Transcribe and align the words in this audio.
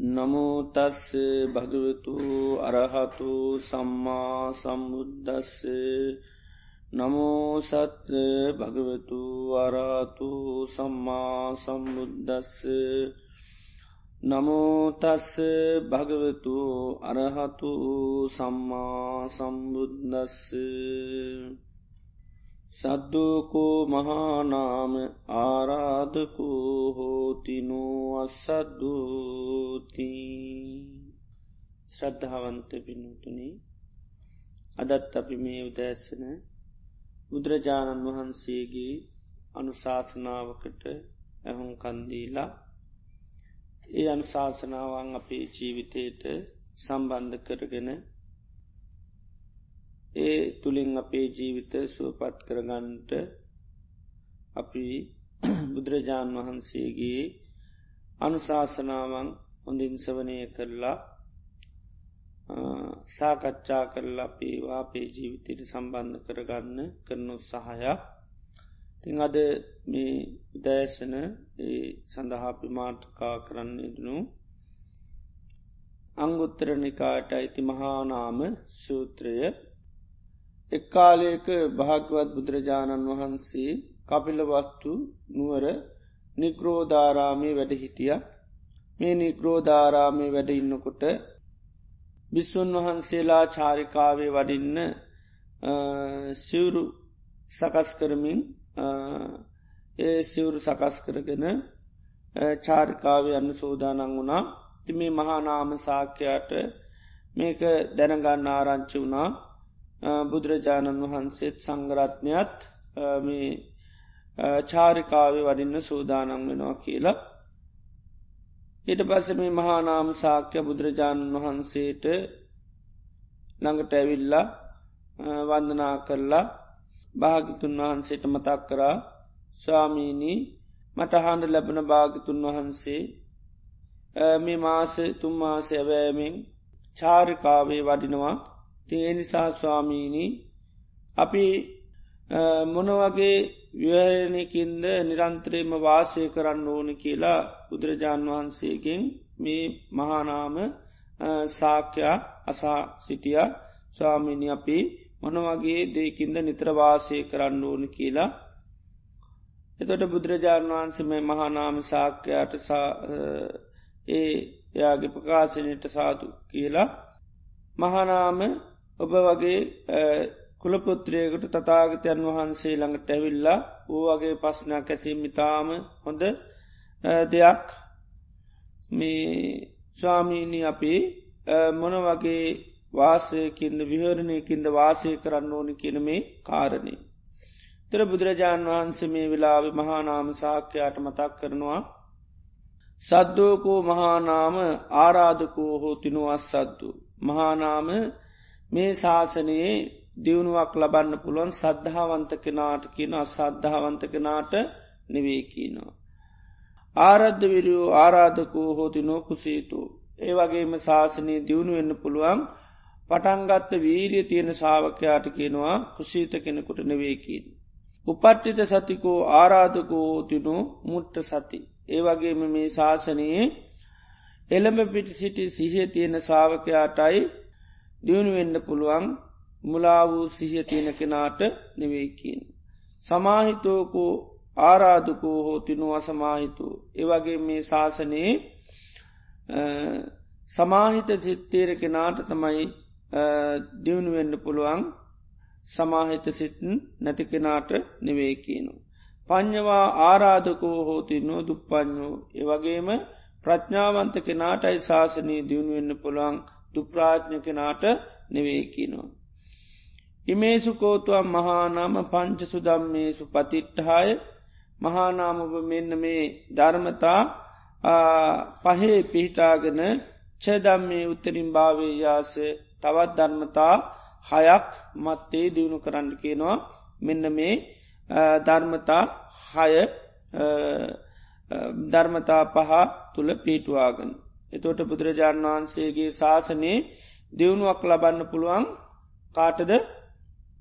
නමුතස්ස 0.00 1.12
භගවතු 1.46 2.16
අරහතු 2.58 3.60
සම්මා 3.60 4.52
සම්බුද්දස්ස. 4.54 5.60
නමෝසත් 6.90 8.08
භගවතු 8.50 9.20
අරහතු 9.56 10.30
සම්මා 10.66 11.52
සම්බුද්දස්ස. 11.54 12.64
නමෝතස්ස 14.22 15.36
භගවතු 15.84 16.56
අරහතු 17.02 17.72
සම්මා 18.28 19.28
සම්බුද්දස්ස. 19.28 20.36
සද්දෝකෝ 22.80 23.78
මහානාම 23.86 24.92
ආරාධකෝ 25.38 26.84
හෝතිනෝ 26.92 27.96
අස්සද්දූති 28.20 30.06
ශ්‍රද්ධාවන්ත 31.88 32.70
පිනුතුනි 32.86 33.48
අදත් 34.78 35.12
අපි 35.14 35.36
මේ 35.36 35.60
උදැස්සන 35.62 36.24
බුදුරජාණන් 37.30 38.06
වහන්සේගේ 38.08 38.94
අනුශාසනාවකට 39.54 40.82
ඇහුම් 41.44 41.70
කන්දීලා 41.76 42.50
ඒ 43.90 44.06
අනුශාසනාවන් 44.08 45.10
අපේ 45.14 45.44
ජීවිතයට 45.54 46.22
සම්බන්ධ 46.78 47.42
කරගෙන 47.46 47.90
ඒ 50.16 50.38
තුළින් 50.60 50.92
අපේ 50.96 51.26
ජීවිත 51.28 51.72
සුවපත් 51.88 52.38
කරගන්නට 52.46 53.10
අපි 54.56 54.84
බුදුරජාණන් 55.72 56.38
වහන්සේගේ 56.38 57.22
අනුශාසනාවන් 58.20 59.28
හොඳින් 59.64 59.94
සවනය 59.96 60.36
කරලා 60.48 60.98
සාකච්ඡා 63.08 63.84
කරලා 63.86 64.30
පේවා 64.30 64.80
අපේ 64.80 65.06
ජීවිතයට 65.08 65.60
සම්බන්ධ 65.64 66.18
කරගන්න 66.26 66.78
කරනු 67.06 67.36
සහයක් 67.42 68.00
තිං 69.02 69.16
අද 69.20 69.36
මේ 69.86 70.14
උදෑසන 70.56 71.14
සඳහා 72.12 72.52
පිමාටකා 72.60 73.36
කරන්න 73.46 73.78
ඉදනු 73.80 74.16
අංගුත්තරනිකාට 76.16 77.30
අයිති 77.32 77.62
මහානාම 77.62 78.38
සූත්‍රය 78.76 79.34
එක්කාලයක 80.72 81.46
භාගවත් 81.76 82.28
බුදුරජාණන් 82.34 83.08
වහන්සේ 83.10 83.72
කපිලවස්තු 84.08 84.92
නුවර 85.30 85.64
නික්‍රෝධාරාමේ 86.38 87.54
වැඩ 87.54 87.72
හිටිය. 87.74 88.14
මේ 89.00 89.14
නික්‍රෝධාරාමේ 89.14 90.30
වැඩ 90.30 90.50
ඉන්නකොට 90.52 91.02
බිස්සුන් 92.32 92.70
වහන්සේලා 92.76 93.44
චාරිකාවේ 93.48 94.30
වඩින්න 94.30 94.78
සිවුරු 96.38 96.82
සකස් 97.50 97.90
කරමින් 97.94 98.40
ඒ 99.98 100.18
සිවුරු 100.22 100.58
සකස් 100.60 100.96
කරගෙන 101.02 101.44
චාරිකාවේ 102.64 103.36
අන්න 103.36 103.50
සෝදානං 103.54 104.02
වුණා. 104.10 104.42
ති 104.84 104.92
මේ 104.92 105.12
මහානාම 105.12 105.70
සාක්‍යයට 105.78 106.50
මේක 107.36 107.60
දැනගන්න 107.96 108.46
ආරංචි 108.48 108.98
වුණා. 108.98 109.28
බුදුරජාණන් 110.24 111.02
වහන්සේත් 111.04 111.56
සංගරත්නයත් 111.60 112.56
මේ 113.22 113.48
චාරිකාවේ 114.64 115.44
වඩින්න 115.44 115.76
සූදානන් 115.82 116.30
වෙනවා 116.40 116.74
කියලා. 116.76 117.18
ඊට 118.86 119.02
පස්ස 119.02 119.28
මේ 119.34 119.52
මහානාම 119.52 120.08
සාක්‍ය 120.14 120.58
බුදුරජාණන් 120.62 121.34
වහන්සේට 121.36 122.04
ළඟට 123.62 123.92
ඇවිල්ලා 123.92 124.46
වන්දනා 125.48 125.96
කරලා 126.00 126.46
භාගිතුන් 127.14 127.74
වහන්සේට 127.80 128.24
මතක් 128.26 128.60
කරා 128.68 128.96
ස්වාමීණී 129.62 130.38
මටහාන්ඩ 130.96 131.44
ලැබන 131.46 131.78
භාගිතුන් 131.84 132.38
වහන්සේ 132.46 133.02
මේ 134.38 134.58
මාස 134.58 134.94
තුම්මාස 135.20 135.68
ඇවෑමෙන් 135.72 136.34
චාරිකාවේ 136.98 137.82
වඩිනවා 137.82 138.36
තිය 138.90 139.14
නිසා 139.14 139.48
ස්වාමීණී 139.52 140.30
අපි 141.16 141.44
මොනවගේ 142.66 143.38
ව්‍යහරණයකින්ද 143.72 144.84
නිරන්ත්‍රයම 145.04 145.70
වාසය 145.78 146.22
කරන්න 146.28 146.68
ඕන 146.68 146.88
කියලා 146.96 147.40
බුදුරජාණන් 147.68 148.30
වහන්සේගෙන් 148.30 149.02
මේ 149.38 149.64
මහානාම 149.92 150.56
සාක්‍යයා 151.50 152.16
අසා 152.46 152.80
සිටිය. 153.00 153.38
ස්වාමිනි 153.92 154.48
අපි 154.50 154.78
මොනවගේ 155.22 155.80
දෙකින්ද 155.86 156.36
නිත්‍රවාසය 156.38 157.16
කරන්න 157.24 157.64
ඕන 157.64 157.82
කියලා. 157.88 158.30
එතොට 159.80 160.02
බුදුරජාණන් 160.06 160.72
වහන්සේ 160.72 161.06
මේ 161.06 161.20
මහානාම 161.20 161.76
සාක්‍යයට 161.82 162.52
ඒ 164.08 164.32
යාගේ 164.74 165.08
ප්‍රකාශනයට 165.08 165.84
සාතු 165.88 166.26
කියලා. 166.48 166.88
මහනාම 167.78 168.38
ඔබ 169.00 169.12
වගේ 169.18 169.58
කුලපුත්‍රයකට 170.58 171.44
තතාගතයන් 171.50 172.20
වහන්සේ 172.26 172.74
ළඟට 172.76 173.10
ඇවිල්ලා 173.10 173.58
ඌ 173.88 174.04
වගේ 174.10 174.34
පස්්නයක් 174.36 174.88
ඇසීම 174.88 175.20
ඉතාම 175.24 175.68
හොඳ 176.04 176.22
දෙයක් 177.30 177.66
මේ 178.92 179.28
ස්වාමීණි 179.98 180.60
අපි 180.64 180.94
මොන 181.72 181.94
වගේ 182.00 182.44
වාසයකින්ද 182.94 183.80
විහරණයකින්ද 183.84 184.66
වාසය 184.70 185.10
කරන්න 185.16 185.52
ඕනි 185.52 185.74
කියන 185.74 185.98
මේ 186.02 186.26
කාරණය. 186.42 186.94
තර 187.92 188.00
බුදුරජාණන් 188.06 188.68
වහන්සේ 188.68 189.08
මේ 189.08 189.26
වෙලාව 189.28 189.64
මහානාම 189.72 190.28
සාක්‍යයාට 190.34 190.96
මතක් 190.98 191.32
කරනවා 191.38 191.80
සද්දෝකෝ 193.04 193.80
මහානාම 193.82 194.56
ආරාධකෝ 194.98 195.72
හෝ 195.78 195.94
තිනුවස් 195.96 196.44
සද්දු. 196.46 196.88
මහානාම 197.20 197.88
මේ 198.72 198.90
ශාසනයේ 198.94 199.72
දියුණුවක් 200.18 200.72
ලබන්න 200.76 201.14
පුළුවන් 201.18 201.52
සද්ධාවන්ත 201.52 202.32
කෙනාට 202.38 202.84
කියන 202.94 203.14
අසද්ධාවන්ත 203.16 204.02
කෙනාට 204.08 204.52
නෙවේකීනවා. 205.08 205.92
ආරද්ධ 206.96 207.44
විරියෝ 207.46 207.88
ආරාධකූ 207.94 208.68
හෝති 208.74 209.02
නෝකුසීතු. 209.02 209.80
ඒ 210.18 210.34
වගේම 210.34 210.72
ශාසනයේ 210.78 211.40
දියුණු 211.42 211.72
වෙන්න 211.72 211.92
පුළුවන් 211.96 212.40
පටන්ගත්ත 213.10 213.72
වීරිය 213.78 214.24
තියෙන 214.24 214.50
ශාවකයාට 214.54 215.26
කියනවා 215.30 215.76
කුසීත 215.96 216.32
කෙනෙකුට 216.38 216.80
නෙවේකීන්. 216.84 217.44
උපට්ටිත 218.06 218.60
සතිකෝ 218.66 219.18
ආරාධකෝ 219.32 220.04
හෝතිනු 220.06 220.54
මුට්ට 220.84 221.16
සති. 221.24 221.58
ඒ 221.88 222.02
වගේම 222.02 222.40
මේ 222.48 222.68
ශාසනයේ 222.70 223.44
එළඹ 224.50 224.80
පිටි 224.92 225.14
සිටි 225.14 225.44
සිහිය 225.50 225.86
තියෙන 225.88 226.14
සාාවකයාටයි 226.22 227.20
දියුණුවෙන්න 228.02 228.56
පුළුවන් 228.60 229.06
මුලා 229.64 230.02
වූ 230.06 230.28
සිහිය 230.28 230.64
තියෙන 230.64 230.94
කෙනාට 230.94 231.40
නෙවෙයිකින්. 231.76 232.40
සමාහිතෝකෝ 233.06 234.12
ආරාධකෝ 234.62 235.38
හෝ 235.42 235.60
තිනු 235.60 235.86
අසමාහිතු. 235.92 236.66
ඒවගේ 236.94 237.38
මේ 237.38 237.62
ශාසනයේ 237.62 238.32
සමාහිත 240.50 241.10
සිත්තේර 241.20 241.70
කෙනාට 241.76 242.18
තමයි 242.28 242.64
දියුණුවෙන්න 243.84 244.34
පුළුවන් 244.38 244.82
සමාහිත 245.68 246.26
සිටන් 246.32 246.70
නැති 247.00 247.24
කෙනාට 247.24 247.70
නෙවේකීනු. 248.00 248.72
පං්ඥවා 249.30 249.86
ආරාධකෝ 250.02 250.78
හෝතින්නෝ 250.84 251.40
දුප්පඥෝ 251.46 252.14
ඒවගේම 252.34 252.88
ප්‍රඥාවන්ත 253.44 254.14
කෙනාටයි 254.20 254.78
ශාසනී 254.80 255.46
දියුණුවෙන්න 255.48 255.92
පුළොන් 255.96 256.36
දුප්‍රාඥ 256.74 257.38
කෙනාට 257.40 257.82
නෙවේකිනවා. 258.30 259.08
ඉමේසුකෝතුවම් 260.26 261.28
මහානාම 261.28 261.94
පංච 262.04 262.40
සුදම්මේසු 262.46 263.24
පතිට්ටහාය 263.26 264.10
මහානාමභ 264.80 265.54
මෙන්න 265.64 265.90
මේ 265.98 266.22
ධර්මතා 266.50 267.20
පහේ 268.64 268.98
පිහිටාගෙන 269.04 269.80
චදම්මේ 270.42 271.04
උත්තරින් 271.06 271.48
භාවයාස 271.52 272.32
තවත් 272.80 273.10
ධර්මතා 273.18 273.74
හයක් 274.26 274.68
මත්තේ 274.96 275.46
දියුණු 275.50 275.78
කරන්න 275.78 276.08
කියනවා 276.16 276.56
මෙන්න 277.00 277.24
මේ 277.32 277.54
ධර්මතා 278.40 279.04
හය 279.46 279.72
ධර්මතා 281.88 282.42
පහ 282.46 282.70
තුළ 283.14 283.30
පීටුවාගන. 283.36 284.10
එතෝට 284.52 284.80
බුදුරජාණන් 284.84 285.46
වහන්සේගේ 285.46 286.10
ශාසනයේ 286.12 286.78
දියුණුවක් 287.32 287.82
ලබන්න 287.84 288.22
පුළුවන් 288.26 288.64
කාටද 289.34 289.72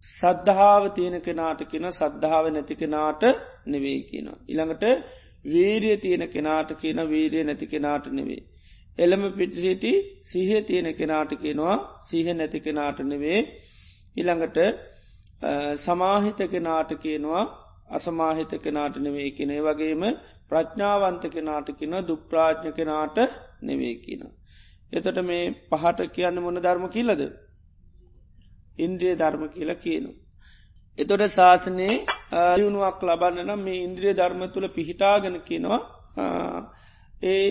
සද්ධාව 0.06 0.84
තියෙන 0.92 1.18
කෙනාට 1.22 1.62
කියෙන 1.66 1.88
සද්ධාව 1.92 2.46
නැති 2.50 2.76
කෙනාට 2.76 3.24
නෙවේ 3.68 4.00
කියන. 4.04 4.28
ඉළඟට 4.48 4.86
වීරිය 5.46 5.98
තියෙන 5.98 6.24
කෙනාට 6.28 6.70
කියන 6.76 7.00
වීරිය 7.06 7.44
නැති 7.44 7.68
කෙනාට 7.68 8.06
නෙවේ. 8.12 8.42
එළම 8.98 9.24
පිටිසිටි 9.32 9.92
සිහ 10.24 10.50
තියෙන 10.64 10.88
කෙනාට 10.94 11.32
කෙනවා 11.38 11.78
සිහ 12.04 12.28
නැති 12.32 12.60
කෙනාට 12.60 13.00
නෙවේ 13.04 13.40
ඉළඟට 14.16 14.58
සමාහිත 15.78 16.40
කෙනාට 16.48 16.92
කියනවා 16.98 17.44
අසමාහිත 17.90 18.52
කෙනාට 18.60 18.96
නෙවේ 18.98 19.30
කෙනේ 19.32 19.62
වගේම 19.62 20.04
ප්‍රඥාවන්ත 20.50 21.24
කෙනාට 21.30 21.70
කියන 21.74 21.96
දුප්‍රාඥ 22.04 22.72
කෙනාට 22.74 23.18
නෙවේ 23.62 23.96
කියන. 23.98 24.24
එතට 24.94 25.20
මේ 25.24 25.44
පහට 25.70 26.10
කියන්න 26.12 26.38
මොන 26.40 26.58
ධර්ම 26.58 26.86
කියලද. 26.90 27.22
ඉන්ද්‍රිය 28.80 29.16
ධර්ම 29.16 29.44
කියලා 29.50 29.78
කියනු. 29.78 30.12
එතොට 30.98 31.24
ශාසනයේ 31.32 31.96
දියුණුවක් 32.56 33.00
ලබන්න 33.04 33.46
නම් 33.46 33.62
මේ 33.62 33.80
ඉන්ද්‍රිය 33.82 34.14
ධර්ම 34.14 34.42
තුළ 34.50 34.68
පිහිටාගෙන 34.70 35.38
කියනවා 35.42 35.80
ඒ 37.24 37.44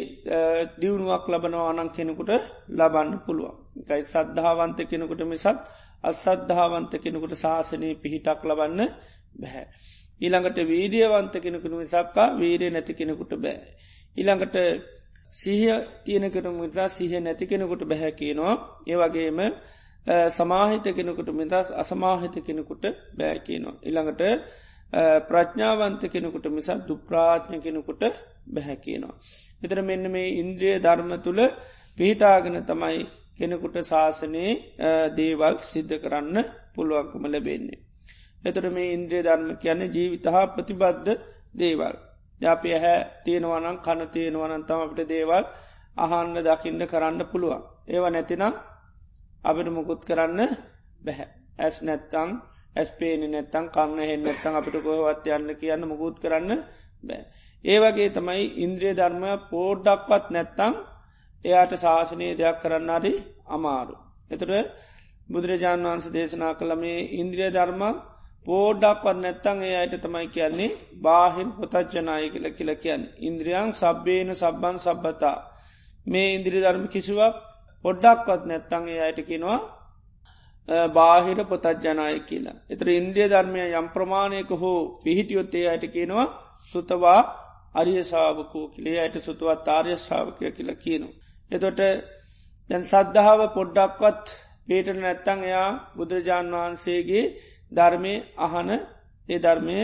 දියුණුවක් 0.79 1.25
ලබනවා 1.29 1.69
අනන් 1.73 1.91
කෙනෙකුට 1.91 2.33
ලබන්න 2.71 3.13
පුළුවන්. 3.21 3.57
එකයි 3.81 4.03
සද්ධාවන්ත 4.05 4.79
කෙනෙකුට 4.87 5.23
මිසත් 5.27 5.63
අසද්ධාවන්ත 6.05 6.93
කෙනෙකුට 6.99 7.35
ශාසනය 7.37 7.89
පිහිටක් 7.97 8.43
ලබන්න 8.45 8.81
බැහැ. 9.35 9.65
ඊළඟට 10.21 10.59
වීඩියවන්ත 10.65 11.35
කෙනෙකුණු 11.39 11.77
විසක්කා 11.79 12.29
වීරය 12.35 12.71
නැති 12.71 12.93
කෙනෙකුට 12.95 13.33
බෑ. 13.37 13.59
ඊළඟට 14.17 14.57
සිහිය 15.37 15.75
තියෙනකට 16.05 16.47
මිසා 16.53 16.89
සිහ 16.91 17.13
නැති 17.19 17.47
කෙනෙකුට 17.47 17.83
බැහැ 17.85 18.13
කියනවා 18.13 18.55
ඒවගේම 18.87 19.41
සමාහිත 20.31 20.87
කෙනෙකුට 20.91 21.29
මිදස් 21.31 21.69
අසමාහිත 21.73 22.37
කෙනෙකුට 22.43 22.85
බෑ 23.15 23.39
කියනවා. 23.41 23.77
ඉළඟට 23.83 24.23
ප්‍රඥාවන්ත 25.27 26.03
කෙනෙකුට 26.07 26.47
මිසා 26.49 26.79
දුප්‍රාඥ 26.81 27.61
කෙනෙකුට 27.61 28.03
බැහැ 28.49 28.77
කියනවා. 28.79 29.15
එතර 29.63 29.79
මෙන්න 29.83 30.11
මේ 30.11 30.29
ඉන්ද්‍රිය 30.35 30.77
ධර්ම 30.79 31.13
තුළ 31.21 31.41
පිහිටාගෙන 31.99 32.57
තමයි 32.65 33.05
කෙනෙකුට 33.39 33.77
ශාසනයේ 33.83 34.53
දේවල් 35.17 35.55
සිද්ධ 35.63 35.95
කරන්න 35.99 36.37
පුළුවන්කම 36.75 37.25
ලැබෙන්නේ. 37.27 37.81
එතට 38.45 38.67
මේ 38.71 38.93
ඉන්ද්‍රිය 38.93 39.23
ධර්ම 39.23 39.49
කියන්න 39.57 39.83
ජීවිත 39.91 40.27
හා 40.27 40.47
ප්‍රතිබද්ධ 40.49 41.11
දේවල්. 41.55 41.97
ජාපය 42.41 42.71
හැ 42.75 42.99
තියෙනවනම් 43.25 43.77
කණ 43.79 44.11
තියෙනවනන්තම 44.11 44.81
අපට 44.81 45.01
දේවල් 45.07 45.45
අහන්න 45.97 46.37
දකින්න 46.41 46.83
කරන්න 46.87 47.21
පුළුවන්. 47.27 47.63
ඒව 47.87 48.05
නැතිනම් 48.09 48.55
අපිට 49.45 49.69
මුකුත් 49.71 50.01
කරන්න 50.05 50.41
බැහැ. 51.03 51.29
ඇස් 51.59 51.77
නැත්තං 51.83 52.31
ඇස් 52.77 52.89
පේනි 52.93 53.27
නැත්තං 53.29 53.67
කන්න 53.69 53.99
හෙන් 54.01 54.21
නැත්තං 54.23 54.55
අපිට 54.55 54.77
කොහවත් 54.81 55.27
යන්න 55.29 55.51
කියන්න 55.57 55.83
මුකුත් 55.85 56.17
කරන්න 56.19 56.51
බෑ. 57.05 57.23
ඒවගේ 57.65 58.11
තමයි 58.11 58.45
ඉන්ද්‍රිය 58.59 58.95
ධර්ම 58.95 59.25
පෝඩ්ඩක්වත් 59.51 60.27
නැත්තං 60.31 60.75
එයාට 61.45 61.73
ශාසනය 61.77 62.29
දෙයක් 62.35 62.57
කරන්න 62.63 62.91
හරි 62.97 63.13
අමාරු. 63.49 63.95
එතට 64.31 64.53
බුදුරජාණන් 65.29 65.87
වහන්ස 65.87 66.07
දේශනා 66.11 66.53
කළ 66.55 66.73
මේ 66.77 67.01
ඉන්ද්‍රිය 67.15 67.51
ධර්මක් 67.51 67.97
පෝඩ්ඩක්වත් 68.47 69.17
නැත්තං 69.17 69.59
ඒ 69.63 69.75
අයට 69.77 69.95
තමයි 70.01 70.27
කියන්නේ 70.29 70.77
බාහින් 71.03 71.49
පොතච්චනාය 71.55 72.27
කියල 72.29 72.47
කියල 72.53 72.71
කියන්න. 72.77 73.03
ඉන්ද්‍රියන් 73.21 73.71
සබ්බේන 73.75 74.31
සබ්බන් 74.35 74.77
සබ්බතා. 74.79 75.37
මේ 76.07 76.29
ඉන්ද්‍රි 76.35 76.59
ධර්ම 76.59 76.87
කිසිවක් 76.89 77.37
පොඩ්ඩක්වත් 77.85 78.43
නැත්තං 78.47 78.85
ඒ 78.89 79.01
අයට 79.01 79.21
කිනවා 79.25 79.59
බාහිර 80.91 81.39
පොතජ්ජනාය 81.47 82.17
කියලා. 82.23 82.57
එතර 82.69 82.89
ඉන්දිය 82.91 83.27
ධර්මය 83.27 83.63
යම් 83.73 83.87
ප්‍රමාණයක 83.89 84.51
හෝ 84.57 84.79
පිහිටියොත්තේ 85.03 85.67
අයට 85.69 85.85
කියනවා 85.89 86.27
සුතවා 86.71 87.21
අරිය 87.75 88.03
ශාවකෝ 88.05 88.65
කිලේ 88.69 88.99
අයට 89.01 89.17
සුතුවත් 89.21 89.69
ආර්ය 89.69 89.97
ශාවකය 89.99 90.51
කියලා 90.53 90.79
කියනු. 90.79 91.09
එතොට 91.51 91.81
දැන් 92.71 92.85
සද්ධාව 92.85 93.41
පොඩ්ඩක්වත් 93.55 94.25
පේට 94.69 94.89
නැත්තං 94.97 95.41
එයා 95.43 95.71
බුදුරජාණන් 95.97 96.55
වහන්සේගේ 96.55 97.25
ධර්මය 97.73 98.15
අහන 98.39 98.71
ඒ 99.29 99.39
ධර්මය 99.39 99.79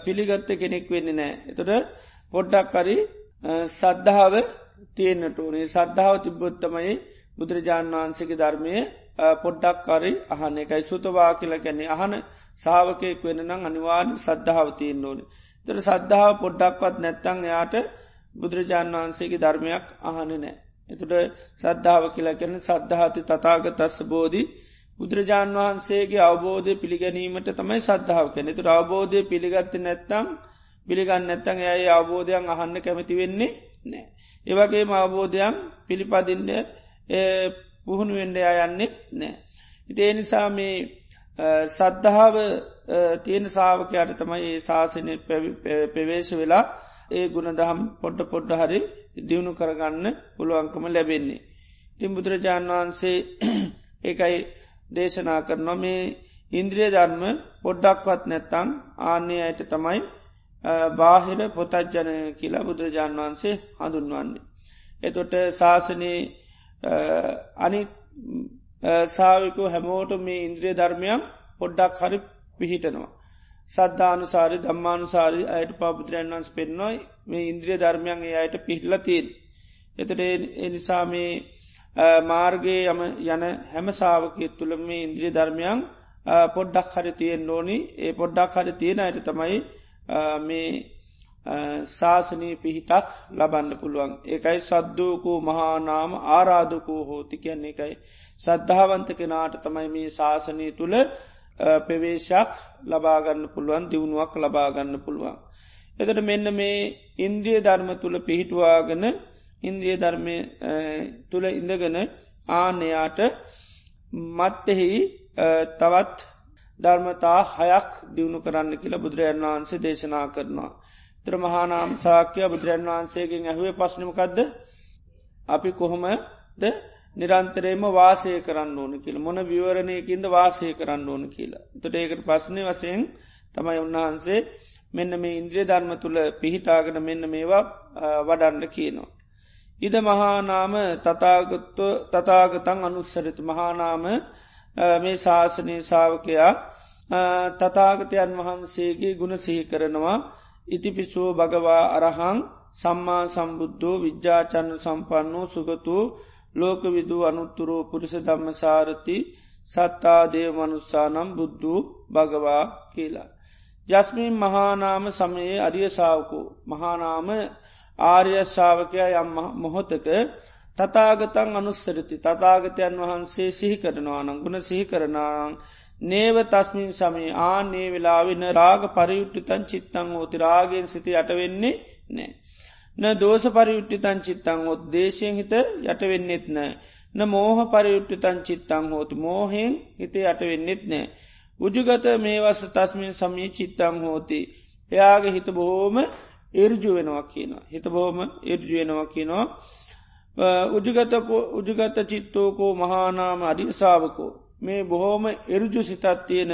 පිළිගත්ත 0.00 0.50
කෙනෙක් 0.54 0.86
වෙන්න 0.88 1.08
නෑ. 1.12 1.32
එතොට 1.48 1.86
පොඩ්ඩක් 2.32 2.66
කරි 2.70 2.96
සද්ධාව 3.72 4.34
තියෙන්න්නට 4.96 5.38
ඕනේ 5.38 5.66
සද්ධාව 5.68 6.16
තිබ්බොත්තමයි 6.20 6.94
බුදුරජාණන් 7.36 7.94
වහන්සේගේ 7.94 8.38
ධර්මය 8.38 8.74
පොඩ්ඩක් 9.38 9.78
කරි 9.84 10.12
අහන 10.28 10.54
එකයි 10.58 10.82
සුතවා 10.84 11.32
කියල 11.34 11.54
ගැන්නේ 11.58 11.88
අහන 11.88 12.12
සාාවකයෙක් 12.60 13.20
වෙන 13.22 13.40
නම් 13.40 13.62
අනිවාර්ය 13.64 14.14
සද්ධාව 14.18 14.68
තියෙන් 14.78 15.04
ඕනේ. 15.04 15.28
තර 15.66 15.78
සද්ධාව 15.80 16.32
පොඩ්ඩක්වත් 16.42 16.96
නැත්තං 16.98 17.38
එයාට 17.44 17.74
බුදුරජාණන් 18.34 18.96
වහන්සේගේ 18.96 19.40
ධර්මයක් 19.40 19.84
අහන 20.02 20.30
නෑ. 20.34 20.54
එතුට 20.88 21.12
සද්ධාව 21.60 22.04
කියලා 22.14 22.36
කැන 22.36 22.54
සද්ධාති 22.60 23.20
තතාග 23.24 23.64
තස්ස 23.72 23.98
බෝධී 24.04 24.46
බුදුරජාණන් 25.00 25.56
වහන්සේගේ 25.56 26.22
අවබෝධය 26.22 26.72
පිළිගැනීමට 26.76 27.48
තමයි 27.54 27.80
සද්ධාව 27.80 28.26
කෙනෙ 28.34 28.52
තු 28.52 28.62
අවබෝධය 28.68 29.20
පිළිගත්ත 29.24 29.74
නැත්තම් 29.78 30.26
පිළිගන්න 30.86 31.24
නැත්තන් 31.24 31.58
ඇයි 31.64 31.88
අවබෝධයන් 31.90 32.44
අහන්න 32.46 32.76
කැමති 32.78 33.14
වෙන්නේ 33.16 33.50
නෑ. 33.84 34.04
ඒවගේ 34.46 34.84
අවබෝධයන් 34.94 35.54
පිළිපදින්ට 35.86 36.50
පුහුණු 37.86 38.14
වෙන්ඩ 38.14 38.36
යන්නෙත් 38.36 38.94
නෑ. 39.12 39.34
ඉතිේ 39.88 40.12
නිසා 40.12 40.48
මේ 40.50 40.76
සද්ධාව 41.70 42.34
තියෙන 43.24 43.46
සාාවකයට 43.48 44.16
තමයි 44.18 44.46
ඒ 44.46 44.60
ශාසනය 44.60 45.12
පෙවේශ 45.94 46.32
වෙලා 46.34 46.64
ඒ 47.10 47.26
ගුණ 47.28 47.50
දහම් 47.54 47.80
පොඩ්ඩ 48.02 48.30
පොඩ්ඩ 48.30 48.60
හරි 48.60 48.80
දියුණු 49.24 49.52
කරගන්න 49.54 50.06
පුළුවන්කම 50.36 50.84
ලැබෙන්නේ. 50.88 51.40
තින් 52.00 52.10
බුදුරජාණන් 52.10 52.72
වහන්සේ 52.72 53.18
ඒකයි 54.08 54.38
දේශනා 54.90 55.40
කරනවා 55.42 55.76
මේ 55.76 56.02
ඉන්ද්‍රිය 56.52 56.88
ධර්ම 56.88 57.22
පොඩ්ඩක්වත් 57.62 58.22
නැත්තං 58.26 58.68
ආන්නේ 59.06 59.42
අයට 59.42 59.62
තමයි 59.68 60.00
බාහිර 60.94 61.40
පොතජ්ජනය 61.50 62.16
කියලා 62.34 62.64
බුදුරජාණන් 62.64 63.20
වහන්සේ 63.20 63.54
හඳුන්වන්නේ. 63.78 64.42
එතොට 65.02 65.34
ශාසනයේ 65.52 66.18
අනි 67.58 67.80
සාවිකු 69.08 69.62
හැමෝට 69.68 70.12
මේ 70.20 70.44
ඉන්ද්‍රිය 70.44 70.74
ධර්මයක් 70.74 71.22
පොඩ්ඩක් 71.60 71.94
හරි 72.00 72.18
පිහිටනවා. 72.58 73.10
සද්ධානුසාරි 73.70 74.56
දම්මානුසාරි 74.58 75.42
අයට 75.48 75.72
පාපුත්‍රයන් 75.78 76.28
වන්ස් 76.28 76.48
පෙන්න්නොයි 76.50 76.98
මේ 77.26 77.48
ඉන්ද්‍රිය 77.48 77.78
ධර්මයන් 77.78 78.20
ඒ 78.22 78.36
අයට 78.36 78.56
පිහිල්ලතින්. 78.66 79.26
එතට 79.98 80.20
එනිසා 80.58 81.04
මේ 81.04 81.30
මාර්ගයේ 81.96 82.86
යම 82.86 83.00
යන 83.02 83.42
හැම 83.66 83.92
සාාවකයත් 83.92 84.56
තුළ 84.58 84.76
මේ 84.78 85.02
ඉන්ද්‍රිය 85.02 85.32
ධර්මයන් 85.32 85.84
පොඩ්ඩක් 86.54 86.94
හරි 86.94 87.12
තියෙන් 87.14 87.50
ඕනි. 87.50 87.78
ඒ 87.98 88.12
පොඩ්ඩක් 88.14 88.54
හරි 88.54 88.72
තියෙන 88.74 89.00
අයට 89.00 89.24
තමයි 89.24 89.58
මේ 90.40 90.86
ශාසනී 91.88 92.56
පිහිටක් 92.56 93.08
ලබන්න 93.32 93.76
පුළුවන්. 93.76 94.12
ඒකයි 94.24 94.60
සද්දූකූ 94.60 95.40
මහානාම 95.42 96.14
ආරාධකූ 96.30 97.04
හෝති 97.04 97.36
කියන්නේ 97.38 97.70
එකයි 97.70 97.94
සද්ධාවන්ත 98.40 99.08
කෙනාට 99.14 99.54
තමයි 99.60 99.88
මේ 99.88 100.08
ශාසනය 100.10 100.72
තුළ 100.72 100.94
පෙවේශක් 101.86 102.52
ලබාගන්න 102.84 103.48
පුළුවන් 103.48 103.88
දියුණුවක් 103.88 104.32
ලබාගන්න 104.36 105.00
පුළුවන්. 105.00 105.36
එතට 105.98 106.20
මෙන්න 106.22 106.46
මේ 106.52 106.78
ඉන්ද්‍රිය 107.18 107.58
ධර්ම 107.60 107.90
තුළ 107.96 108.16
පිහිටවාගෙන 108.20 109.04
ඉන්ද්‍රිය 109.62 109.96
ධර්මය 109.96 110.36
තුළ 111.30 111.46
ඉඳගෙන 111.50 111.96
ආනයාට 112.54 113.18
මත්තෙහි 114.34 114.90
තවත් 115.78 116.18
ධර්මතා 116.80 117.40
හයක් 117.54 117.90
දියුණු 118.14 118.38
කරන්න 118.40 118.72
කියලා 118.76 118.98
බුදුරජන් 118.98 119.42
වහන්සේ 119.44 119.80
දේශනා 119.80 120.26
කරනවා. 120.28 120.70
ත්‍ර 121.26 121.34
මහානාම් 121.36 121.90
සාක්‍යය 121.98 122.46
බුදුරන් 122.48 122.86
වහන්සේගෙන් 122.86 123.44
ඇහුවේ 123.46 123.74
පශ්නමකක්ද 123.74 124.38
අපි 125.48 125.70
කොහොමද 125.72 126.64
නිරන්තරේම 127.16 127.82
වාසය 127.90 128.32
කරන්න 128.40 128.78
ඕන 128.78 128.92
කියල 128.98 129.16
මොන 129.18 129.38
විවරණයකින්ද 129.42 130.24
වාසය 130.28 130.68
කරන්න 130.74 131.08
ඕන 131.08 131.22
කියලා. 131.28 131.64
තොට 131.74 131.94
ඒකට 131.94 132.22
පස්්නය 132.24 132.62
වසයෙන් 132.64 133.02
තමයි 133.54 133.78
උන්වහන්සේ 133.78 134.40
මෙන්න 134.94 135.12
මේ 135.16 135.38
ඉන්ද්‍රිය 135.38 135.64
ධර්ම 135.64 135.90
තුළ 135.98 136.18
පිහිටාගෙන 136.40 136.98
මෙන්න 137.00 137.22
මේවා 137.28 137.62
වඩන්න 138.22 138.64
කියනවා. 138.68 139.10
ඉද 139.82 139.94
මහානාම 140.00 140.74
තතාගතන් 142.12 142.80
අනුස්සරිත. 142.82 143.38
මහානාම 143.40 144.04
මේ 144.98 145.16
ශාසනය 145.16 145.76
සාාවකයා 145.82 146.52
තතාගතයන් 147.60 148.32
වහන්සේගේ 148.38 149.14
ගුණ 149.14 149.34
සිහි 149.38 149.62
කරනවා. 149.64 150.18
ඉතිපිසෝ 150.68 151.30
භගවා 151.32 151.84
අරහං 151.90 152.38
සම්මා 152.72 153.24
සම්බුද්ධෝ 153.26 153.96
විද්‍යාචන්න 153.98 154.68
සම්පන්නෝ 154.78 155.46
සුගතු 155.48 155.96
ලෝකවිදූ 156.54 157.22
අනුත්තුරෝ 157.24 157.82
පුරිස 157.84 158.14
ධම්ම 158.16 158.46
සාරති 158.54 159.16
සත්තා 159.72 160.22
දේවමනුස්සානම් 160.26 161.28
බුද්ධූ 161.32 161.80
භගවා 162.12 162.64
කියලා. 162.92 163.28
යස්මින් 163.88 164.34
මහානාම 164.34 165.04
සමයේ 165.10 165.56
අරිය 165.60 165.88
සාාවකෝ 165.90 166.46
මහානාම 166.66 167.28
ආර්ය 168.06 168.32
ශාවකයා 168.46 169.10
යම් 169.18 169.30
මොහොතක 169.58 170.08
තතාගතන් 170.78 171.50
අනුස්සරති 171.56 172.16
තතාගතයන් 172.18 172.94
වහන්සේ 172.98 173.50
සිහි 173.52 173.76
කරනවා 173.78 174.22
නම් 174.22 174.38
ගුණ 174.42 174.62
සිහි 174.62 174.84
කරනාං 174.86 175.52
නේව 176.02 176.36
තස්මින් 176.46 176.92
සමේ 176.92 177.32
ආනේ 177.44 177.88
වෙලාවෙන 177.90 178.42
රාග 178.52 178.82
පරියුට්ටිතන් 178.90 179.62
චිත්තං 179.64 180.08
ෝති 180.14 180.36
රාගෙන් 180.38 180.86
සිති 180.86 181.10
යටවෙන්නේ 181.14 181.74
නෑ. 182.10 182.30
න 182.98 183.04
දෝස 183.16 183.44
පරියුට්ටිතන් 183.48 184.18
චිත්තං 184.20 184.60
ොත් 184.66 184.82
දේශයෙන් 184.88 185.34
හිත 185.36 185.52
යටවෙන්නෙත් 185.84 186.46
නෑ. 186.48 186.70
න 187.14 187.20
මෝහ 187.26 187.58
පරියුට්ටිතන් 187.66 188.38
චිත්තං 188.42 188.84
හෝති 188.90 189.14
මෝහෙන් 189.16 189.72
හිත 189.98 190.14
යටවෙන්නෙත් 190.22 190.82
නෑ. 190.86 191.06
උජුගත 191.60 192.04
මේ 192.18 192.38
වස 192.40 192.60
තස්මින් 192.70 193.14
සමී 193.14 193.50
චිත්තං 193.50 193.96
හෝති. 194.00 194.40
එයාගේ 194.92 195.32
හිත 195.32 195.48
බොහෝම 195.50 195.96
ඉර්ජු 196.54 196.90
වෙනවා 196.94 197.24
කියනවා. 197.24 197.64
හිත 197.68 197.84
බොහෝම 197.86 198.18
ඉර්ජු 198.44 198.74
වෙනවා 198.74 199.06
කියනවා. 199.06 199.46
උජගතකෝ 200.70 201.42
උජගත 201.52 201.96
චිත්තෝකෝ 202.04 202.72
මහානාම 202.74 203.40
අධිසාාවකෝ 203.44 204.30
මේ 204.60 204.82
බොහෝම 204.84 205.24
එරුජු 205.48 205.82
සිතත් 205.82 206.06
තියෙන 206.26 206.52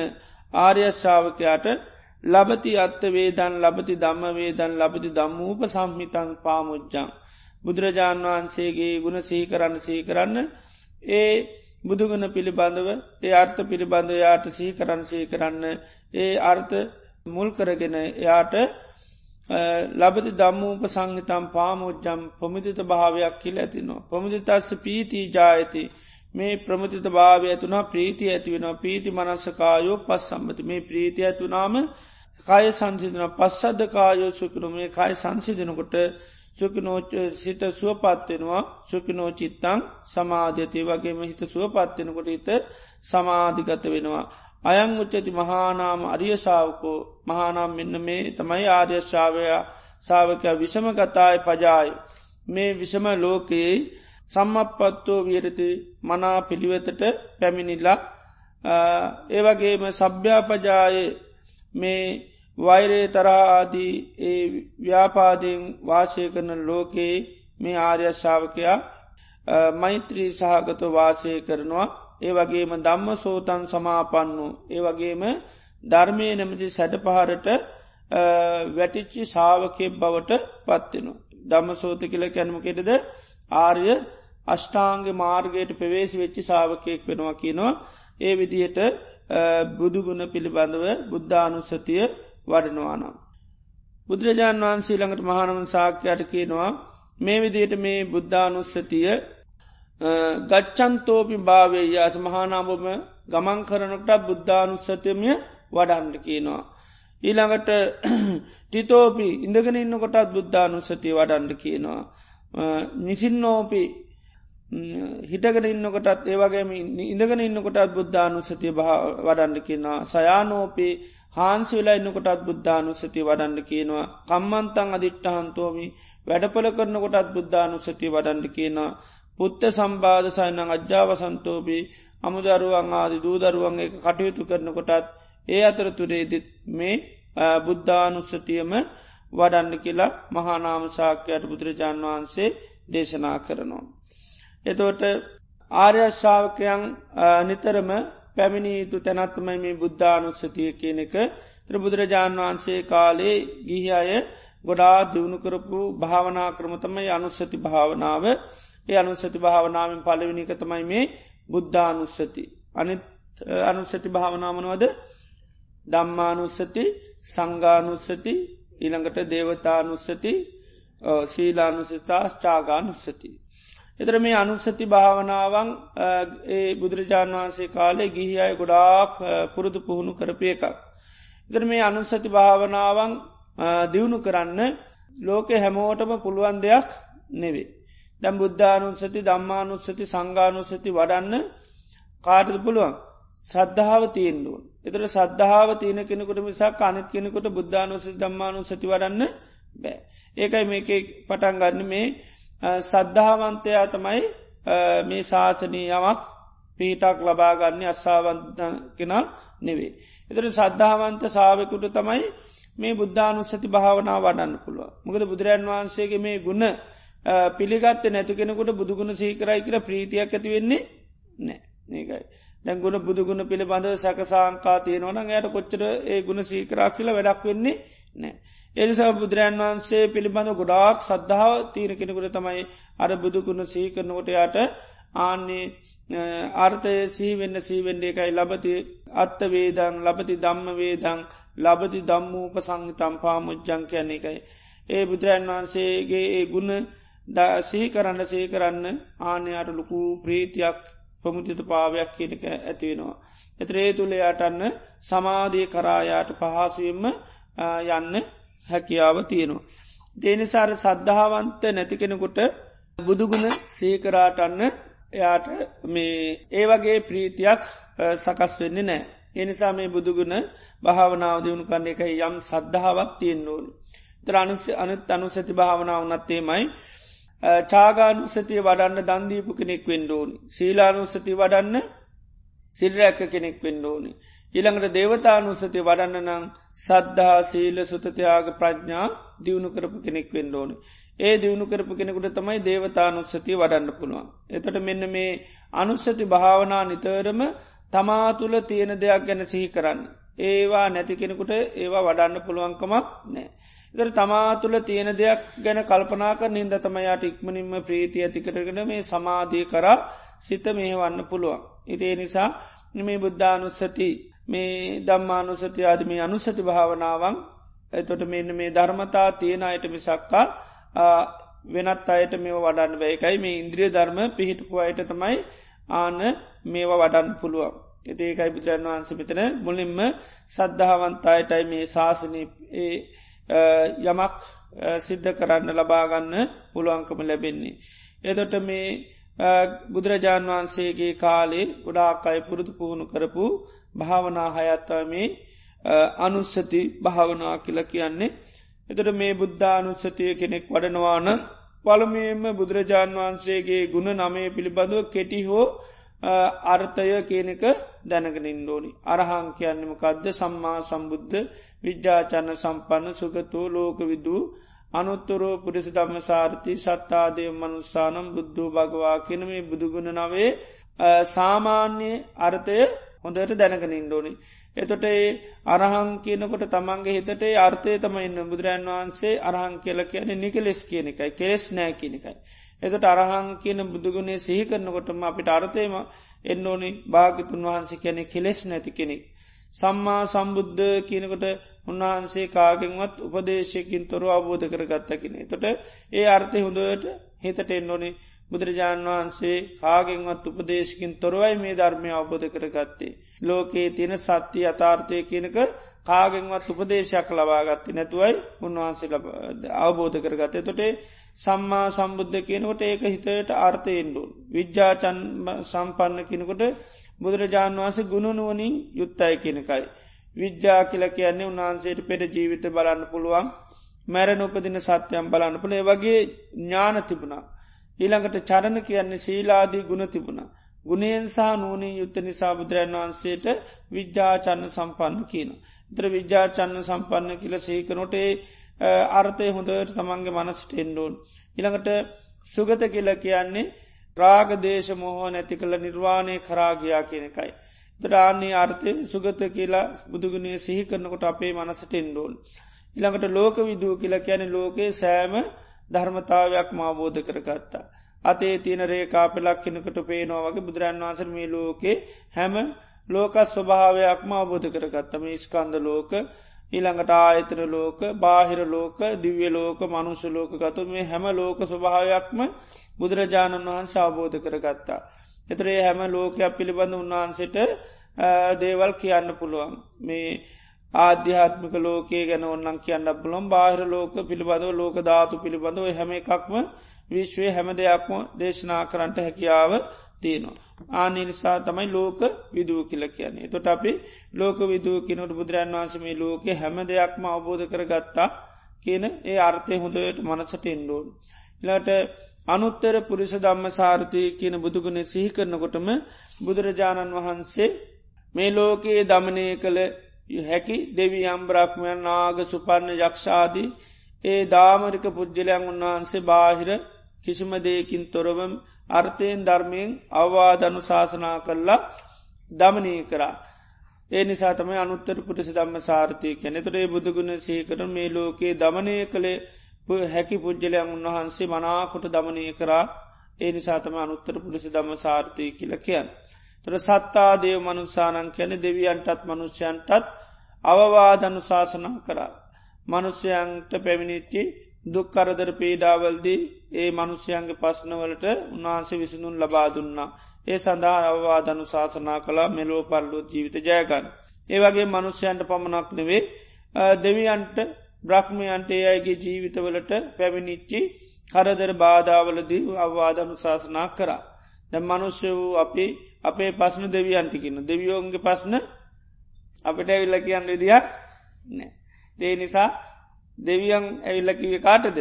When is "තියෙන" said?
298.62-298.92, 304.82-305.10, 319.34-319.62, 403.90-404.14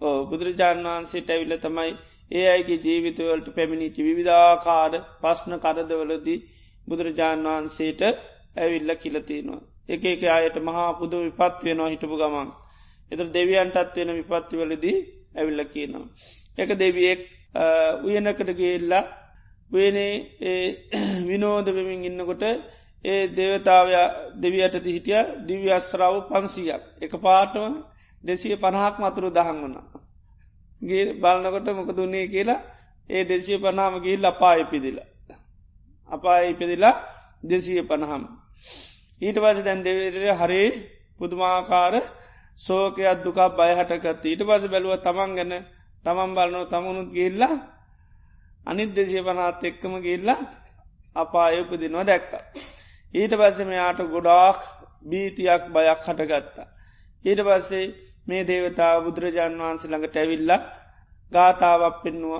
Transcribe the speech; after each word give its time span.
ඕ 0.00 0.18
බුදුරජාණන් 0.26 0.86
වහන්සේට 0.86 1.28
ඇවිල්ල 1.30 1.56
තමයි 1.58 1.92
ඒ 2.30 2.46
අයිගේ 2.48 2.78
ජීවිතවලට 2.78 3.48
පැමිණිචි 3.54 4.00
විවිධාකාර 4.02 4.94
පස්්න 5.22 5.52
කරදවලදී 5.58 6.38
බුදුරජාණන් 6.86 7.48
වහන්සේට 7.48 8.00
ඇවිල්ල 8.56 8.90
කියලතිනවා. 8.96 9.60
එක 9.88 10.04
එක 10.06 10.22
අයට 10.30 10.56
මහා 10.60 10.90
පුද 10.94 11.12
විපත් 11.18 11.56
වෙනවා 11.64 11.88
හිටපු 11.88 12.16
ගමන්. 12.16 12.48
එත 13.12 13.20
දෙවියන්ටත් 13.32 13.96
වෙන 13.96 14.10
විපත්තිවලදී 14.18 14.96
ඇවිල්ල 15.34 15.62
කියනවා. 15.66 16.06
එක 16.58 16.70
දෙවියෙක් 16.76 17.20
උයනකට 18.04 18.50
ගේල්ලා 18.54 19.04
වනේ 19.70 20.14
විනෝදවමින් 21.28 22.04
ඉන්නකොට 22.04 22.42
ඒ 23.04 23.22
දේවතාවය 23.30 23.94
දෙවියට 24.36 24.86
හිටිය 24.86 25.20
දිව්‍ය 25.46 25.68
අස්්‍රාව 25.72 26.14
පන්සියක් 26.28 26.82
එක 27.00 27.12
පාටම 27.18 27.74
දෙසිය 28.24 28.56
පණහක් 28.56 28.96
මතුරු 28.98 29.28
දහන් 29.30 29.56
වුණා. 29.56 29.86
ගේ 30.82 31.04
බලන්නකොට 31.14 31.68
මොක 31.72 31.90
දුන්නේ 31.92 32.26
කියලා 32.26 32.60
ඒ 33.08 33.22
දෙසිය 33.24 33.58
පනාම 33.58 33.94
ගිල් 34.00 34.22
අපා 34.24 34.54
ඉපිදිල. 34.56 34.98
අපා 36.08 36.38
ඉපදිලා 36.42 36.96
දෙසිය 37.42 37.82
පණහම්. 37.82 38.22
ඊට 39.20 39.36
පස 39.36 39.58
දැන් 39.62 39.80
දෙවරය 39.82 40.30
හරි 40.34 40.62
පුදුමාකාර 41.20 41.94
සෝකයක් 42.60 43.18
දුකක් 43.24 43.40
බයහටකත් 43.52 44.24
ඊට 44.24 44.42
පස 44.42 44.64
බැලුව 44.66 44.94
තමන් 44.98 45.30
ගැන 45.34 45.52
තමන් 46.06 46.32
බලනො 46.34 46.60
තමුණුත් 46.66 47.10
ගිල්ලා 47.12 47.56
අනිත් 48.66 48.90
දෙශය 48.92 49.20
පනාත් 49.22 49.62
එක්කම 49.64 49.94
ගිල්ලා 50.00 50.40
අපා 51.16 51.48
යපදිනවා 51.52 52.04
දැක්ක. 52.04 52.32
ඊට 53.14 53.32
පස්සේ 53.32 53.66
මෙයාට 53.66 54.00
ගොඩාක් 54.06 54.60
බීතියක් 55.04 55.62
බයක් 55.74 56.00
හටගත්තා. 56.04 56.66
ඊට 57.24 57.40
පස්සේ 57.40 57.94
මේ 58.26 58.42
දේවතාව 58.44 58.96
බුදුරජාන් 59.04 59.58
වහන්සේ 59.60 59.90
ළඟට 59.90 60.16
ඇවිල්ලා 60.16 60.60
ගාථාවක් 61.32 61.96
පෙන්නුව 62.02 62.34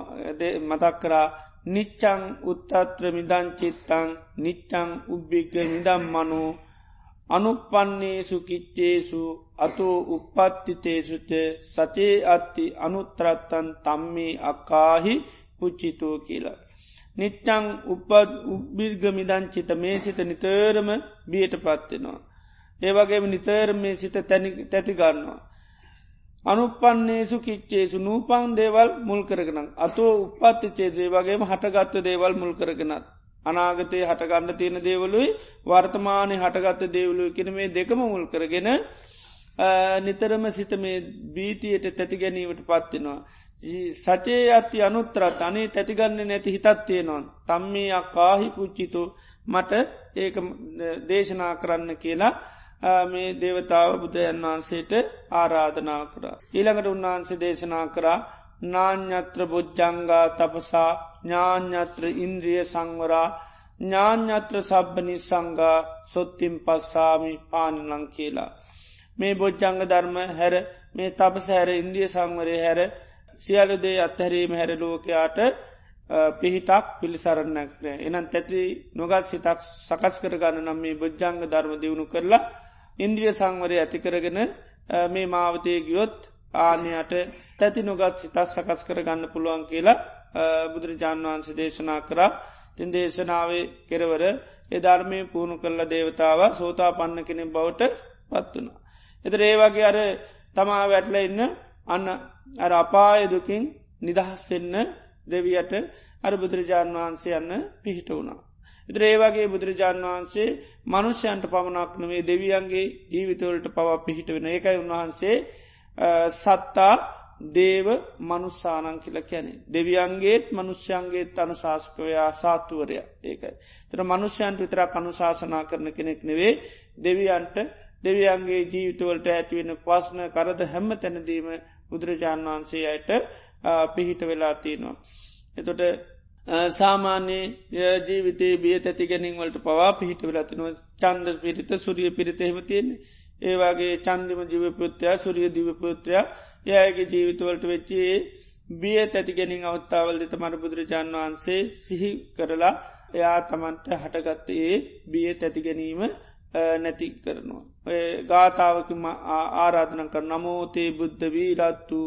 මතක් 0.63 0.95
කරා 1.01 1.27
නිච්චං 1.67 2.21
උත්තත්‍ර 2.43 3.03
මිදංචිත්තං 3.11 4.07
නිච්චං 4.37 4.89
උබ්බිග 5.07 5.53
මිදම් 5.65 6.03
මනු 6.13 6.41
අනුපන්නේසු 7.29 8.37
කිච්චේසු 8.41 9.21
අතු 9.57 9.87
උපත්තිතේසුච 10.09 11.31
සචේ 11.63 12.15
අත්ති 12.25 12.65
අනුත්‍රත්තන් 12.77 13.67
තම්මේ 13.83 14.39
අකාහි 14.43 15.15
පුච්චිතෝ 15.59 16.15
කියලා. 16.19 16.57
නිච්චං 17.17 17.65
උපත් 17.85 18.11
උබ්බිර්ග 18.47 19.03
මිදංචිත 19.11 19.69
මේ 19.75 19.97
සිත 19.99 20.19
නිතරම 20.21 20.89
බියට 21.29 21.53
පත්වෙනවා. 21.57 22.19
ඒවගේම 22.79 23.25
නිතරම 23.25 23.77
මේ 23.77 23.95
සිත 23.95 24.15
තැතිගන්නවා. 24.71 25.39
අනුපන්නේසු 26.45 27.37
කිච්චේසු 27.39 27.97
නූපං 27.99 28.55
දේවල් 28.55 28.89
මුල් 29.01 29.21
කරගෙනම් 29.25 29.67
අතෝ 29.77 30.11
උපත්ති 30.23 30.67
චේදේ 30.69 31.09
වගේම 31.09 31.41
හටගත්ත 31.41 32.03
දේවල් 32.03 32.33
මුල් 32.33 32.53
කරගෙනත්. 32.53 33.05
අනාගතයේ 33.47 34.05
හටගන්න 34.05 34.55
තියෙන 34.55 34.77
දේවලුයි 34.81 35.27
වර්තමානය 35.65 36.35
හටගත්ත 36.35 36.91
දේවලු 36.91 37.33
කෙන 37.33 37.49
මේ 37.51 37.67
දෙකම 37.71 37.99
මුල් 38.03 38.25
කරගෙන 38.27 38.69
නිතරම 40.01 40.45
සිත 40.51 40.71
මේ 40.77 40.97
බීතියට 41.29 41.85
තැති 41.91 42.17
ගැනීමට 42.17 42.61
පත්වෙනවා. 42.63 43.19
සචේ 43.95 44.51
අත්ති 44.51 44.81
අනුත්තරත් 44.81 45.41
අනේ 45.41 45.67
තැතිගන්න 45.69 46.19
නැති 46.23 46.51
හිතත් 46.51 46.67
තියෙනවා. 46.81 47.21
තම්මේ 47.45 47.91
අක්කාහි 47.93 48.47
පුච්චිතු 48.51 49.03
මට 49.47 49.71
ඒක 50.15 50.35
දේශනා 51.07 51.53
කරන්න 51.55 51.97
කියලා 51.97 52.33
මේ 53.05 53.29
දේවතාව 53.35 53.91
බුදුයන් 53.99 54.41
වහන්සේට 54.43 54.91
ආරාධනා 55.31 56.03
කරා. 56.07 56.35
ඊළඟට 56.53 56.87
උන්වහන්සේ 56.87 57.39
දේශනා 57.39 57.87
කරා 57.89 58.19
නාඥත්‍ර 58.65 59.41
බොජ්ජංගා 59.47 60.25
තපසා 60.31 60.91
ඥාඥත්‍ර 61.19 62.03
ඉන්ද්‍රිය 62.17 62.63
සංවරා 62.65 63.27
ඥාඥත්‍ර 63.79 64.55
සබ්බනි 64.63 65.15
සංගා 65.21 65.77
සොත්තිම් 66.07 66.55
පස්සාමි 66.59 67.33
පානලං 67.47 68.05
කියලා. 68.09 68.51
මේ 69.17 69.33
බොජ්ජංග 69.35 69.79
ධර්ම 69.83 70.17
හැර 70.33 70.53
මේ 70.95 71.09
තපස 71.11 71.47
හැර 71.49 71.69
ඉන්දිය 71.73 72.07
සංවරය 72.07 72.55
හැර 72.59 72.79
සියලුදේ 73.43 73.97
අත්හැරීම 73.99 74.53
හැර 74.53 74.71
ලෝකයාට 74.75 75.37
පිහිටක් 76.37 76.85
පිළිසරන්නක් 76.99 77.71
නෑ 77.79 77.97
එනන් 78.07 78.27
තැති 78.27 78.61
නොගත් 78.95 79.25
සිතක් 79.25 79.59
සකස් 79.81 80.15
කරගන්න 80.21 80.63
නම් 80.63 80.79
මේ 80.79 80.95
බොජ්ජංග 80.95 81.39
ධර්ම 81.43 81.73
දියුණු 81.77 82.05
කරලා 82.07 82.43
ඉන්ද්‍රිය 82.99 83.33
සංවරය 83.33 83.77
ඇතිකරගෙන 83.77 84.39
මේ 85.09 85.27
මාවතය 85.27 85.73
ගියොත් 85.81 86.17
ආනයට 86.59 87.11
තැති 87.59 87.81
නොගත් 87.83 88.15
සිතක් 88.17 88.37
සකස් 88.47 88.81
කරගන්න 88.83 89.23
පුළුවන් 89.27 89.63
කියලා 89.65 89.97
බුදුරජාණන් 90.71 91.25
වහන්සේ 91.25 91.55
දේශනා 91.55 92.01
කරා 92.01 92.31
තින් 92.75 92.89
දේශනාවේ 92.91 93.63
කෙරවර 93.85 94.23
එධර්මය 94.71 95.19
පුුණු 95.25 95.55
කල්ල 95.57 95.81
දේවතාව 95.87 96.41
සෝතා 96.53 96.91
පන්න 96.93 97.19
කෙනෙ 97.23 97.43
බවට 97.47 97.81
පත් 98.29 98.53
වනා. 98.55 98.77
එතර 99.25 99.41
ඒ 99.41 99.55
වගේ 99.57 99.85
අර 99.85 99.97
තමා 100.55 100.83
වැටල 100.85 101.15
ඉන්න 101.19 101.41
අන්න 101.87 102.05
අර 102.57 102.71
අපායදුකින් 102.75 103.63
නිදහස් 104.01 104.41
වෙන්න 104.49 104.75
දෙවියට 105.27 105.73
අර 106.23 106.33
බුදුරජාණන් 106.35 106.97
වහන්සේ 106.97 107.37
යන්න 107.37 107.51
පිහිට 107.79 108.09
වුණා. 108.09 108.39
ඉතර 108.89 109.01
ඒවාගේ 109.03 109.47
බුදුරජාණන් 109.47 110.05
වහන්සේ 110.05 110.49
මනුෂ්‍යයන්ට 110.85 111.45
පමණක් 111.45 111.91
නවේ 111.97 112.23
දෙවියන්ගේ 112.23 112.93
ජීවිතවලට 113.07 113.67
පවා 113.69 113.97
පිහිට 113.99 114.29
වෙන 114.29 114.47
ඒකයි 114.47 114.77
උන්වහන්සේ 114.77 115.35
සත්තා 116.33 116.95
දේව 117.39 117.87
මනුස්සානං 118.19 118.99
කියල 118.99 119.17
කැනෙ. 119.23 119.53
දෙවියන්ගේත් 119.67 120.51
මනුෂ්‍යයන්ගේත් 120.51 121.37
අනු 121.37 121.55
ශාස්කවයා 121.55 122.31
සාත්තුවරය 122.33 122.97
ඒකයි. 123.23 123.53
තර 123.91 123.99
මනුෂ්‍යයන්ට 124.03 124.59
විතරක් 124.59 124.95
අනුශාසනා 124.95 125.63
කරන 125.65 125.87
කෙනෙක් 125.93 126.23
නෙවේ 126.23 126.53
දෙවියන්ට 126.99 127.57
දෙවියන්ගේ 128.03 128.61
ජීවිතවලට 128.65 129.27
ඇතිවෙන 129.29 129.71
පස්න 129.79 130.19
කරද 130.29 130.61
හැම්ම 130.65 130.89
තැනදීම 130.97 131.47
බුදුරජාණන් 131.89 132.47
වහන්සේ 132.47 132.85
අයට 132.87 133.09
පිහිට 133.95 134.21
වෙලා 134.23 134.53
තියෙනවා. 134.55 134.95
එතොට 135.57 135.81
සාමාන්‍යයේ 136.71 137.93
ජීවිතේ 138.01 138.53
බිය 138.57 138.79
තැති 138.79 139.07
ගැනින්වලට 139.07 139.57
පවා 139.59 139.91
පිහිට 139.93 140.21
වෙලතිනවා 140.23 140.73
චන්ද 140.97 141.27
පිරිත 141.37 141.71
සුරිය 141.77 142.11
පිරිත 142.11 142.39
හෙමතියෙන 142.41 142.87
ඒවාගේ 143.41 143.93
චන්දිම 143.99 144.41
ජීවපෘත්‍රයා 144.45 145.17
සුරිය 145.19 145.49
දිවපෘත්‍රයා 145.51 146.25
යගේ 146.65 147.07
ජීවිතවලට 147.07 147.63
වෙච්චේ 147.65 148.13
බිය 148.69 148.99
තැති 149.07 149.33
ගැනින් 149.33 149.65
අවත්තාවල් 149.65 150.17
දෙත 150.17 150.33
මර 150.35 150.55
බුදුරජාණන් 150.57 151.15
වහන්සේ 151.15 151.61
සිහි 151.79 152.11
කරලා 152.35 152.73
එයා 153.13 153.39
තමන්ට 153.43 153.85
හටගත්ත 153.95 154.47
ඒ 154.59 154.75
බිය 155.07 155.27
තැති 155.35 155.61
ගැනීම 155.61 156.01
නැති 156.77 157.07
කරනවා. 157.17 157.63
ගාථාවකම 158.25 159.03
ආරාධන 159.57 160.09
කර 160.09 160.23
නමෝතේ 160.25 160.89
බුද්ධ 160.93 161.23
වීරත්තු 161.29 161.99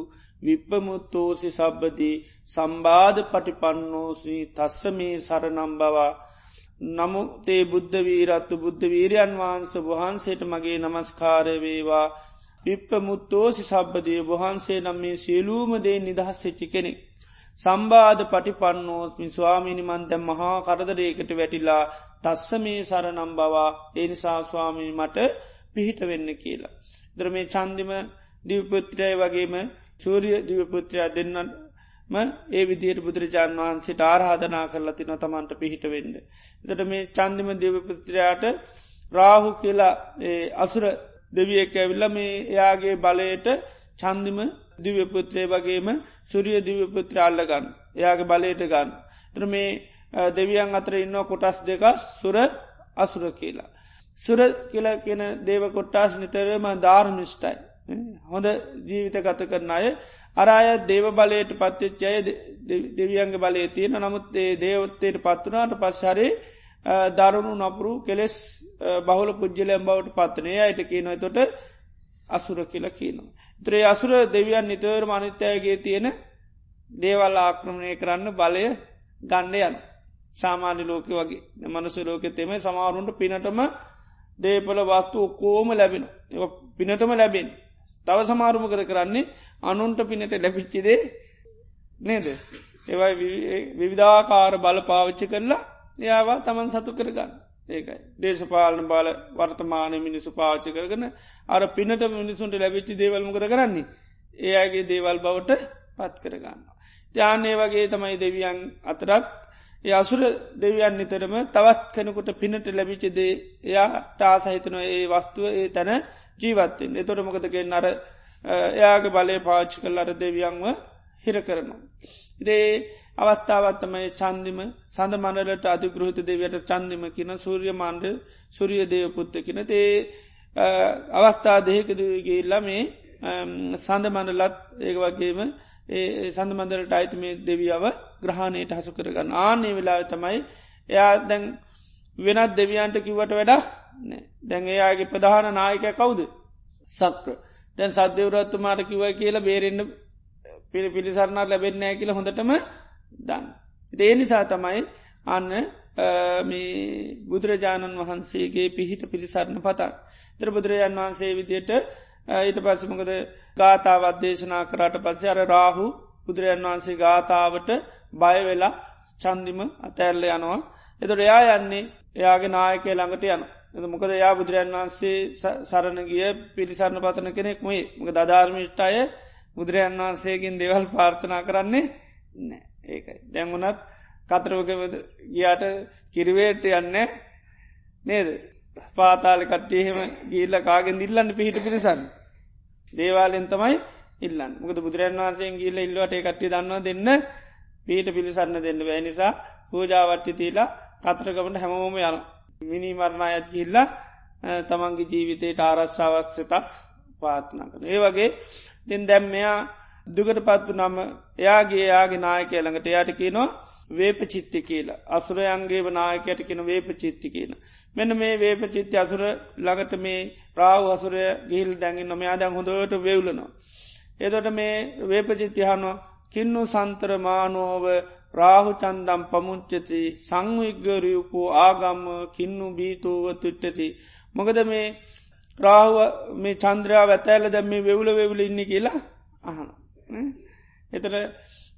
විප්පමුත්තෝසි 0.42 1.50
සබ්බදී 1.50 2.16
සම්බාධ 2.52 3.20
පටිපන්නෝසී 3.26 4.42
තස්ස 4.50 4.82
මේ 4.92 5.16
සරනම් 5.20 5.72
බවා 5.78 6.10
නමුතේ 6.80 7.62
බුද්ධ 7.66 7.96
වීරත්තු 8.02 8.56
බුද්ධ 8.56 8.84
වීරයන් 8.86 9.32
වහන්ස 9.36 9.72
වහන්සේට 9.86 10.42
මගේ 10.44 10.78
නමස්කාරවේවා 10.78 12.06
විප්පමුත්තෝසි 12.64 13.62
සබ්බදේ 13.64 14.20
වහන්සේ 14.24 14.80
නම් 14.80 14.98
මේ 14.98 15.16
සියලූමදේ 15.16 15.98
නිදහස් 16.00 16.38
වෙච්චි 16.44 16.66
කෙනෙක්. 16.68 16.98
සම්බාධ 17.60 18.22
පටිපන්නෝස්මි 18.26 19.26
ස්වාමිනි 19.28 19.82
මන්ද 19.82 20.12
මහා 20.20 20.56
කරදරේකට 20.62 21.30
වැටිලා 21.34 21.84
තස්ස 22.22 22.48
මේ 22.58 22.80
සරනම් 22.84 23.32
බවා 23.34 23.70
එනිසා 23.96 24.38
ස්වාමී 24.44 24.92
මට 24.92 25.18
පිහිට 25.74 26.00
වෙන්න 26.02 26.28
කියලා. 26.36 26.74
දර 27.16 27.28
මේ 27.28 27.46
චන්දිම 27.46 27.90
දිවපුත්‍රය 28.44 29.10
වගේම 29.16 29.54
සූරිය 30.00 30.38
දිවපුත්‍රයා 30.42 31.14
දෙන්නම 32.10 32.32
ඒ 32.50 32.64
විදියට 32.64 33.00
බුදුරජාණන් 33.00 33.58
වහන්සේට 33.58 34.00
ආරාධනා 34.02 34.66
කරලා 34.68 34.94
තින 34.94 35.10
තමන්ට 35.14 35.52
පිහිට 35.56 35.84
වෙන්න. 35.84 36.14
එතට 36.64 36.82
මේ 36.84 37.08
චන්දිම 37.08 37.50
දිවපුත්‍රයාට 37.56 38.44
රාහු 39.12 39.50
කියලා 39.54 39.92
අසුර 40.56 40.84
දෙවියෙක් 41.32 41.74
ඇවිල්ල 41.74 42.04
මේ 42.08 42.32
එයාගේ 42.46 42.96
බලයට 42.98 43.46
චන්දිම 43.98 44.38
දිවපුත්‍රය 44.80 45.44
වගේම 45.46 45.88
සුරිය 46.26 46.58
දිවපුත්‍ර 46.62 47.16
අල්ලගන්න 47.20 47.66
එයාගේ 47.96 48.30
බලයට 48.30 48.62
ගන්න. 48.64 48.90
තර 49.34 49.44
මේ 49.46 49.68
දෙවියන් 50.32 50.74
අතර 50.74 50.94
ඉන්න 50.96 51.16
කොටස් 51.24 51.56
දෙකස් 51.62 52.00
සුර 52.20 52.36
අසුර 52.96 53.24
කියලා. 53.32 53.70
සුර 54.20 54.38
කියල 54.70 54.86
කියන 55.00 55.22
දේව 55.42 55.62
කොට්ටාස් 55.70 56.12
නිතරම 56.16 56.64
ධාර්මිෂ්ටයි. 56.78 57.56
හොඳ 58.24 58.46
ජීවිත 58.86 59.16
ගත 59.18 59.40
කරන 59.46 59.70
අය 59.72 59.86
අරාය 60.36 60.68
දේව 60.84 61.06
බලයට 61.12 61.52
පත්තිච්චය 61.54 62.14
දෙවියන්ග 62.96 63.34
බලය 63.38 63.66
තියෙන 63.70 63.98
නමුත් 63.98 64.36
ඒ 64.36 64.56
දේවත්තයට 64.58 65.16
පත්වනාට 65.20 65.72
පශ්හරේ 65.76 66.30
දරුණු 67.12 67.52
නපුරු 67.56 67.92
කෙලෙස් 68.02 68.34
බහුල 69.02 69.30
පුද්ජලයම් 69.34 69.82
බවට 69.82 70.14
පත්වනය 70.14 70.54
අයට 70.58 70.80
කියනො 70.84 71.16
තොට 71.16 71.38
අසුර 72.28 72.58
කියලා 72.64 72.90
කියනවා. 72.92 73.32
ත්‍රේ 73.62 73.84
අසුර 73.84 74.10
දෙවියන් 74.28 74.66
නිතවර 74.66 75.04
මනිත්‍යයගේ 75.06 75.76
තියෙන 75.78 76.06
දේවල් 76.90 77.36
ආක්‍රමණය 77.38 77.96
කරන්න 77.96 78.28
බලය 78.32 78.64
ගණ්ඩ 79.20 79.54
යන. 79.62 79.76
සාමාන්‍ය 80.32 80.84
ලෝක 80.84 81.06
වගේ. 81.08 81.42
මනස 81.64 81.96
ලෝක 82.00 82.22
තෙම 82.30 82.50
සමාරුන්ට 82.58 83.10
පිනටම 83.14 83.60
දේපල 84.38 84.78
වස්තු 84.82 85.16
ඔක්කෝම 85.20 85.68
ලැබෙන 85.72 86.04
පිනටම 86.76 87.12
ලැබෙන් 87.12 87.48
තව 88.06 88.18
සමාරුම 88.24 88.64
කර 88.66 88.82
කරන්නේ? 88.84 89.28
අනුන්ට 89.62 90.00
පිනට 90.04 90.32
ලැපිච්චිදේ 90.36 90.98
නේද? 92.00 92.26
ඒවයි 92.88 93.30
විවිධාකාර 93.74 94.54
බල 94.58 94.78
පාවිච්චි 94.82 95.26
කරලා 95.26 95.60
යාවා 96.00 96.38
තමන් 96.40 96.70
සතු 96.70 96.92
කරගන්න. 96.92 97.30
ඒකයි. 97.68 97.98
දේශපාලන 98.18 98.86
බාල 98.86 99.08
වර්තමානය 99.32 99.98
මිනිසු 100.00 100.30
පාච්චි 100.32 100.70
කරගන 100.70 101.04
අර 101.48 101.62
පිනට 101.70 102.02
මිනිසුන්ට 102.12 102.54
ලැබිච්චි 102.56 102.94
දේවල්මකද 102.96 103.46
කරන්නේ? 103.46 103.86
ඒයාගේ 104.38 104.84
දේවල් 104.84 105.18
බවට 105.18 105.60
පත් 105.96 106.14
කරගන්න. 106.22 106.60
ජානය 107.14 107.52
වගේ 107.56 107.86
තමයි 107.88 108.16
දෙවියන් 108.18 108.58
අතරත් 108.84 109.28
ඒ 109.84 109.92
අසුර 109.92 110.20
දෙවියන් 110.56 110.94
නිතරම 110.94 111.34
තවත් 111.48 111.84
කෙනකුට 111.94 112.30
පිනට 112.34 112.66
ලැබිචිදේ 112.70 113.32
එයා 113.64 113.90
ටාසහිතන 114.10 114.76
ඒ 114.86 115.04
වස්තුව 115.08 115.44
ඒ 115.52 115.68
තැන 115.70 115.90
ජීවත්තෙන් 116.40 116.96
එතොට 116.96 117.20
මොකදගේ 117.22 117.64
නර 117.64 117.86
එයාගේ 118.44 119.12
බලය 119.12 119.36
පාච්චි 119.40 119.76
කල් 119.80 119.98
අර 119.98 120.10
දෙවියන්ව 120.16 120.64
හිර 121.24 121.36
කරනවා. 121.40 121.80
ඉදේ 122.40 122.66
අවස්ථාවත්තමයි 123.18 124.08
චන්දිම 124.12 124.58
සඳ 124.88 125.14
මණලට 125.16 125.64
අධිගෘහත 125.66 126.18
දෙවයට 126.22 126.56
චන්දිම 126.66 127.02
කියන 127.10 127.32
සූරිය 127.38 127.74
මණ්ඩ 127.74 128.04
සුරිය 128.54 128.84
දේවපුත්ත 128.86 129.34
කියන. 129.38 129.60
තේ 129.66 129.90
අවස්ථා 131.14 131.58
දෙහකදගේල්ලා 131.62 132.62
මේ 132.62 132.82
සඳ 133.78 134.06
මණඩලත් 134.08 134.56
ඒක 134.80 134.96
වගේම 134.98 135.40
ඒ 135.90 136.30
සඳ 136.30 136.52
මන්දරට 136.54 136.92
අයිති 136.92 137.16
මේ 137.16 137.38
දෙවියාව 137.42 137.84
ග්‍රහණයට 138.22 138.72
හසු 138.72 138.92
කරගන්න. 138.92 139.28
ආනේ 139.38 139.74
වෙලා 139.74 140.00
තමයි 140.04 140.38
එයා 140.90 141.12
දැන් 141.24 141.44
වෙනත් 142.18 142.52
දෙවියන්ට 142.56 142.96
කිවට 143.00 143.32
වැඩ 143.32 143.52
දැන් 144.42 144.68
එයාගේ 144.68 145.06
ප්‍රධාන 145.06 145.48
නායක 145.54 145.86
කවුද 145.94 146.20
සක්‍ර 146.92 147.36
දැන් 147.78 147.92
සද්‍යවරත්තුමාට 147.92 148.80
කිවයි 148.84 149.12
කියලා 149.14 149.42
බේරෙන්න්න 149.42 149.90
පිළි 150.72 150.88
පිළිසරණක් 150.90 151.48
ලැබෙන්නෑ 151.48 151.94
කියල 151.96 152.10
හොඳටම 152.10 152.50
දන්න. 153.20 153.44
ඒ 153.92 154.14
නිසා 154.14 154.44
තමයි 154.46 154.80
අන්න 155.26 155.48
මේ 156.44 157.16
බුදුරජාණන් 157.24 157.98
වහන්සේගේ 158.00 158.68
පිහිට 158.70 159.02
පිළිසරණ 159.06 159.58
පතා. 159.60 159.90
තර 160.40 160.48
බුදුරජාන් 160.50 160.94
වහන්සේ 160.96 161.32
විදියට 161.34 161.70
ඊට 162.40 162.58
පස්සමකද 162.58 163.10
ගාථාවත් 163.56 164.16
දේශනා 164.18 164.64
කරට 164.64 164.96
පස්සේ 164.98 165.30
අර 165.30 165.40
රාහු 165.46 165.86
බුදුරජන් 166.26 166.64
වහන්සේ 166.64 166.96
ගාථාවට 166.96 167.70
බයවෙලා 168.14 168.72
චන්දිම 169.20 169.60
අතැල්ල 169.80 170.22
යනවා. 170.26 170.60
එතොට 171.02 171.20
එයා 171.20 171.56
යන්නේ 171.56 171.84
එයාගේ 172.16 172.50
නායකය 172.50 172.90
ළඟට 172.90 173.24
යන. 173.26 173.42
එ 173.74 173.86
මොකද 173.86 174.12
යා 174.14 174.34
බුදුරජන් 174.34 174.72
වහන්සේ 174.72 175.16
සරණ 175.64 175.98
ගිය 176.04 176.24
පිළිසරණ 176.54 176.98
පතන 176.98 177.28
කෙනෙක් 177.32 177.58
මොයි 177.60 177.80
මක 177.96 178.08
දධර්මිෂ්ටාය 178.10 178.96
බුදුරජන් 179.56 179.98
වහන්සේගෙන් 179.98 180.56
දෙවල් 180.56 180.84
පාර්ථනා 180.88 181.42
කරන්නේ 181.42 181.84
නෑ. 182.40 182.62
ඒකයි. 182.86 183.18
දැංගුණත් 183.28 183.78
කතරවක 184.28 184.70
ගියාට 185.28 185.62
කිරිවේට 186.12 186.64
යන්න 186.70 186.96
නේද? 188.04 188.28
පාතාල 188.96 189.40
කට්ටියහෙම 189.44 189.98
ගිල්ල 190.30 190.54
කාගෙන් 190.62 190.96
දිල්ලන්න 190.98 191.30
පිහිට 191.34 191.58
පිරිසන්න? 191.58 192.02
දේවාලෙන් 192.92 193.46
තමයි 193.48 193.76
ඉල්ලන්න. 194.20 194.52
මුකද 194.60 194.78
බුදුරන් 194.78 195.16
වන්සේ 195.18 195.50
ගිල්ල 195.56 195.78
ඉල්ලවට 195.78 196.18
කට්ටි 196.18 196.46
දන්නවා 196.48 196.82
දෙන්න 196.82 197.08
පීට 197.86 198.08
පිළිසන්න 198.08 198.58
දෙන්න 198.58 198.80
බෑ 198.80 199.00
නිසා 199.00 199.32
පූජාවට්ටි 199.70 200.32
තිීලා 200.34 200.68
කතරකමට 201.04 201.60
හැමෝම 201.60 201.96
යන 202.00 202.18
මිනි 202.60 202.90
මරණා 202.92 203.30
ඇත් 203.30 203.48
ගිල්ලා 203.50 203.86
තමන්ගේ 204.68 205.10
ජීවිතයට 205.10 205.60
ආරශ්ාවක්ෂතක් 205.60 206.66
පාත්නා 207.20 207.66
කන 207.68 207.84
ඒ 207.86 208.00
වගේ 208.00 208.30
තින් 208.88 209.02
දැම්මයා 209.06 209.56
දුකට 210.06 210.40
පත්තු 210.42 210.72
නම 210.74 210.96
එයාගේ 211.38 211.84
යාගේ 211.86 212.20
නායකය 212.20 212.56
ළඟට 212.58 212.88
යාට 212.88 213.12
කියනවා 213.14 213.48
වේප 213.90 214.20
චිත්ති 214.26 214.62
කියලා 214.62 214.98
අසුරයන්ගේ 215.08 215.82
නායකයට 215.90 216.40
කියන 216.42 216.60
වේප 216.64 216.88
චිත්ති 216.96 217.28
කියන. 217.28 217.52
මෙන්න 217.96 218.16
මේ 218.16 218.34
වේප 218.36 218.62
චිත්ති 218.68 218.96
අසුර 218.96 219.22
ළඟට 219.58 219.92
මේ 219.98 220.20
රාව 220.56 220.84
අසුරය 220.90 221.24
ගිහිල් 221.48 221.70
දැඟින් 221.76 222.08
නොම 222.08 222.22
යාදැන් 222.22 222.52
හොඳට 222.52 222.94
වෙවුලනවා. 223.00 223.50
එදොට 224.20 224.48
මේ 224.50 224.74
වේප 225.04 225.28
චිත්තිහනවා 225.34 225.96
කින්නු 226.30 226.62
සන්තරමානෝව 226.66 227.84
රාහු 228.34 228.70
චන්දම් 228.72 229.22
පමුංචති 229.30 230.00
සංවිග්ගරයුපු 230.20 231.40
ආගම්ම 231.58 232.04
කින්නු 232.34 232.66
බීතෝව 232.74 233.24
තුට්ටති. 233.34 233.88
මොකද 234.34 234.58
මේ 234.64 234.86
රාහුව 235.60 235.96
මේ 236.36 236.54
චන්ද්‍රයා 236.54 237.06
ඇතෑල 237.06 237.44
දැම්ම 237.48 237.72
වෙවුල 237.84 238.08
වෙවුල 238.12 238.40
ඉන්න 238.40 238.60
කියලා 238.64 239.00
අහන. 239.44 239.68
එතට 240.92 241.14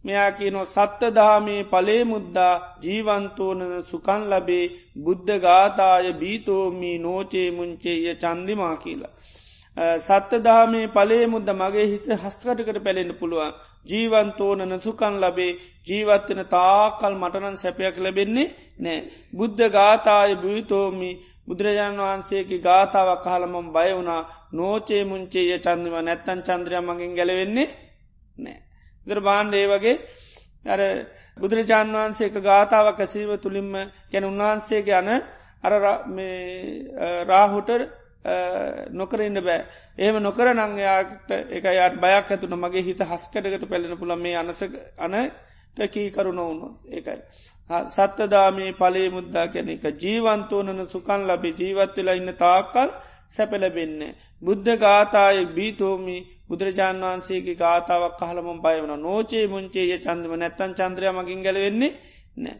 මෙයා 0.04 0.30
කියනො 0.30 0.60
සත්ත 0.66 1.00
දාමේ 1.10 1.62
පලේ 1.64 2.02
මුද්දා 2.04 2.54
ජීවන්තෝනන 2.82 3.62
සුකන් 3.82 4.22
ලබේ 4.30 4.64
බුද්ධ 4.96 5.32
ගාතාය 5.38 6.06
බීතෝමී 6.14 6.96
නෝචේ 6.98 7.48
මුංචේය 7.50 8.02
චන්දිමා 8.14 8.76
කියලා. 8.76 9.14
සත්ත 9.76 10.40
දාමේ 10.40 10.86
පලේ 10.88 11.26
මුද්ද 11.26 11.48
මගේ 11.54 11.86
හිත 11.86 12.06
හස්කටකට 12.14 12.78
පැලෙන්න්න 12.80 13.14
පුළුවන් 13.14 13.52
ජීවන්තෝනන 13.84 14.74
සුකන් 14.78 15.14
ලබේ 15.18 15.58
ජීවත්වන 15.86 16.40
තාකල් 16.46 17.14
මටනන් 17.14 17.56
සැපයක් 17.56 17.96
ලැබෙන්නේ 17.98 18.52
නෑ. 18.78 18.98
බුද්ධ 19.32 19.62
ගාතාය 19.70 20.36
බීතෝමී 20.36 21.20
බුදුරජාණන් 21.46 22.00
වහන්සේගේ 22.00 22.60
ගාතාවක් 22.60 23.22
කාලමම් 23.22 23.68
බය 23.70 23.88
වුණා 23.90 24.22
නෝචේ 24.52 25.02
මුංචේය 25.04 25.58
චන්දිම 25.58 25.96
නැත්තන් 26.00 26.40
චන්ද්‍රය 26.42 26.76
මගින් 26.80 27.12
ගැලවෙන්නේ 27.12 27.68
නෑ. 28.36 28.58
දර 29.06 29.20
බාණ්ඩ 29.20 29.54
ඒ 29.54 29.66
වගේ 29.68 29.96
අර 30.66 30.80
බුදුරජාණන් 31.36 31.96
වහන්සේක 31.96 32.34
ගාථාවක් 32.40 32.98
ඇසීම 32.98 33.32
තුළින්ම 33.38 33.72
ගැන 34.12 34.24
උන්වහන්සේ 34.24 34.82
ගැන 34.82 35.08
අර 35.62 35.72
රාහුට 37.24 37.70
නොකරන්න 38.92 39.40
බෑ. 39.40 39.64
ඒම 39.98 40.16
නොකර 40.18 40.54
නංයාට 40.54 41.30
එක 41.30 41.64
යාට 41.64 41.96
බයක් 41.98 42.28
ඇතුන 42.28 42.54
මගේ 42.56 42.82
හිත 42.82 43.00
හස්කටකට 43.02 43.64
පැලෙන 43.66 43.98
පුළ 43.98 44.16
මේ 44.16 44.36
අනස 44.36 44.62
අන 44.98 45.14
කී 45.88 46.10
කරු 46.10 46.32
නොවුණු 46.32 46.68
ඒකයි. 46.88 47.18
සත්තදාමේ 47.88 48.72
පලේ 48.74 49.08
මුද්දා 49.10 49.46
කැන 49.48 49.68
එක. 49.68 49.84
ජීවන්තෝනන 49.96 50.86
සුකන් 50.86 51.26
ලබේ. 51.26 51.54
ජීවත්වෙලා 51.54 52.14
ඉන්න 52.14 52.34
තාකල් 52.36 52.88
සැපලබෙන්නේ. 53.28 54.14
බුද්ධ 54.42 54.70
ගාතාය 54.78 55.46
බීතෝමි 55.48 56.18
බුදුරජාන් 56.48 57.00
වහන්සේගේ 57.00 57.56
ගාතාවක් 57.56 58.18
කහලම 58.18 58.48
බයවන 58.60 58.92
නෝචේ 58.98 59.46
මුංචේ 59.46 59.98
චන්දම. 59.98 60.32
නැත්තන් 60.34 60.72
චන්ද්‍රය 60.74 61.12
මගින් 61.12 61.40
ගැලවෙන්නේ 61.40 61.92
නෑ. 62.36 62.56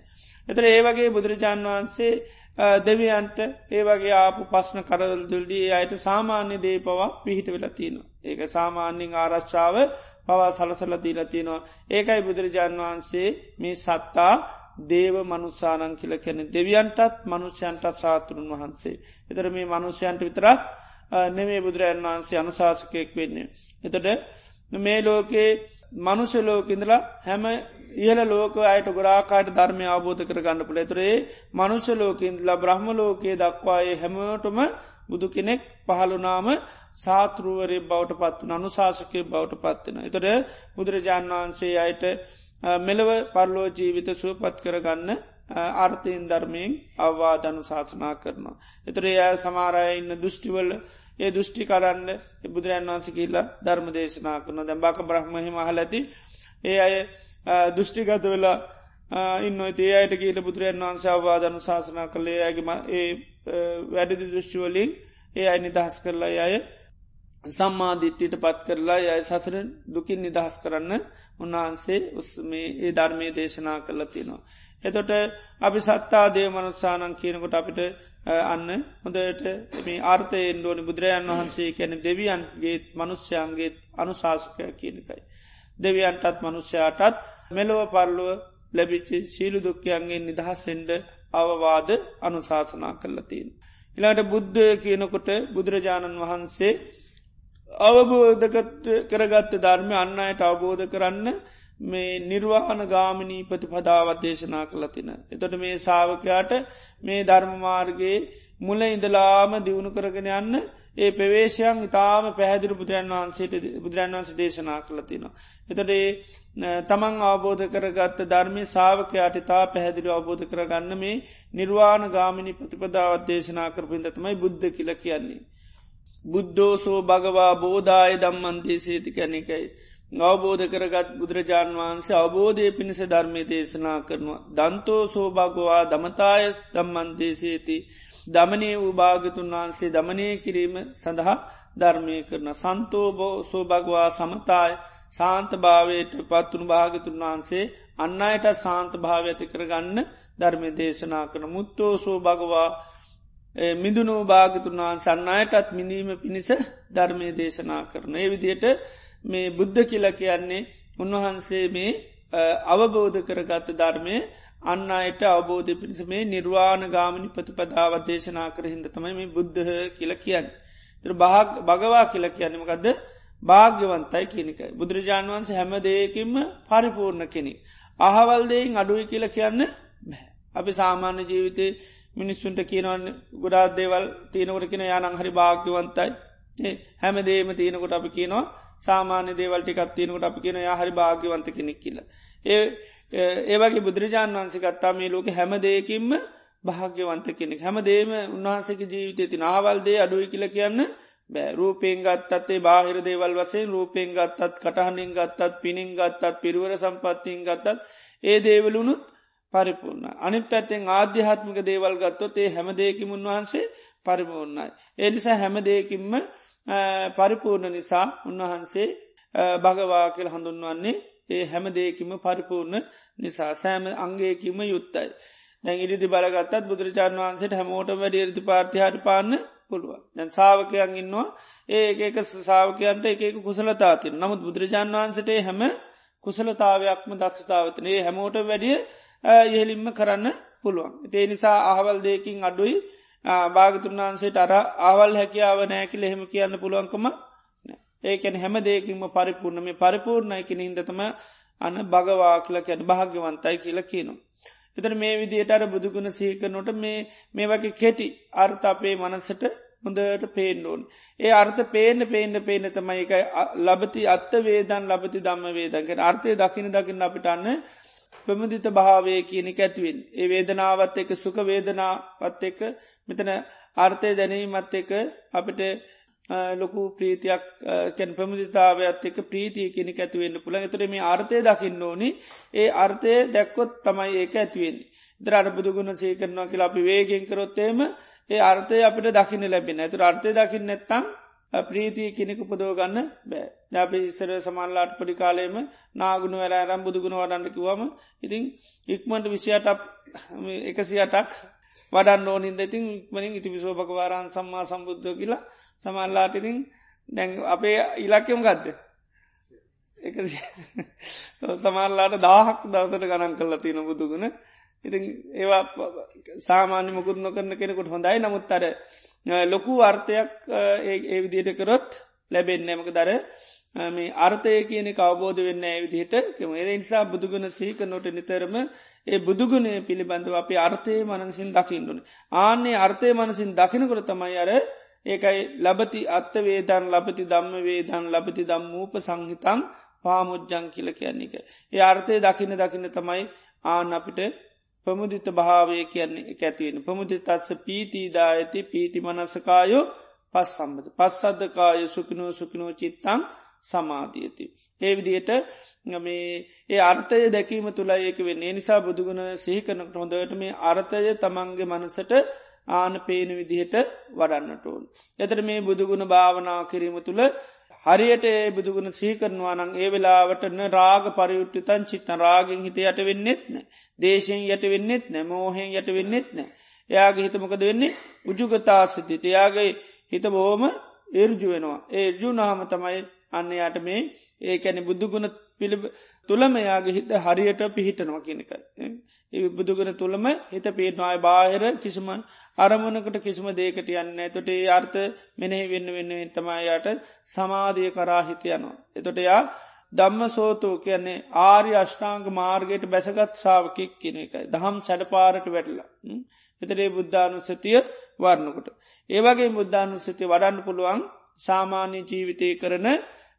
එතර 0.49 0.65
ඒවගේ 0.67 1.11
බුදුරජාන් 1.11 1.61
වහන්සේ 1.65 2.13
දෙවියන්ට 2.59 3.39
ඒවගේ 3.71 4.15
ආපු 4.15 4.43
පස්්න 4.47 4.79
කරදල්දී 4.83 5.67
අයට 5.71 5.93
සාමාන්‍ය 5.99 6.57
දේ 6.59 6.79
පවා 6.81 7.09
පිහිට 7.21 7.49
වෙලා 7.49 7.71
තියෙන. 7.71 7.97
ඒක 8.23 8.41
සාමාන්‍යින් 8.49 9.15
ආරශ්ාව 9.17 9.77
පවා 10.27 10.51
සලසල 10.53 10.95
දීලා 10.99 11.25
තියෙනවා. 11.27 11.65
ඒකයි 11.91 12.21
බුදුරජාන් 12.23 12.75
වහන්සේ 12.79 13.29
මේ 13.59 13.75
සත්තා 13.77 14.35
දේව 14.89 15.15
මනුසානන් 15.25 15.97
කියල 15.97 16.13
කැන 16.19 16.39
දෙවියන්ටත් 16.49 17.27
මනුෂ්‍යයන්ටත් 17.27 17.97
සාතුරුන් 17.97 18.49
වහන්සේ. 18.53 19.01
එතර 19.31 19.47
මේ 19.51 19.67
මනුෂ්‍යයන්ට 19.67 20.21
විතරක් 20.21 20.61
නෙමේ 21.31 21.61
බුදුරජන් 21.61 22.01
වහන්සේ 22.03 22.39
අනුශාසකයෙක් 22.39 23.11
වෙන්නේ. 23.13 23.49
එතට 23.85 24.07
මේ 24.73 25.01
ලෝකේ 25.03 25.51
මනුෂ 25.99 26.35
ලෝකඉඳලා 26.41 27.01
හැම 27.21 27.45
ඉහල 27.99 28.21
ලෝක 28.27 28.55
අයට 28.65 28.89
ගොරාකාට 28.91 29.49
ධර්මය 29.53 29.87
අවබෝධ 29.89 30.23
කර 30.25 30.39
ගන්න 30.41 30.63
පුළ 30.65 30.81
තරේ 30.87 31.15
මනුෂ 31.55 31.89
ලෝකඉන්දලා 31.97 32.59
බ්‍රහ්ම 32.59 32.87
ලෝකයේ 32.95 33.37
දක්වායේ 33.39 33.97
හැමෝටම 33.97 34.59
බුදු 35.09 35.27
කෙනෙක් 35.29 35.61
පහළුනාම 35.87 36.49
සාතෘුවරේ 36.97 37.83
බවට 37.83 38.21
පත්වන 38.21 38.53
අනුශාසකය 38.53 39.21
බවට 39.25 39.61
පත්වෙන. 39.63 39.99
එතොට 40.01 40.49
බුදුරජාණන් 40.75 41.33
වහන්සේ 41.33 41.75
අයට 41.79 42.03
මෙලව 42.81 43.09
පරලෝ 43.33 43.69
ජීවිත 43.71 44.09
සුවපත් 44.15 44.57
කරගන්න 44.61 45.11
අර්ථයෙන් 45.77 46.25
ධර්මයෙන් 46.27 46.73
අවවාධනු 46.99 47.63
ශාසනා 47.65 48.15
කරනවා. 48.17 48.57
එතර 48.87 49.05
එය 49.07 49.37
සමාරය 49.39 49.87
ඉන්න 49.93 50.13
දෘෂ්ටිවල 50.17 50.71
ඒ 51.19 51.31
දෘෂ්ටි 51.31 51.63
කරන්න 51.65 52.09
බුදුරන් 52.49 52.87
වන්ස 52.87 53.09
කියල්ලා 53.11 53.51
ධර්ම 53.61 53.89
දේශනා 53.91 54.39
කරන 54.41 54.61
දැ 54.63 54.77
බාක 54.77 54.99
බ්‍රහ්මහි 55.05 55.51
මහල 55.51 55.79
ඇති 55.79 56.01
ඒ 56.65 56.79
අය 56.81 56.95
දෘෂ්ටිගත 57.71 58.27
වෙලා 58.27 58.57
ඉන්න 59.41 59.61
ඒ 59.63 59.95
අයට 59.95 60.15
කියල 60.17 60.39
බුදුරන් 60.43 60.83
වන්ස 60.83 61.05
අවවාදනු 61.09 61.61
ශාසනා 61.61 62.07
කළේ 62.09 62.39
ඇගේම 62.43 62.71
ඒ 62.91 63.09
වැඩදි 63.91 64.25
දෘෂ්ටිවලින් 64.25 64.91
ඒ 65.37 65.47
අයි 65.49 65.61
නිදහස් 65.61 65.97
කරලා 66.01 66.33
අය 66.43 66.55
සම්මාධිට්ටිට 67.51 68.35
පත් 68.37 68.59
කරලා 68.65 68.99
යයි 68.99 69.23
සසර 69.23 69.55
දුකින් 69.89 70.21
නිදහස් 70.21 70.55
කරන්න 70.59 70.93
උන්වහන්සේ 71.41 72.01
උස්මේ 72.15 72.67
ඒ 72.79 72.93
ධර්මය 72.93 73.27
දේශනා 73.33 73.79
කරලා 73.81 74.07
තියෙනවා. 74.07 74.41
එතොට 74.85 75.11
අපි 75.61 75.81
සත්තා 75.81 76.27
දේ 76.31 76.49
මනුත්සානන් 76.49 77.15
කියනකොට 77.17 77.55
අපිට 77.55 77.81
අන්න 78.45 78.69
හොඳට 79.03 79.43
මේ 79.85 79.99
ආර්ථයෙන් 80.03 80.59
ඩෝනි 80.59 80.83
බුදුරජාන් 80.83 81.31
වහන්සේ 81.31 81.71
කැන 81.73 81.93
දෙවියන්ගේ 82.01 82.77
මනුස්්‍යයන්ගේ 82.97 83.71
අනුශාසකය 83.95 84.65
කියනකයි. 84.75 85.21
දෙවියන්ටත් 85.83 86.39
මනුෂ්‍යයාටත් 86.43 87.21
මෙලොව 87.51 87.81
පරලුව 87.89 88.31
ලැබිච්චි 88.73 89.19
ශීලු 89.27 89.59
දුක්කයන්ගේ 89.61 90.21
නිදහස්සෙන්ඩ 90.21 90.91
අවවාද 91.35 91.89
අනුශාසනා 92.21 92.95
කරලතින්. 92.97 93.49
ඉලාට 93.99 94.21
බුද්ධ 94.27 94.61
කියනකොට 94.83 95.29
බුදුරජාණන් 95.55 96.21
වහන්සේ 96.23 96.73
අවබෝධගත් 97.71 98.87
කරගත්ත 99.11 99.53
ධර්මය 99.59 99.95
අන්න 99.95 100.19
අයට 100.21 100.43
අවබෝධ 100.43 100.85
කරන්න 100.87 101.27
මේ 101.85 102.21
නිර්වාණ 102.23 102.83
ගාමිනී 102.87 103.43
ප්‍රතිපදාවත් 103.45 104.21
දේශනා 104.21 104.65
කළතින. 104.67 105.11
එතොට 105.31 105.55
මේ 105.57 105.77
සාාවකයාට 105.79 106.53
මේ 107.03 107.21
ධර්මමාර්ගයේ 107.25 108.19
මුල 108.61 108.81
ඉඳලාම 108.87 109.53
දියුණු 109.61 109.91
කරගෙන 109.91 110.29
යන්න 110.33 110.55
ඒ 110.97 111.11
පවේශයන් 111.13 111.79
ඉතාම 111.83 112.25
පැහැදිරු 112.35 112.75
බුදුරන් 112.75 113.13
වහන්සේට 113.13 113.55
බුදුරන් 113.79 114.13
වන්ස 114.13 114.33
දේශනා 114.35 114.81
කළතින. 114.83 115.25
එතට 115.69 115.93
තමන් 116.87 117.23
අවබෝධ 117.25 117.65
කරගත්ත 117.69 118.19
ධර්මය 118.27 118.65
සාාවකයාට 118.67 119.39
තා 119.47 119.63
පැහැදිලි 119.69 120.11
අවබෝධ 120.11 120.45
කරගන්න 120.47 120.93
මේ 120.97 121.15
නිර්වාණ 121.55 122.05
ගාමිනි 122.11 122.53
ප්‍රතිපදාවත් 122.55 123.25
දේශනා 123.27 123.71
කරපින්දතමයි 123.71 124.35
බුද්ධ 124.37 124.69
කියල 124.73 124.91
කියන්නේ. 124.97 125.41
බුද්ධෝසෝ 126.25 127.01
භගවා 127.05 127.55
බෝධාය 127.57 128.15
දම්මන්තේසේති 128.19 129.11
කැනෙකයි. 129.13 129.65
අවබෝධ 130.13 130.65
කරගත් 130.69 131.09
බුදුරජාණන් 131.17 131.77
වහන්සේ 131.77 132.17
අවබෝධය 132.17 132.71
පිණිස 132.73 133.01
ධර්මය 133.07 133.43
දේශනා 133.47 133.99
කරනවා. 134.03 134.41
දන්තෝ 134.53 135.03
සෝභගවා 135.09 135.83
දමතාය 135.87 136.45
දම්මන්තේසේති 136.73 137.77
දමනය 138.27 138.71
වූ 138.75 138.93
භාගතුන් 138.95 139.53
වහන්සේ 139.53 139.91
දමනය 139.91 140.29
කිරීම 140.39 140.75
සඳහා 140.97 141.37
ධර්මය 141.77 142.17
කරන 142.23 142.49
සන්තෝබෝ 142.55 143.35
සෝභගවා 143.45 144.09
සමතාය 144.13 144.73
සාන්ත 145.15 145.51
භාවයට 145.59 146.13
පත්වනු 146.25 146.65
භාගතුන් 146.67 147.17
වහන්සේ 147.21 147.65
අන්න 147.99 148.23
අයට 148.23 148.47
සාන්ත 148.57 148.93
භාව 148.99 149.25
ඇති 149.25 149.47
කරගන්න 149.47 149.99
ධර්මය 150.39 150.69
දේශනා 150.73 151.25
කරන 151.27 151.45
මුත්තෝ 151.49 151.93
සෝ 151.99 152.19
භගවා 152.21 152.69
මිදුනු 153.77 154.15
භාගතුන් 154.25 154.77
වහන්ස 154.79 155.07
අන්නයටත් 155.09 155.69
මිනීම 155.73 156.09
පිණිස 156.17 156.49
ධර්මය 156.91 157.29
දේශනා 157.33 157.83
කරන. 157.85 158.15
ඒ 158.15 158.29
විදියට 158.29 158.65
මේ 159.25 159.51
බුද්ධ 159.51 159.81
කියල 159.85 160.07
කියන්නේ 160.13 160.69
උන්වහන්සේ 160.99 161.67
මේ 161.69 161.91
අවබෝධ 162.67 163.19
කරගත්ත 163.23 163.69
ධර්මය 163.75 164.17
අන්න 164.63 164.91
අයට 164.93 165.23
අවබෝධ 165.27 165.71
පිණිස 165.75 166.01
මේ 166.05 166.25
නිර්වාණ 166.25 166.85
ගාමනි 166.89 167.29
ප්‍රතිපදාවත් 167.29 168.05
දේශනා 168.07 168.49
කර 168.51 168.65
හිද 168.65 168.87
තමයි 168.89 169.15
මේ 169.15 169.29
බුද්ධ 169.29 169.61
කියල 169.97 170.13
කියන්න. 170.17 170.47
භාග 171.05 171.49
භගවා 171.63 172.05
කියල 172.13 172.27
කියන්නමකක්ද 172.31 172.87
භාග්‍යවන්තයි 173.43 174.27
කියනිකයි. 174.27 174.71
බුදුරජාණන් 174.73 175.31
වහන්සේ 175.31 175.57
හැම 175.57 175.73
දෙයකින්ම 175.81 176.35
පරිපූර්ණ 176.67 177.25
කෙනෙ. 177.29 177.55
අහවල්දයෙන් 178.01 178.77
අඩුයි 178.77 179.05
කියල 179.07 179.25
කියන්න 179.29 179.61
බැ. 180.05 180.25
අපි 180.55 180.71
සාමාන්‍ය 180.73 181.23
ජීවිතය 181.25 181.67
මිනිස්සුන්ට 182.17 182.61
කියනවන්න 182.65 183.07
ගොඩා 183.37 183.67
දේවල් 183.73 184.05
තියෙනකොට 184.33 184.67
කියෙන 184.69 184.85
යානං 184.85 185.15
හරි 185.15 185.31
භාග්‍යවන්තයි 185.33 186.11
හැම 186.99 187.17
දේම 187.23 187.49
තියෙනකොට 187.55 187.93
අපි 187.93 188.11
කියනවා 188.11 188.45
සාමාන්‍ය 188.81 189.33
දේවල්ටිකත් 189.35 189.95
තියෙනකොට 189.95 190.25
අපි 190.25 190.41
කියන 190.41 190.59
හරි 190.73 190.93
භාග්‍යවන්ත 190.93 191.47
කෙනෙක් 191.51 191.79
කියල. 191.79 191.99
ඒ 192.45 192.65
ඒවගේ 193.13 193.81
බුදුරජාණන් 193.81 194.39
වන්සිකත්තා 194.39 194.93
මේ 194.93 195.09
ලෝක 195.09 195.27
හැම 195.31 195.53
දෙයකින්ම 195.61 196.11
භාග්‍යවන්ත 196.65 197.27
කෙනෙක් 197.35 197.61
හැම 197.61 197.77
දේම 197.83 198.11
උන්වහන්සේක 198.29 198.81
ජීවිතය 198.87 199.25
ති 199.27 199.37
නාවල්දේ 199.39 199.99
අඩුයි 199.99 200.27
කියල 200.29 200.45
කියන්න 200.49 200.81
බෑ 201.31 201.53
රූපයෙන් 201.53 201.99
ගත්තත්තේ 202.01 202.61
බාහිර 202.61 202.99
දේවල් 203.03 203.33
වසේ 203.35 203.65
රූපයෙන් 203.67 204.11
ගත්තත් 204.13 204.55
කටහනින් 204.59 205.11
ගත්තත් 205.13 205.61
පිණින් 205.61 205.91
ගත්තත් 205.95 206.41
පිරුවර 206.41 206.73
සම්පත්තියෙන් 206.77 207.43
ගත්තත් 207.43 207.79
ඒ 208.25 208.39
දේවලුනුත් 208.41 209.03
පරිපූර්ණ. 209.55 210.05
අනිත් 210.19 210.45
පැත්තෙන් 210.47 210.83
ආධ්‍යාත්මික 210.91 211.59
දේවල් 211.63 211.95
ගත්තොත් 211.97 212.37
ඒ 212.39 212.49
හැම 212.49 212.69
දෙයකින් 212.75 213.09
උන්වහන්සේ 213.11 213.71
පරිපූර්ණයි. 214.07 214.69
ඒනිසා 214.99 215.37
හැම 215.37 215.57
දෙයකින්ම 215.63 216.13
පරිපූර්ණ 217.17 217.73
නිසා 217.73 218.07
උන්වහන්සේ 218.25 218.89
භගවා 219.59 220.07
කියල 220.11 220.29
හඳුන්වන්නේ 220.29 220.97
ඒ 221.31 221.45
හැම 221.47 221.65
දෙයකිම 221.71 222.11
පරිපූර්ණ 222.19 222.85
නිසා 223.19 223.53
සෑම 223.55 223.85
අංගේකිම 223.97 224.59
යුත්තයි. 224.65 225.09
දැන් 225.65 225.79
ඉරිදි 225.79 226.07
බලගත්තත් 226.09 226.65
බුදුරජාණන් 226.67 227.21
වහන්සේට 227.21 227.55
හැමෝට 227.55 227.91
වැඩ 227.95 228.15
ඉරිදි 228.17 228.43
පාර්තිහාට 228.43 228.97
පාන්න 229.03 229.33
පුළුව 229.71 229.93
දැන් 230.13 230.31
සාාවකයන් 230.31 230.95
ඉන්නවා. 230.97 231.27
ඒ 231.69 231.85
එක 232.01 232.17
සාාවකයන්ට 232.25 233.05
එක 233.07 233.23
කුසලතාතින 233.41 234.15
නමුත් 234.17 234.41
බුදුරජාණන් 234.41 234.97
වහන්සට 234.97 235.31
හැම 235.41 235.61
කුසලතාවයක්ම 236.25 237.13
දක්ෂතාවතන 237.17 237.87
ඒ 237.89 238.01
හැමෝට 238.03 238.37
වැඩිය 238.45 238.77
ඉහලින්ම 239.51 239.87
කරන්න 239.93 240.27
පුළුවන්. 240.63 240.93
ඒ 241.13 241.27
නිසා 241.27 241.59
අහවල් 241.71 241.99
දෙකින් 242.01 242.39
අඩුයි. 242.43 242.75
භාගතුන් 243.51 243.95
වහන්සේට 243.99 244.37
අර 244.37 244.53
ආවල් 244.83 245.13
හැකියාව 245.17 245.59
නෑකිල 245.67 246.03
එහෙම 246.03 246.23
කියන්න 246.27 246.55
පුළුවන්කම 246.59 247.05
ඒකැන 248.05 248.37
හැම 248.37 248.55
දෙකින්ම 248.61 249.03
පරිපූර්ණ. 249.11 249.59
මේ 249.61 249.77
පරිපූර්ණය 249.77 250.43
කෙන 250.43 250.61
හිදතම 250.61 251.01
අන්න 251.61 251.77
භගවා 251.87 252.37
කියලා 252.41 252.63
කැන 252.63 252.87
භාග්‍යවන්තයි 252.87 253.57
කියලා 253.59 253.85
කියනවා. 253.85 254.21
එතන 254.79 254.95
මේ 254.97 255.15
විදියට 255.17 255.51
අර 255.51 255.63
බුදුගුණ 255.67 256.11
සීකනොට 256.13 256.71
මේ 256.77 256.99
මේ 257.35 257.47
වගේ 257.47 257.75
කෙටි 257.75 258.07
අර්ථ 258.37 258.67
අපේ 258.67 258.95
මනසට 258.97 259.43
හොඳට 259.85 260.27
පේෙන්ඩෝන්. 260.35 260.83
ඒ 261.21 261.33
අර්ථ 261.33 261.63
පේන 261.69 262.07
පේන්න 262.07 262.41
පේන 262.43 262.69
තමයි 262.71 262.99
එකයි 263.01 263.23
ලබති 263.61 264.03
අත්ත 264.09 264.35
වේදන් 264.43 264.85
ලබති 264.89 265.19
දම්ම 265.21 265.47
වේදන්ගේ 265.53 266.03
අර්ථය 266.03 266.37
දකින 266.37 266.69
දකින්න 266.71 267.03
අපිටන්න 267.03 267.49
ප්‍රමුදිත 268.29 268.67
භාවය 268.71 269.17
කියනෙ 269.25 269.53
ඇතිවෙන්. 269.57 269.99
ඒ 270.15 270.27
වේදනාවත් 270.27 270.97
එක 270.99 271.11
සුක 271.17 271.37
වේදනාවත් 271.45 272.43
එක 272.43 272.61
මෙතන 273.09 273.33
අර්ථය 273.77 274.15
දැනීමත් 274.15 274.75
එක 274.75 274.91
අපිට 275.33 275.61
ලොකු 276.57 276.83
ප්‍රීතියක් 276.93 277.45
කැන 277.97 278.15
ප්‍රමුදිතාවත් 278.15 279.05
එක 279.05 279.19
ප්‍රීතිය 279.27 279.69
කෙනෙ 279.71 279.93
ඇතිවෙන්න 279.97 280.41
පුළ 280.41 280.57
එතර 280.59 280.85
මේ 280.89 281.05
අර්ථය 281.05 281.43
දකින්න 281.43 281.83
ඕනි. 281.83 282.11
ඒ 282.55 282.69
අර්ථය 282.79 283.15
දැක්කොත් 283.29 283.73
තමයි 283.83 284.13
ඒක 284.19 284.37
ඇතිවෙන්. 284.37 284.79
දරට 285.21 285.55
බුදුගුණ 285.55 285.97
සේකරනවා 285.97 286.47
කියලා 286.47 286.69
අපි 286.69 286.83
වේගෙන් 286.83 287.27
කරොත්තේම 287.27 287.81
ඒ 288.31 288.41
අර්ථය 288.43 288.77
අපිට 288.83 289.11
දකින්න 289.13 289.45
ලැබෙන 289.47 289.81
ඇතුර 289.81 290.03
අර්ථය 290.03 290.31
දකින්න 290.35 290.67
නැත්තම් 290.67 291.05
ප්‍රීතිය 291.53 292.13
කෙනෙක 292.13 292.41
පුදෝගන්න 292.45 292.97
බෑ. 293.25 293.47
ජාපි 293.71 293.99
ඉස්සර 294.03 294.31
සමල්ලාට 294.41 294.93
පඩි 294.99 295.15
කාලේම 295.15 295.57
නාගුණ 295.95 296.35
වැරෑරම් 296.35 296.83
බුදුගුණ 296.83 297.17
වඩන්නකිවම 297.17 297.83
ඉතිං 298.23 298.45
ඉක්මට 298.89 299.27
විසියටක් 299.29 299.81
එකසියටක් 300.71 301.31
වඩන්න 301.93 302.29
ඕනින්ද? 302.29 302.61
ඉතින් 302.61 302.85
ඉක්මනින් 302.95 303.35
ඉති 303.35 303.49
විසෝපක 303.51 303.91
වාරන් 303.91 304.31
සම්මා 304.31 304.65
සම්බුද්ධ 304.65 305.13
කියලා 305.19 305.43
සමල්ලාටිතින් 305.85 306.57
දැන් 307.09 307.31
අපේ 307.47 307.77
ඉලක්කෙම 307.99 308.43
ගත්ද 308.43 308.67
එක 309.99 310.17
සමල්ලාට 311.59 312.17
දාහක් 312.21 312.65
දවසට 312.67 313.05
ගණන් 313.05 313.37
කල්ල 313.37 313.59
තියෙන 313.59 313.85
බුදුගුණ. 313.85 314.27
ඉතින් 314.85 315.05
ඒවා 315.35 315.63
සාමාන්‍ය 316.41 316.91
මුකුත් 316.91 317.19
නොකරන 317.19 317.57
කෙනෙකුට 317.57 317.89
හොඳයි. 317.89 318.19
නමුත් 318.19 318.53
අර 318.53 318.65
ලොකු 319.47 319.81
අර්ථයක් 319.83 320.31
ඒ 320.51 321.19
විදියට 321.23 321.57
කරොත් 321.57 321.89
ලැබෙන් 322.31 322.63
නෑමක 322.63 322.91
දර 322.91 323.11
මේ 323.91 324.13
අර්ථය 324.19 324.55
කියන 324.65 324.89
කවබෝධ 324.93 325.41
වෙන්න 325.41 325.65
ඇවිදිහට 325.65 326.15
කෙම 326.39 326.55
ඒ 326.55 326.67
නිසා 326.73 327.05
බුදුගුණ 327.07 327.51
සීක 327.53 327.81
නොට 327.85 328.07
නිතරම 328.11 328.55
ඒ 329.07 329.19
බුදුගුණේ 329.21 329.79
පිළිබඳව 329.83 330.35
අපේ 330.35 330.59
අර්ථය 330.59 330.95
මනසින් 331.05 331.51
දකිින්ඩුන. 331.53 331.99
ආන්නේ 332.33 332.77
අර්ථය 332.77 333.13
මනසින් 333.15 333.51
දකිනකොට 333.55 334.07
තමයි 334.07 334.37
අර 334.39 334.51
ඒකයි 335.07 335.41
ලබති 335.61 336.01
අත්ත 336.11 336.35
වේදන් 336.41 336.85
ලබති 336.91 337.25
දම්ම 337.27 337.55
වේදන් 337.63 338.05
ලබති 338.09 338.43
දම්මූප 338.45 338.95
සංහිතන් 339.01 339.61
පාමුද්ජං 340.05 340.65
කියල 340.71 340.89
කියන්නේ. 340.93 341.43
ඒ 341.73 341.83
අර්ථය 341.83 342.15
දකින්න 342.21 342.55
දකින්න 342.57 342.89
තමයි 342.91 343.23
ආන 343.65 343.93
අපිට 343.93 344.21
ප්‍රමුදිත 344.87 345.27
භාවය 345.33 345.85
කියන්නේ 345.87 346.37
ඇතිවෙන 346.41 346.79
ප්‍රමුදි 346.81 347.17
තත්ස 347.21 347.51
පීතිීදා 347.67 348.31
ඇති 348.31 348.61
පීති 348.65 348.99
මනසකායෝ 349.01 349.85
පස් 350.35 350.49
සම්බඳ 350.55 350.89
පස් 350.93 351.15
සද්ධකාය 351.21 351.87
සුකිනෝ 351.89 352.31
සුකිනෝ 352.33 352.73
චිත්තං 352.75 353.21
සමාධියති. 353.65 354.45
ඒ 354.81 354.93
විදියට 354.97 355.31
මේ 356.01 356.27
ඒ 356.71 356.81
අර්ථය 356.83 357.21
දැකීම 357.29 357.69
තුළ 357.73 357.93
ඒක 357.93 358.19
වෙන්නේ 358.21 358.53
නිසා 358.53 358.81
බුදුගුණ 358.81 359.23
සහිකනට 359.37 359.95
හොඳට 359.95 360.33
මේ 360.35 360.59
අර්ථය 360.65 361.13
තමන්ගේ 361.17 361.67
මනසට 361.67 362.13
ආන 362.69 362.95
පේන 363.01 363.31
විදිහට 363.31 363.75
වඩන්නට 364.13 364.67
ඕන්. 364.67 364.83
එතර 365.19 365.39
මේ 365.43 365.61
බුදුගුණ 365.63 366.05
භාවනා 366.07 366.61
කිරීම 366.67 366.97
තුළ 367.01 367.23
හරියට 367.87 368.25
ඒ 368.25 368.51
බුදුගුණ 368.51 368.93
සීකරනවා 368.93 369.55
නං 369.57 369.71
ඒ 369.77 369.89
වෙලාවටන 369.89 370.61
රාග 370.71 371.05
පරියුට්ටිතන් 371.13 371.83
චිත්තන 371.85 372.19
රාගෙන් 372.19 372.61
හිත 372.63 372.79
යට 372.81 373.01
වෙන්නෙත් 373.01 373.43
නෑ. 373.49 373.65
දේශයෙන් 373.99 374.43
යට 374.47 374.65
වෙන්නෙත් 374.67 375.05
නෑ. 375.09 375.25
මෝහෙන් 375.25 375.71
යට 375.73 375.89
වෙන්නෙත් 375.91 376.29
නෑ. 376.33 376.49
එයාගේ 376.91 377.25
හිතමකද 377.25 377.63
වෙන්නේ? 377.63 377.97
උජුගතාසිති 378.27 379.17
එයාගේ 379.25 379.71
හිත 380.13 380.27
බෝම 380.29 380.63
ඒර්ජු 381.15 381.49
වෙනවා. 381.49 381.81
ඒර්ජු 381.93 382.29
නහම 382.33 382.61
තමයි 382.69 383.01
අන්න 383.33 383.53
යට 383.59 383.77
මේ 383.81 384.01
ඒකැන 384.43 384.79
බුදුගුණ 384.85 385.27
පිළිබ 385.63 385.89
තුළම 386.29 386.61
යාගේ 386.61 386.95
හිත 386.95 387.13
හරියට 387.21 387.63
පිහිටනවා 387.73 388.23
කියනකයි. 388.23 388.61
ඒ 389.33 389.49
බුදුගන 389.51 389.93
තුළම 389.97 390.29
හිත 390.51 390.69
පේටනවායි 390.73 391.21
බාහිර 391.21 391.65
කිසිම 391.79 392.09
අරමුණකට 392.59 393.19
කිසිම 393.21 393.51
දේකට 393.55 393.93
යන්න 393.95 394.23
තොට 394.31 394.49
ඒ 394.51 394.63
අර්ථ 394.71 394.99
මෙනෙහි 395.39 395.67
වෙන්න 395.69 395.93
වෙන්න 395.93 396.33
තමයියට 396.33 396.89
සමාධය 397.29 397.91
කරා 397.93 398.23
හිතයනවා. 398.25 398.77
එතොට 398.97 399.23
යා 399.23 399.43
දම්ම 399.93 400.23
සෝතෝ 400.31 400.75
කියන්නේ 400.79 401.17
ආරි 401.43 401.73
අෂ්ඨාංග 401.77 402.29
මාර්ගයට 402.33 402.85
බැසගත් 402.89 403.35
සාාවකෙක් 403.39 403.93
කියන 403.99 404.17
එකයි 404.19 404.45
දහම් 404.51 404.77
සැඩපාරට 404.83 405.49
වැටලා. 405.49 405.89
එතරේ 406.63 406.89
බුද්ධානුසතිය 406.91 407.79
වරණකොට. 408.21 408.69
ඒවගේ 409.11 409.51
බුද්ධානුසතිය 409.53 410.27
වඩන්න 410.27 410.63
පුළුවන් 410.63 411.03
සාමාන්‍ය 411.41 412.01
ජීවිතය 412.05 412.49
කරන 412.57 412.89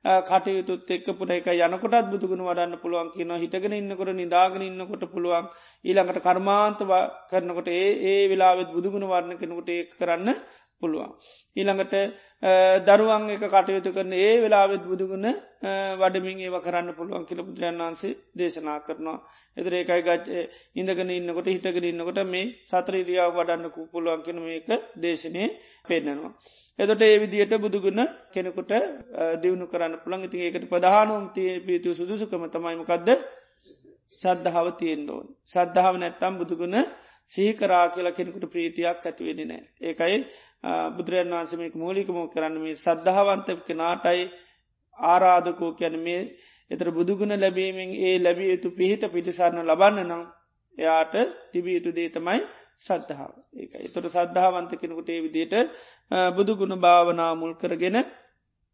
කටයුතුත් 0.06 0.90
එක් 0.90 1.06
පුට 1.14 1.30
එක 1.32 1.46
යනකොටත් 1.48 2.10
බුදුගුණ 2.10 2.44
වඩන්න 2.44 2.76
පුළුවන් 2.78 3.12
කියන 3.12 3.32
හිටගෙන 3.36 3.74
ඉන්නකොට 3.74 4.12
නිදාගෙන 4.14 4.64
ඉන්නකොට 4.64 5.06
පුළුවන්. 5.08 5.48
ඊළඟට 5.86 6.20
කර්මාන්ත 6.22 6.84
කරනකොට 7.30 7.70
ඒ 7.70 7.88
ඒ 8.06 8.28
වෙලාවෙත් 8.28 8.70
බුදුගුණ 8.70 9.08
වරණ 9.08 9.40
කෙනකොට 9.40 9.70
ඒ 9.70 9.88
කරන්න 9.92 10.36
පුළුවන්. 10.84 11.12
ඊළඟට 11.56 11.94
දරුවන් 12.84 13.30
එක 13.30 13.44
කටයුතු 13.46 13.92
කරන 13.92 14.14
ඒ 14.16 14.32
වෙලාවෙත් 14.40 14.84
බුදුගුණ 14.84 15.28
වඩමින් 15.96 16.40
ඒව 16.40 16.56
කරන්න 16.60 16.90
පුළුවන් 16.94 17.24
කියල 17.24 17.42
බුදුරන් 17.42 17.80
වන්සේ 17.82 18.18
දේශනා 18.34 18.80
කරනවා. 18.82 19.20
එතර 19.58 19.74
ඒකයි 19.74 20.02
ගච් 20.02 20.28
ඉඳගෙන 20.76 21.12
ඉන්නකොට 21.12 21.48
හිටගෙන 21.48 21.86
ඉන්නකොට 21.86 22.20
මේ 22.28 22.52
සත්‍රීදියාව 22.66 23.32
වඩන්නකු 23.34 23.88
පුළුවන් 23.90 24.22
කෙන 24.22 24.40
මේක 24.42 24.68
දේශනය 24.98 25.46
පෙන්න්නනවා. 25.84 26.34
එතොට 26.80 27.02
ඒ 27.02 27.16
විදියට 27.20 27.54
බුදුගුණ 27.58 28.02
කෙනෙකුට 28.30 28.74
දියුණු 29.40 29.66
කරන්න 29.68 29.96
පුළන් 30.00 30.24
ඉති 30.24 30.38
ඒකට 30.42 30.68
ප්‍රධානුම් 30.68 31.24
තිය 31.32 31.52
පීතු 31.62 31.90
සුදුසුකම 31.94 32.44
තමයිමකක්ද 32.48 33.10
සද්ධාව 34.12 34.68
තියෙන් 34.76 35.02
ඕන්. 35.08 35.28
සද්ධාව 35.46 35.96
නැත්තම් 35.96 36.34
බුදුගුණ 36.36 36.78
සීකරා 37.32 37.86
කියලා 37.90 38.14
කෙනෙකුට 38.14 38.46
ප්‍රීතියක් 38.48 39.04
ඇතිවෙෙන 39.04 39.42
නෑ. 39.46 39.62
ඒකයි 39.82 40.18
බුදුරන් 40.92 41.32
වන්සමක් 41.32 41.76
මූලිකමෝ 41.76 42.26
කරන්න 42.28 42.58
මේ 42.60 42.76
සද්ධාවන්තක 42.78 43.70
නාටයි 43.76 44.24
ආරාධකෝ 44.98 45.72
කියැන 45.74 45.98
මේ 46.02 46.22
එතර 46.72 46.88
බුදුගුණ 46.92 47.36
ලැබීමෙන් 47.38 47.92
ඒ 48.02 48.16
ලැබිය 48.20 48.50
යුතු 48.50 48.70
පිහිට 48.72 49.04
පිටිසරන්න 49.10 49.66
ලබන්න 49.66 50.04
නම් 50.06 50.24
එයාට 50.78 51.16
තිබිය 51.52 51.76
යුතු 51.76 51.92
දේ 51.92 52.10
තමයි 52.10 52.42
ශ්‍රද්ධාව 52.78 53.32
ඒක 53.56 53.74
එතොට 53.82 54.08
සද්ධාවන්ත 54.10 54.72
කෙනෙකුට 54.76 55.10
ඒ 55.10 55.22
විදියට 55.22 55.56
බුදුගුණ 56.36 56.76
භාවනා 56.80 57.32
මුල් 57.36 57.54
කරගෙන 57.56 57.98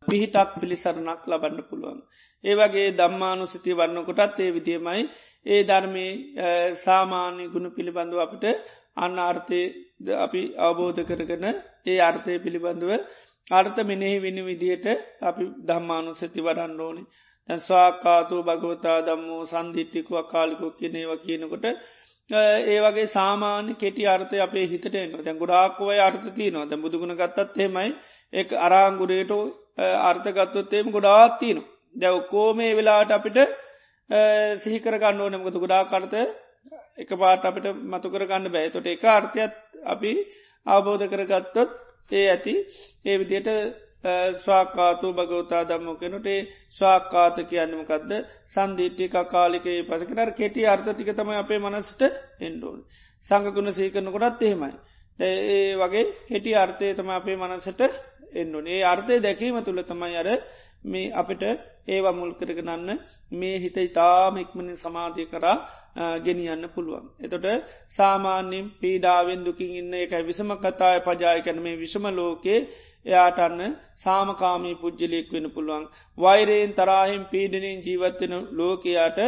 පිහිටක් 0.10 0.52
පිළිසරණක් 0.56 1.22
ලබන්න 1.26 1.62
පුළුවන්. 1.64 2.00
ඒවගේ 2.44 2.88
දම්මානුසිතිය 2.94 3.76
වන්නකොටත් 3.76 4.40
ඒ 4.40 4.52
විදියමයි 4.52 5.04
ඒ 5.46 5.62
ධර්මය 5.64 6.08
සාමාන්‍ය 6.78 7.46
ගුණ 7.50 7.68
පිළිබඳව 7.72 8.20
අපිට 8.20 8.46
අන්න 8.98 9.18
අර්ථය 9.22 9.62
අපි 10.18 10.42
අවබෝධ 10.60 11.02
කරගන 11.06 11.46
ඒ 11.86 12.00
අර්ථය 12.02 12.36
පිළිබඳව 12.40 12.92
අර්ථ 13.52 13.80
මෙනෙහි 13.84 14.18
වෙන 14.20 14.40
විදියට 14.46 14.88
අපි 15.24 15.44
දම්මානුසති 15.66 16.40
වඩන්න 16.40 16.82
ඕනි. 16.82 17.04
තැන් 17.50 17.62
ස්වාකාතු 17.62 18.44
භගවතා 18.44 18.98
දම්මෝ 19.04 19.44
සන්දිිට්ටිකුව 19.46 20.18
කාලිකෝ 20.28 20.72
කියනේව 20.72 21.12
කියනකොට 21.20 21.66
ඒ 22.30 22.80
වගේ 22.80 23.08
සාමාන්‍ය 23.10 23.74
කෙටි 23.76 24.04
අර්ථය 24.08 24.38
අපේ 24.40 24.66
හිතට 24.68 24.96
එන්න 24.96 25.16
දැන් 25.20 25.38
ගොඩාක්වය 25.38 25.96
අර්ථති 26.00 26.50
නවා 26.50 26.68
දැ 26.68 26.80
බුදුගුණ 26.80 27.16
ගත්තත් 27.16 27.58
හෙමයි 27.60 27.90
එක 28.34 28.50
අරාංගුරේට 28.60 29.32
අර්ථගත්තොත්තේම 30.04 30.88
ගොඩාත්තියනු 30.90 31.64
දැව් 31.96 32.16
කෝමේ 32.26 32.72
වෙලාට 32.74 33.12
අපිට 33.12 33.40
සිහිකර 34.58 34.96
ගන්න 34.98 35.22
ඕනමකතු 35.22 35.60
ගොඩා 35.60 35.84
කරත 35.86 36.16
එක 36.98 37.12
පාට 37.16 37.44
අපිට 37.44 37.68
මතුකර 37.86 38.26
ගන්න 38.26 38.52
බෑ. 38.52 38.70
තොට 38.70 38.88
එක 38.88 39.04
අර්ථයත් 39.06 39.54
අපි 39.86 40.14
අවබෝධ 40.66 41.06
කරගත්තොත් 41.08 41.72
ඒ 42.12 42.26
ඇති. 42.28 42.56
ඒ 43.06 43.18
විදියට 43.18 43.50
ස්වාකාතු 44.38 45.14
භගවතා 45.14 45.64
දම්ම 45.66 45.98
කෙනටේ 45.98 46.40
ස්වාකාත 46.72 47.38
කියන්නමකක්ද 47.46 48.12
සන්දිීට්ටි 48.48 49.10
කාලිකයේ 49.10 49.84
පසකට 49.84 50.36
කෙටි 50.36 50.68
අර්ථතික 50.68 51.12
තම 51.14 51.30
අපේ 51.34 51.60
මනස්ට 51.60 52.02
එන්ඩෝන් 52.42 52.80
සංගකුණ 53.26 53.72
සීකරනකොටත් 53.72 54.44
එහෙමයි. 54.44 54.74
ඒ 55.20 55.76
වගේ 55.78 56.06
කෙටි 56.28 56.56
අර්ථය 56.56 56.94
තම 56.94 57.10
අපේ 57.12 57.36
මනසට 57.38 57.82
එන්නුනේ 58.34 58.82
අර්ථය 58.86 59.16
දැකීම 59.20 59.58
තුළ 59.64 59.82
තමයි 59.84 60.16
අර 60.16 60.30
මේ 60.86 61.12
අපිට 61.14 61.44
ඒවා 61.88 62.14
මුල් 62.14 62.32
කරගනන්න 62.34 62.90
මේ 63.32 63.58
හිත 63.58 63.78
ඉතාම 63.80 64.38
ඉක්මනින් 64.38 64.78
සමාධය 64.78 65.26
කරා 65.26 65.58
ගෙනියන්න 66.20 66.70
පුළුවන්. 66.70 67.06
එතොට 67.20 67.48
සාමාන්‍යින් 67.90 68.72
පීඩාවෙන් 68.76 69.42
දුකින් 69.42 69.72
ඉන්න 69.76 69.94
එක 69.96 70.14
විසම 70.24 70.50
කතාය 70.58 70.98
පජාය 71.02 71.40
කැන 71.42 71.60
මේ 71.60 71.76
විෂම 71.76 72.06
ලෝකේ 72.12 72.60
එයාටන්න 73.06 73.78
සාමකාමී 73.96 74.76
පුද්ජලයෙක් 74.76 75.28
වෙන 75.30 75.48
පුළුවන්. 75.50 75.84
වෛරයෙන් 76.18 76.74
තරාහෙන් 76.74 77.24
පීඩනින් 77.26 77.80
ජීවත්වෙන 77.82 78.34
ලෝකයාට 78.52 79.20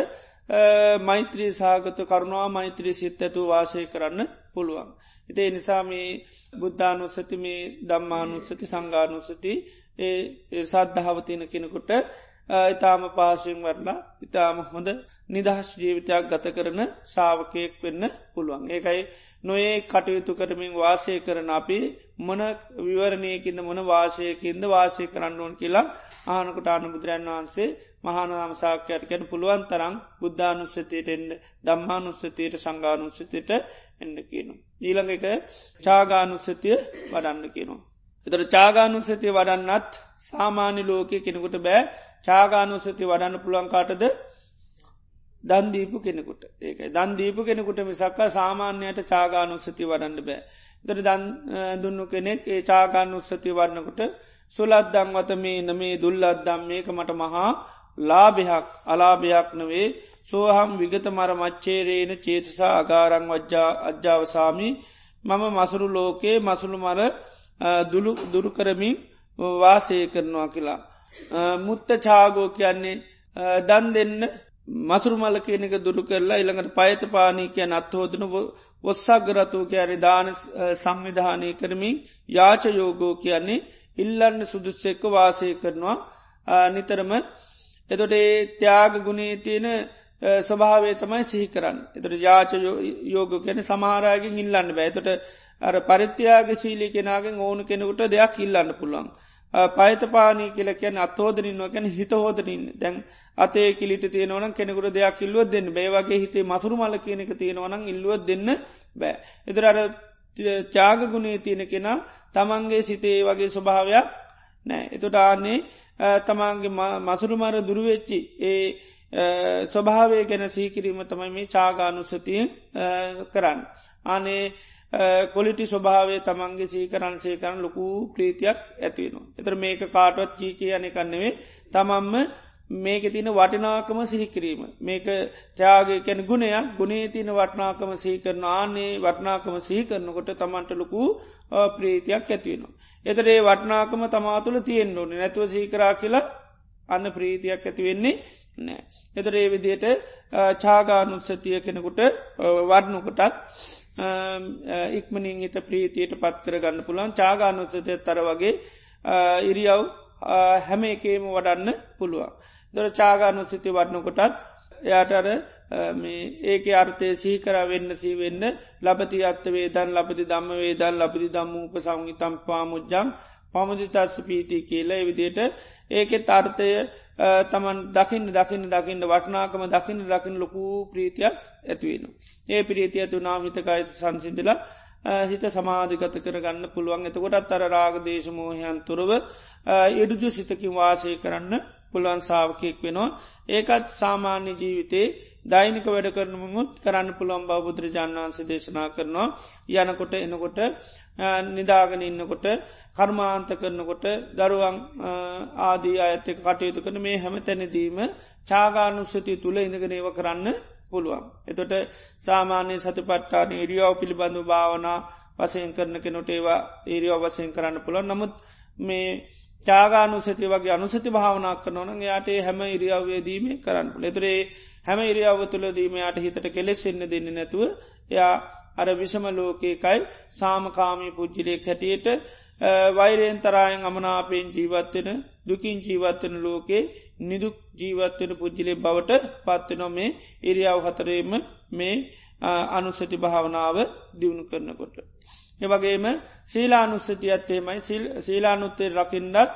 මෛත්‍රී 1.01 1.51
සාගත 1.53 1.97
කරුණවා 2.03 2.49
මෛත්‍රී 2.49 2.93
සිත් 2.93 3.21
ඇතු 3.21 3.47
වාසය 3.47 3.85
කරන්න 3.87 4.29
පුළුවන්. 4.53 4.89
ඉතේ 5.31 5.49
නිසා 5.49 5.83
මේ 5.83 6.07
බුද්ධානුස්සති 6.53 7.35
මේ 7.37 7.61
දම්මානුස්සති 7.83 8.65
සංගානුස්සති 8.65 9.51
ඒ 9.99 10.63
සද්ධාවතියන 10.65 11.43
කෙනෙකුට 11.47 11.89
ඉතාම 12.49 13.01
පාශයෙන් 13.11 13.59
වරලා 13.59 13.99
ඉතාම 14.21 14.57
හොඳ 14.67 14.87
නිදහස් 15.29 15.67
ජීවිතයක් 15.75 16.23
ගත 16.27 16.45
කරන 16.51 16.79
ශාවකයෙක් 17.05 17.73
වෙන්න 17.79 18.03
පුළුවන්. 18.33 18.63
ඒකයි 18.69 19.01
නොඒ 19.43 19.75
කටයුතු 19.83 20.31
කරමින් 20.33 20.73
වාසය 20.75 21.13
කරන 21.19 21.49
අපි 21.51 21.77
මොන 22.19 22.41
විවරණයකින්ද 22.79 23.59
මොන 23.61 23.79
වාසයකින්ද 23.85 24.63
වාසය 24.65 25.03
කරන්න 25.07 25.39
ඕන් 25.39 25.53
කියලා 25.55 25.91
ආනකට 26.27 26.67
අනුබුදුරන් 26.69 27.25
වහන්සේ 27.27 27.69
මහානාම 28.03 28.51
සාක්‍යයට 28.55 29.03
කැන 29.05 29.23
පුළුවන් 29.25 29.63
තරම් 29.65 29.95
බුද්ධානුස්සතයට 30.19 31.07
එන්න 31.07 31.27
දම්මානුස්සතයට 31.65 32.53
සංගානුස්සතයට 32.57 33.49
එන්න 34.01 34.15
කියනු. 34.25 34.53
ඊළඟ 34.81 35.11
එක 35.11 35.25
චාගානුස්සතිය 35.83 36.77
වඩන්න 37.07 37.47
කියනවා. 37.49 37.81
එතර 38.27 38.41
චාගානුස්සතිය 38.47 39.31
වඩන්නත් 39.31 39.91
සාමාන්‍ය 40.21 40.81
ලෝකය 40.83 41.17
කෙනෙකුට 41.19 41.57
බෑ. 41.59 41.81
චාගානුස්සති 42.23 43.03
වඩන්න 43.03 43.37
පුළන්කාටද 43.39 44.03
දන්දීපු 45.43 45.97
කෙනෙකුට. 45.99 46.43
ඒක 46.59 46.79
දන්දීපු 46.89 47.41
කෙනෙකුට 47.43 47.79
මිසක්ක 47.83 48.19
සාමාන්‍යයට 48.31 48.99
චාගානුස්සති 49.05 49.83
වඩන්න 49.83 50.19
බෑ. 50.21 50.41
තර 50.85 50.99
දන් 50.99 51.23
දුන්නු 51.81 52.03
කෙනෙක් 52.07 52.47
ඒ 52.47 52.61
චාගානුස්සති 52.63 53.49
වඩනකොට 53.51 54.01
සුලද්දං 54.55 55.09
වත 55.11 55.37
මේ 55.37 55.59
නමේ 55.63 55.93
දුල්ලද්දම් 55.97 56.61
මේක 56.65 56.87
මට 56.89 57.11
මහා 57.15 57.49
ලාභයක් 57.97 58.67
අලාභයක් 58.85 59.49
නවේ. 59.53 59.87
සෝහම් 60.29 60.71
විගත 60.77 61.05
මර 61.07 61.31
මච්චේරේන 61.35 62.11
චේතසා 62.19 62.73
අගාරං 62.77 63.25
වජ්ජා 63.29 63.69
අජ්‍යාවසාමි 63.83 64.69
මම 65.23 65.43
මසුරු 65.51 65.87
ලෝකයේ 65.89 66.37
මසුළු 66.41 66.77
මර 66.79 66.99
දුරුකරමින් 68.31 68.95
වාසය 69.59 69.97
කරනවා 70.07 70.47
කියලා. 70.47 70.79
මුත්ත 71.59 71.89
චාගෝ 71.99 72.49
කියන්නේ 72.51 72.95
දන් 73.61 73.85
දෙන්න 73.91 74.15
මසුරු 74.85 75.15
මල 75.17 75.37
කියනක 75.39 75.73
දුරු 75.79 76.01
කරලා 76.03 76.37
ඉළඟට 76.37 76.75
පයත 76.75 77.01
පානී 77.07 77.49
කියන 77.49 77.71
අත්හෝදන 77.73 78.23
ඔස්සක්ගරතෝ 78.83 79.63
කියන 79.65 79.91
දාන 79.99 80.27
සංවිධානය 80.75 81.49
කරමින් 81.53 81.95
යාච 82.29 82.63
යෝගෝ 82.71 83.13
කියන්නේ 83.17 83.65
ඉල්ලන්න 83.97 84.39
සුදුස්සෙක්ක 84.45 85.03
වාසය 85.09 85.49
කරනවා 85.55 85.97
නිතරම 86.69 87.11
එතොට 87.91 88.13
ඒ 88.13 88.33
ත්‍යයාග 88.55 88.93
ගුණේ 88.99 89.35
තියෙන 89.37 89.67
ස්වභාවේ 90.21 90.95
තමයි 90.95 91.23
සිහි 91.25 91.47
කරන්න 91.47 91.77
එතට 91.95 92.13
යාච 92.19 92.51
යෝග 93.07 93.31
කැන 93.41 93.63
සමහරාගෙන් 93.63 94.37
ඉල්ලන්න 94.37 94.69
බෑතට 94.73 95.07
අර 95.61 95.75
පරිත්‍යයාගේ 95.83 96.57
ශීලි 96.57 96.87
කෙනගෙන් 96.91 97.39
ඕනු 97.39 97.63
කෙනෙකුට 97.65 98.03
දෙයක් 98.07 98.39
ඉල්ලන්න 98.39 98.73
පුළුවන්. 98.75 99.09
පයිතපානී 99.73 100.51
කියල 100.51 100.69
කියන 100.73 100.97
අතෝදරින්ව 100.97 101.63
ගැන 101.69 101.85
හිත 101.87 102.11
හෝදරින් 102.13 102.63
දැන් 102.75 103.03
අතේ 103.37 103.73
කිලිට 103.73 104.05
තියෙනවන 104.07 104.53
කෙනෙකුට 104.53 104.87
දෙයක් 104.91 105.21
ඉල්ලුව 105.21 105.43
දෙන්න 105.47 105.67
බේවගේ 105.71 106.19
හිතේ 106.19 106.43
මසුරු 106.45 106.77
මල 106.77 106.95
කියනක 106.99 107.31
තියෙනවනම් 107.35 107.83
ඉල්ලුව 107.87 108.13
දෙන්න 108.21 108.47
බෑ. 108.95 109.15
එතර 109.47 109.65
අර 109.65 109.77
චාග 110.69 110.99
ගුණේ 111.07 111.37
තියෙන 111.39 111.67
කෙනා 111.67 111.97
තමන්ගේ 112.31 112.81
සිතේ 112.83 113.17
වගේ 113.23 113.49
ස්වභාවයක් 113.49 114.07
නෑ. 114.65 114.83
එතුට 114.91 115.15
ආන්නේ 115.17 115.59
තමන්ගේ 116.21 116.71
මසුරුමර 117.01 117.55
දුරුවෙච්චි 117.61 118.17
ඒ 118.41 118.67
ස්වභාවය 119.69 120.25
ගැන 120.25 120.49
සීකිරීම 120.49 121.01
තමයි 121.05 121.29
මේ 121.29 121.47
චාගානුසතියෙන් 121.47 122.47
කරන්න. 123.27 123.59
අනේ 124.05 124.53
කොලිටි 125.27 125.65
ස්වභාවේ 125.65 126.19
තමන්ගේ 126.21 126.67
සීකරන් 126.67 127.19
සේකරන 127.19 127.61
ලොකු 127.61 128.13
ප්‍රීතියක් 128.13 128.57
ඇතිවෙනවා. 128.79 129.27
එතර 129.37 129.55
මේක 129.55 129.81
කාටවත් 129.89 130.37
කී 130.37 130.53
කියයනෙ 130.53 130.89
කන්නෙවේ 130.89 131.37
තමම්ම 131.71 132.15
මේක 132.69 133.03
තින 133.05 133.27
වටිනාකම 133.27 133.99
සිහිකිරීම. 134.05 134.61
මේක 134.79 135.05
ත්‍යාගේ 135.55 135.99
කැන 136.01 136.25
ගුණයක් 136.25 136.77
ගුණේ 136.77 137.07
තින 137.09 137.27
වටනාකම 137.29 137.91
සහිකරන 137.95 138.43
ආනේ 138.45 138.99
වටනාකම 138.99 139.55
සහිකරනකොට 139.59 140.31
තමන්ට 140.33 140.71
ලොකු 140.73 141.01
ප්‍රීතියක් 141.71 142.27
ඇතිවෙනවා. 142.27 142.75
එතරේ 143.05 143.39
වටනාකම 143.41 144.03
තමාතුළ 144.09 144.59
තියෙන් 144.61 144.97
ඕන 144.97 145.09
නැතුව 145.11 145.49
සීකරා 145.49 145.93
කියලා 145.95 146.29
අන්න 146.89 147.11
ප්‍රීතියක් 147.11 147.65
ඇතිවෙන්නේ 147.65 148.19
නෑ. 148.57 148.81
එතර 149.15 149.35
ඒ 149.35 149.49
විදියට 149.49 149.85
චාගානුත්සතිය 150.59 151.59
කෙනෙකුට 151.61 152.01
වඩනුකොටත් 152.65 153.21
ඉක්මනින් 154.93 155.39
හිත 155.39 155.57
ප්‍රීතියට 155.61 156.13
පත් 156.17 156.37
කර 156.41 156.59
ගන්න 156.59 156.83
පුළන් 156.83 157.11
චාගානුත්සතය 157.13 157.97
තර 157.99 158.19
වගේ 158.21 158.53
ඉරියව් 159.43 159.81
හැම 160.61 160.83
එකේම 160.85 161.23
වඩන්න 161.29 161.69
පුළුවන්. 161.97 162.31
දොර 162.73 162.87
චාගානුත්සිති 162.91 163.69
වඩනකොටත් 163.71 164.37
එයාටර 164.83 165.27
ඒක 166.45 166.65
අර්ථය 166.73 167.09
සීකර 167.15 167.55
වෙන්න 167.65 167.89
සී 167.95 168.15
වෙන්න 168.15 168.43
ලබති 168.81 169.19
අත්ත 169.23 169.45
වේදන් 169.47 169.93
ලබති 169.93 170.23
දම්ම 170.25 170.49
වේදන් 170.57 170.95
ලබති 170.97 171.27
දම්මූප 171.29 171.75
සංගිතම් 171.79 172.33
පාමුද්ජං 172.45 173.13
පමුදිතස්ස 173.53 174.17
පීති 174.23 174.61
කියලා 174.63 174.97
එවිදියට 174.97 175.39
ඒකෙත් 175.91 176.29
අර්ථය 176.31 176.69
තමන් 177.49 177.79
දකින්න 177.91 178.27
දකින්න 178.31 178.69
දකින්න 178.69 179.03
වටනාකම 179.05 179.63
දකින්න 179.67 180.05
දකින්න 180.07 180.37
ලොකු 180.37 180.61
ප්‍රීතියක් 180.87 181.35
ඇතිවෙන. 181.65 182.03
ඒ 182.47 182.61
පිරීතිය 182.63 183.07
තුනා 183.07 183.39
හිතකයි 183.39 183.81
සංසිදලා 183.93 184.57
හිත 185.25 185.43
සමාධිකත 185.49 186.15
කරගන්න 186.19 186.69
පුළුවන් 186.69 187.05
එතකොටත් 187.05 187.51
අර 187.51 187.63
රාග 187.69 187.95
දේශමෝහයන් 188.03 188.81
තුරව 188.83 189.11
ඉඩුජු 189.95 190.29
සිතකින් 190.31 190.73
වාසය 190.73 191.15
කරන්න 191.17 191.53
පුළුවන් 191.91 192.21
සාාවකයෙක් 192.21 192.77
වෙනවා. 192.79 193.09
ඒකත් 193.49 193.87
සාමාන්‍ය 193.93 194.51
ජීවිතේ 194.53 195.07
දෛනික 195.43 195.85
වැඩ 195.85 196.09
කරනමුත් 196.11 196.69
කරන්න 196.79 197.09
පුළුවන් 197.13 197.47
බෞබුදුරජාන් 197.47 198.11
වන්සේ 198.15 198.45
දේශනා 198.45 198.89
කරනවා. 198.89 199.27
යනකොට 199.69 200.13
එනකොට 200.15 200.59
නිදාගෙන 201.49 202.01
ඉන්නකොට 202.01 202.45
කර්මාන්ත 202.93 203.49
කරනකොට 203.51 204.05
දරුවන් 204.33 204.77
ආදී 205.59 205.97
අඇත්තක 205.99 206.37
කටයුතු 206.39 206.79
කන 206.79 206.97
මේ 206.99 207.17
හැම 207.17 207.35
තැනදීම 207.39 207.97
චාගානුස්සති 208.47 209.33
තුළ 209.37 209.57
ඉඳගෙනේව 209.59 210.07
කරන්න 210.11 210.47
පුළුවන්. 210.89 211.23
එතොට 211.45 211.73
සාමාන්‍ය 212.19 212.75
සතිපට්ටාන 212.77 213.51
ඉරියාව 213.53 213.93
පිළිබඳු 213.95 214.41
භාවනා 214.43 214.99
වසයෙන් 215.39 215.71
කරන 215.73 215.95
කෙනොට 215.99 216.29
ඒවා 216.29 216.59
ඒරියාව 216.85 217.21
වසයෙන් 217.23 217.51
කරන්න 217.51 217.77
පුළුවන්. 217.79 218.07
නමුත් 218.07 218.33
මේ 218.79 219.07
චාගානුසති 219.67 220.45
වගේ 220.47 220.73
අනුසති 220.73 221.09
භාවනා 221.11 221.55
කරනවන 221.57 222.01
යාට 222.01 222.29
හැම 222.39 222.59
ඉරියාවේදීම 222.67 223.45
කරන්න 223.59 223.89
ලෙතරේ 223.97 224.39
හැම 224.87 224.99
ඉරියාව 225.03 225.41
තුළ 225.47 225.65
දීමයාට 225.71 226.17
හිතට 226.19 226.47
කෙලෙස්සෙන්න 226.49 227.03
දෙන්න 227.07 227.27
නැතුව 227.31 227.61
එයා 228.11 228.33
අර 228.77 228.87
විෂම 228.93 229.25
ලෝකයකයි 229.31 229.99
සාමකාමී 230.31 231.11
පුද්ජිලෙක් 231.11 231.63
හැටියට 231.63 232.07
වෛරයෙන් 232.91 233.37
තරායෙන් 233.39 233.83
අමනාපයෙන් 233.83 234.47
ජීවත්වෙන 234.51 235.09
දුකින් 235.43 235.77
ජීවත්වන 235.81 236.35
ලෝකේ 236.39 236.83
නිදුක් 237.21 237.55
ජීවත්වෙන 237.75 238.31
පුද්ජිලේ 238.35 238.77
බවට 238.77 239.11
පත්වනො 239.45 239.87
මේ 239.89 240.09
ඉරියාව 240.43 240.79
හතරේම 240.85 241.31
මේ 241.71 241.95
අනුසති 242.71 243.17
භාවනාව 243.17 243.77
දියුණු 244.13 244.43
කරනකොට. 244.45 244.95
එවගේම 245.61 246.05
සීලානුස්සතියත්තේමයි 246.45 247.79
සීලානුත්තේ 248.21 248.89
රකිින්ඩත් 248.91 249.51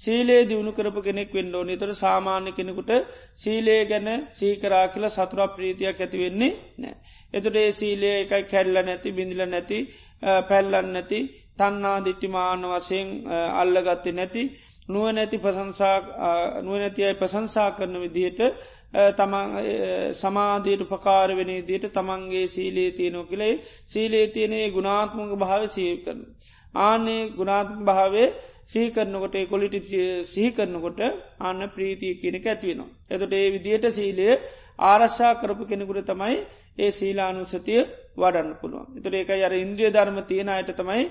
සීලේ 0.00 0.42
දියුණු 0.44 0.72
කරපු 0.72 1.00
කෙනෙක් 1.02 1.30
වෙන්ඩෝ 1.32 1.62
නිතර 1.64 1.90
සාමාන්‍ය 1.96 2.50
කෙනෙකුට 2.52 2.90
සීලේ 3.34 3.80
ගැන 3.84 4.08
සීකරා 4.32 4.86
කියල 4.88 5.06
සතුරා 5.08 5.48
ප්‍රීතියක් 5.48 5.98
ඇතිවෙන්නේ 5.98 6.52
නෑ. 6.78 6.94
එතුට 7.34 7.56
ඒ 7.56 7.70
සීලේ 7.72 8.14
එකයි 8.20 8.44
කැල්ල 8.44 8.76
නැති 8.80 9.12
බිඳිල 9.12 9.42
නැති 9.46 9.78
පැල්ලන්න 10.48 10.92
නැති 10.92 11.18
තන්නා 11.58 11.98
දිට්ටිමාන 12.00 12.62
වසයෙන් 12.66 13.08
අල්ලගත්ත 13.54 14.06
නැති 14.12 14.42
නුව 14.88 15.06
නැති 15.10 15.36
ප්‍රසංසා 15.38 15.96
නුවනැති 16.62 17.04
අයි 17.04 17.14
ප්‍රසංසා 17.14 17.70
කරන 17.70 17.94
විදිහට 18.92 20.14
සමාධයට 20.14 20.82
පකාර 20.86 21.28
වෙන 21.30 21.50
දිට 21.62 21.84
තමන්ගේ 21.90 22.48
සීලේ 22.48 22.90
තියනෝ 22.92 23.24
කළේ 23.24 23.60
සීලේ 23.86 24.26
තියනේ 24.28 24.70
ගුණාත්මක 24.70 25.32
භාව 25.36 25.62
සී 25.68 25.90
කරන. 25.98 26.20
ආනේ 26.74 27.30
ගුණාත්ම 27.30 27.84
භාවේ 27.84 28.28
සීකරනකොට 28.64 29.36
කොලිටි 29.46 29.80
සිහිකරනකොට 30.26 31.00
අන්න 31.40 31.60
ප්‍රීතිය 31.68 32.14
කියනක 32.16 32.46
ඇත්වෙනවා. 32.46 32.88
එතට 33.10 33.32
ඒ 33.32 33.48
විදියට 33.50 33.86
සීලය 33.90 34.28
ආරශ්ා 34.80 35.32
කරපු 35.34 35.64
කෙනෙකුට 35.64 36.04
තමයි 36.04 36.36
ඒ 36.78 36.90
සීලානුසතිය 36.90 37.80
වඩන්න 38.18 38.50
පුළුවන්. 38.56 38.86
එතුර 38.94 39.14
ඒක 39.14 39.30
අර 39.38 39.54
ඉන්ද්‍රිය 39.54 39.90
ධර්ම 39.90 40.18
තියෙන 40.24 40.48
අයට 40.50 40.70
තමයි 40.72 41.04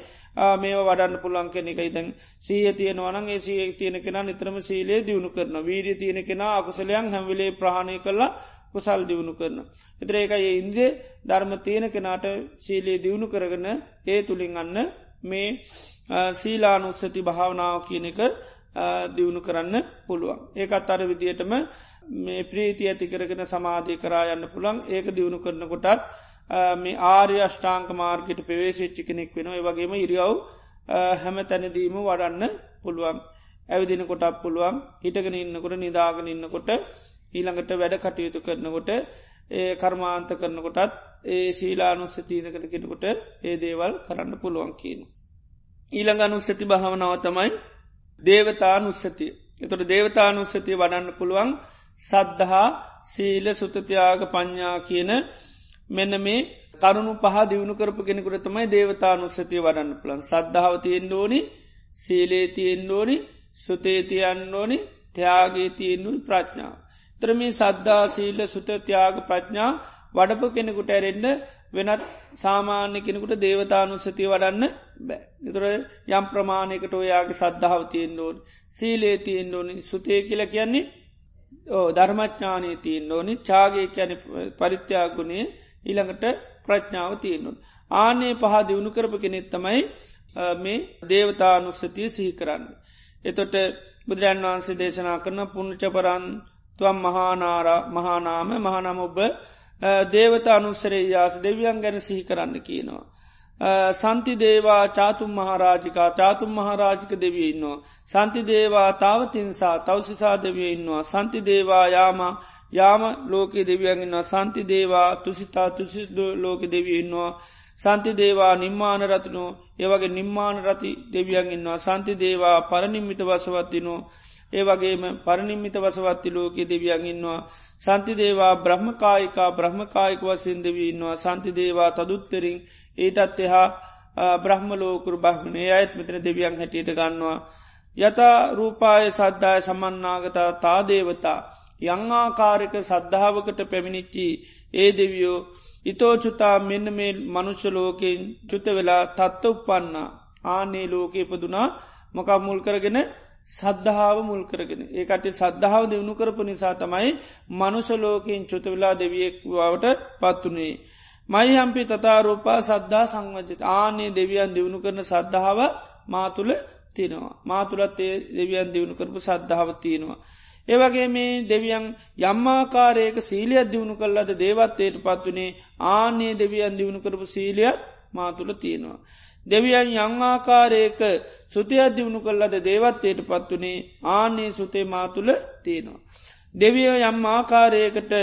මේ 0.57 0.75
වඩන්න 0.79 1.15
පුළුවන් 1.17 1.49
කෙනෙක 1.49 1.79
ඉතන් 1.81 2.07
සීය 2.41 2.73
තියෙනවනන් 2.73 3.27
ඒ 3.27 3.39
සී 3.39 3.65
තියෙන 3.73 3.97
කෙන 4.01 4.19
නිතරම 4.23 4.57
සීලේ 4.61 5.01
දියුණු 5.03 5.29
කරන 5.31 5.57
වීරිය 5.61 5.95
තියෙන 5.95 6.19
කෙන 6.23 6.41
අකුසලයන් 6.49 7.09
හැවිලේ 7.09 7.51
ප්‍රහණය 7.53 7.97
කරලා 7.99 8.31
කුසල් 8.71 9.01
දියුණු 9.05 9.33
කරන. 9.33 9.57
එතර 10.01 10.15
ඒක 10.15 10.31
ඒ 10.33 10.53
ඉන්ද්‍රිය 10.55 10.89
ධර්ම 11.23 11.51
තියෙන 11.59 11.85
කෙනාට 11.89 12.25
සීලේ 12.59 12.97
දියුණු 12.99 13.27
කරගන 13.27 13.67
ඒ 14.05 14.19
තුළින් 14.23 14.57
අන්න 14.57 14.77
මේ 15.23 15.49
සීලානුත්සති 16.33 17.21
භාවනාව 17.23 17.77
කියන 17.85 18.05
එක 18.05 18.19
දියුණු 19.11 19.41
කරන්න 19.41 19.75
පුළුවන්. 20.05 20.39
ඒකත් 20.55 20.89
අර 20.89 21.01
විදියටම 21.03 21.51
මේ 22.17 22.43
ප්‍රීති 22.43 22.83
ඇති 22.85 23.07
කරගෙන 23.07 23.43
සමාධය 23.45 23.95
කරා 23.97 24.25
යන්න 24.27 24.47
පුළන් 24.47 24.77
ඒක 24.87 25.05
දියුණු 25.09 25.39
කරන 25.39 25.63
කොටත් 25.65 25.87
මේ 26.77 26.99
ආර්ය 27.07 27.37
අෂ්ඨාංක 27.41 27.89
මාර්ගයට 27.93 28.41
පෙවේශච්චි 28.43 29.01
කෙනෙක් 29.03 29.33
වෙන 29.33 29.49
වගේම 29.61 29.93
ඉරියව් 29.97 30.35
හැම 31.17 31.37
තැනදීම 31.45 31.97
වඩන්න 32.01 32.53
පුළුවන් 32.81 33.17
ඇවිදින 33.69 34.03
කොටක් 34.05 34.41
පුළුවන් 34.41 34.75
හිටගෙන 34.99 35.35
ඉන්නකොට 35.35 35.75
නිදාගෙන 35.77 36.27
ඉන්නකොට 36.27 36.69
ඊළඟට 37.33 37.71
වැඩ 37.73 37.95
කටයුතු 37.99 38.39
කරනකොට 38.41 38.89
ඒ 39.51 39.75
කර්මාන්ත 39.75 40.29
කරනකොටත් 40.33 40.93
ඒ 41.25 41.47
ශීලානුස්සතීනකට 41.53 42.65
කෙනකොට 42.67 43.03
ඒ 43.43 43.55
දේවල් 43.57 43.93
කරන්න 44.05 44.33
පුළුවන් 44.37 44.71
කියන. 44.75 44.99
ඊළඟනුස්සති 45.93 46.65
භාවනාව 46.65 47.13
තමයි 47.21 47.49
දේවතානුස්සතිය. 48.21 49.31
එතොට 49.61 49.83
දේවතානුස්සතිය 49.85 50.75
වඩන්න 50.75 51.07
පුළුවන් 51.13 51.51
සද්ධහා 52.01 52.67
සීල 53.05 53.45
සුතතියාග 53.53 54.21
පඤ්ඥා 54.27 54.77
කියන 54.81 55.11
මෙන්න 55.89 56.13
මේ 56.19 56.39
කරුණු 56.81 57.13
පහ 57.17 57.35
දියුණු 57.49 57.73
කරපු 57.75 58.01
කෙනෙකුට 58.03 58.43
තමයි 58.43 58.65
දේවතානුස්සතිය 58.67 59.61
වඩන්න 59.61 59.91
පුළන් 59.97 60.21
සද්ධාව 60.23 60.75
තියෙන් 60.81 61.13
ඕනි 61.13 61.39
සීලේ 61.99 62.45
තියෙන් 62.49 62.91
ඕනි 62.91 63.15
සුතේතියන්න 63.57 64.53
ඕනි 64.53 64.77
ත්‍යයාගේ 65.15 65.69
තියෙන්නුයි 65.71 66.19
ප්‍රඥාව. 66.21 66.75
ත්‍රමී 67.21 67.53
සද්ධා 67.53 68.03
සීල 68.07 68.39
සුත 68.47 68.69
ත්‍යයාග 68.81 69.15
ප්‍රඥා 69.27 69.71
වඩපු 70.15 70.47
කෙනෙකුට 70.49 70.89
ඇරෙන්ඩ 70.89 71.25
වෙනත් 71.73 72.03
සාමාන්‍ය 72.35 72.99
කෙනෙකුට 72.99 73.33
දේවතානුස්සතිය 73.37 74.27
වඩන්න 74.27 74.63
බෑ. 75.01 75.21
එතුර 75.43 75.65
යම් 76.11 76.25
ප්‍රමාණයකට 76.27 76.93
ඔයාගේ 76.95 77.39
සද්ධාව 77.41 77.81
තියෙන් 77.87 78.19
ඕන් 78.19 78.37
සීලේ 78.75 79.17
තියෙන් 79.19 79.55
ඕනි 79.55 79.73
සුතය 79.81 80.21
කියල 80.23 80.43
කියන්නේ 80.47 80.85
ඕ 81.71 81.87
ධර්මඥානී 81.91 82.75
තියෙන් 82.77 83.11
ඕනි 83.11 83.33
චාගේ 83.43 83.87
කියන 83.89 84.11
පරිත්‍යාගුණේ 84.59 85.45
ඊළඟට 85.83 86.25
ප්‍රඥාව 86.65 87.13
තියෙන්නුන්. 87.17 87.57
ආනේ 87.91 88.33
පහ 88.35 88.53
දියුණු 88.67 88.89
කරප 88.89 89.13
කෙනෙත් 89.17 89.47
තමයි 89.49 89.81
මේ 90.55 90.85
දේවතානුස්සතිය 91.03 92.09
සිහි 92.09 92.31
කරන්න. 92.33 92.63
එතොට 93.25 93.55
බුදුරන් 94.07 94.43
වහන්සේ 94.43 94.75
දේශනා 94.75 95.17
කරන 95.19 95.39
පුුණචපරන් 95.47 96.25
තුවම් 96.79 96.97
මහානාර 96.99 97.67
මහානාම 97.89 98.49
මහනම 98.57 98.99
ඔබ 98.99 99.17
දේවත 100.11 100.47
අනුස්සරේ 100.49 101.03
යාස 101.05 101.33
දෙවියන් 101.37 101.77
ගැන 101.81 101.97
සිහි 102.01 102.23
කරන්න 102.23 102.61
කියනවා. 102.61 103.05
සන්ති 103.93 104.35
දේවා 104.35 104.87
චාතුම් 104.89 105.31
මහරාජිකා 105.31 106.09
චාතුම් 106.11 106.51
මහරාජික 106.51 107.11
දෙවිය 107.15 107.49
ඉන්නවා. 107.49 107.81
සන්ති 108.05 108.41
දේවා 108.43 108.93
තාවතින්සා 108.95 109.79
තවසිසා 109.79 110.37
දෙවිය 110.37 110.71
ඉන්නවා. 110.71 111.03
සන්ති 111.03 111.39
දේවා 111.41 111.87
යාම 111.89 112.19
යාම 112.73 113.01
ලෝක 113.27 113.53
දෙවියන්ගන්නවා 113.63 114.23
සන්ති 114.23 114.61
දේවා 114.63 115.09
තුසිතා 115.17 115.69
තුසි 115.71 116.01
ලෝක 116.35 116.61
දෙවිය 116.65 116.99
ඉන්නවා. 116.99 117.31
සන්ති 117.79 118.11
දේවා 118.13 118.53
නිම්මාන 118.55 119.01
රතිනෝ 119.03 119.49
ඒවගේ 119.79 120.07
නිම්මාන 120.09 120.57
රති 120.63 120.91
දෙවියන් 121.13 121.51
ඉන්නවා 121.51 121.77
සන්ති 121.79 122.13
දේවා 122.15 122.57
පරනිම්මිත 122.61 123.21
වසවත්තිනෝ 123.21 123.99
ඒවගේම 124.53 125.03
පරනිම්මිත 125.19 125.75
වසවත්ති 125.75 126.29
ලෝකෙ 126.31 126.63
දෙවියන් 126.65 127.05
ඉන්නවා. 127.05 127.39
සන්ති 127.81 128.13
දේවා 128.13 128.53
බ්‍රහ්මකායිකා 128.57 129.49
බ්‍රහ්මකායික 129.51 130.21
වසින් 130.23 130.63
දෙවී 130.63 130.89
ඉන්නවා. 130.89 131.15
සන්ති 131.17 131.51
දේවා 131.51 131.91
තදුත්තරින් 131.91 132.57
ඊටත් 132.97 133.39
එහා 133.39 133.67
බ්‍රහ්මලෝකුරු 134.37 135.17
බ්‍රහ්මණය 135.17 135.63
අයත් 135.71 135.91
මෙතන 135.95 136.23
දෙවියන් 136.23 136.55
හැටියට 136.55 136.89
ගන්නවා. 136.91 137.37
යතා 137.97 138.37
රූපාය 138.53 139.05
සද්ධාය 139.11 139.61
සමන්නාගතා 139.61 140.49
තාදේවතා 140.55 141.39
යංආකාරක 141.85 142.73
සද්ධාවකට 142.81 143.59
පැමිණිච්චි. 143.63 144.27
ඒ 144.73 144.89
දෙවියෝ 144.91 145.39
ඉතෝචුතා 145.85 146.55
මෙන්න 146.61 146.87
මේ 146.93 147.11
මනුෂ්‍ය 147.27 147.69
ලෝකෙන් 147.69 148.19
චුත 148.49 148.65
වෙලා 148.69 149.03
තත්ත 149.09 149.43
උපන්නා 149.47 150.07
ආනේ 150.45 150.87
ලෝක 150.87 151.13
ඉපදුනා. 151.15 151.67
මොකක් 152.15 152.29
මුල් 152.39 152.59
කරගෙන? 152.59 152.97
සද්ධාව 153.49 154.17
මුල් 154.23 154.43
කරගෙන 154.45 154.81
ඒකට 154.91 155.25
සද්ධාව 155.33 155.83
දෙවුණු 155.85 156.13
කරපු 156.15 156.41
නිසා 156.43 156.75
තමයි 156.75 157.11
මනුෂ 157.51 157.89
ලෝකෙන් 157.95 158.41
චුත 158.45 158.65
වෙලා 158.65 158.95
දෙවියෙක් 158.95 159.35
වට 159.51 159.85
පත්වනේ. 160.21 160.73
මයි 161.29 161.53
හම්පි 161.53 161.81
තතාරූපා 161.85 162.59
සද්ධා 162.61 163.05
සංවජත 163.05 163.61
ආනේ 163.73 164.09
දෙවියන් 164.11 164.51
දියුණු 164.51 164.77
කරන 164.79 164.99
සද්ධාව 165.03 165.59
මාතුළ 166.07 166.51
තියෙනවා. 166.95 167.35
මාතුළත් 167.43 167.99
ඒ 167.99 168.15
දෙවියන් 168.31 168.69
දියුණු 168.73 168.93
කරපු 168.95 169.19
සද්ධාව 169.19 169.69
තියෙනවා. 169.77 170.19
ඒවගේ 170.67 171.07
මේ 171.07 171.31
දෙවියන් 171.45 171.85
යම්මාකාරයක 172.23 173.17
සීලියත් 173.21 173.67
දියුණු 173.67 173.93
කල්ලද 173.95 174.29
දේවත්වයට 174.35 174.97
පත්වනේ 175.01 175.55
ආනේ 175.89 176.33
දෙවියන් 176.35 176.77
දියුණු 176.77 176.99
කරපු 176.99 177.25
සීලියත් 177.27 177.79
මාතුළ 178.13 178.51
තියෙනවා. 178.55 178.99
දෙවියන් 179.47 179.89
යංආකාරයක 179.97 181.01
සුතියක් 181.47 181.95
දියුණු 181.95 182.19
කල්ලද 182.19 182.55
දේවත්වයට 182.61 183.19
පත්වනේ 183.23 183.85
ආනේ 184.11 184.49
සුතේ 184.53 184.85
මාතුළ 184.85 185.31
තියෙනවා. 185.63 186.01
දෙවිය 186.55 186.89
යම් 187.01 187.25
ආකාරයකට 187.27 188.13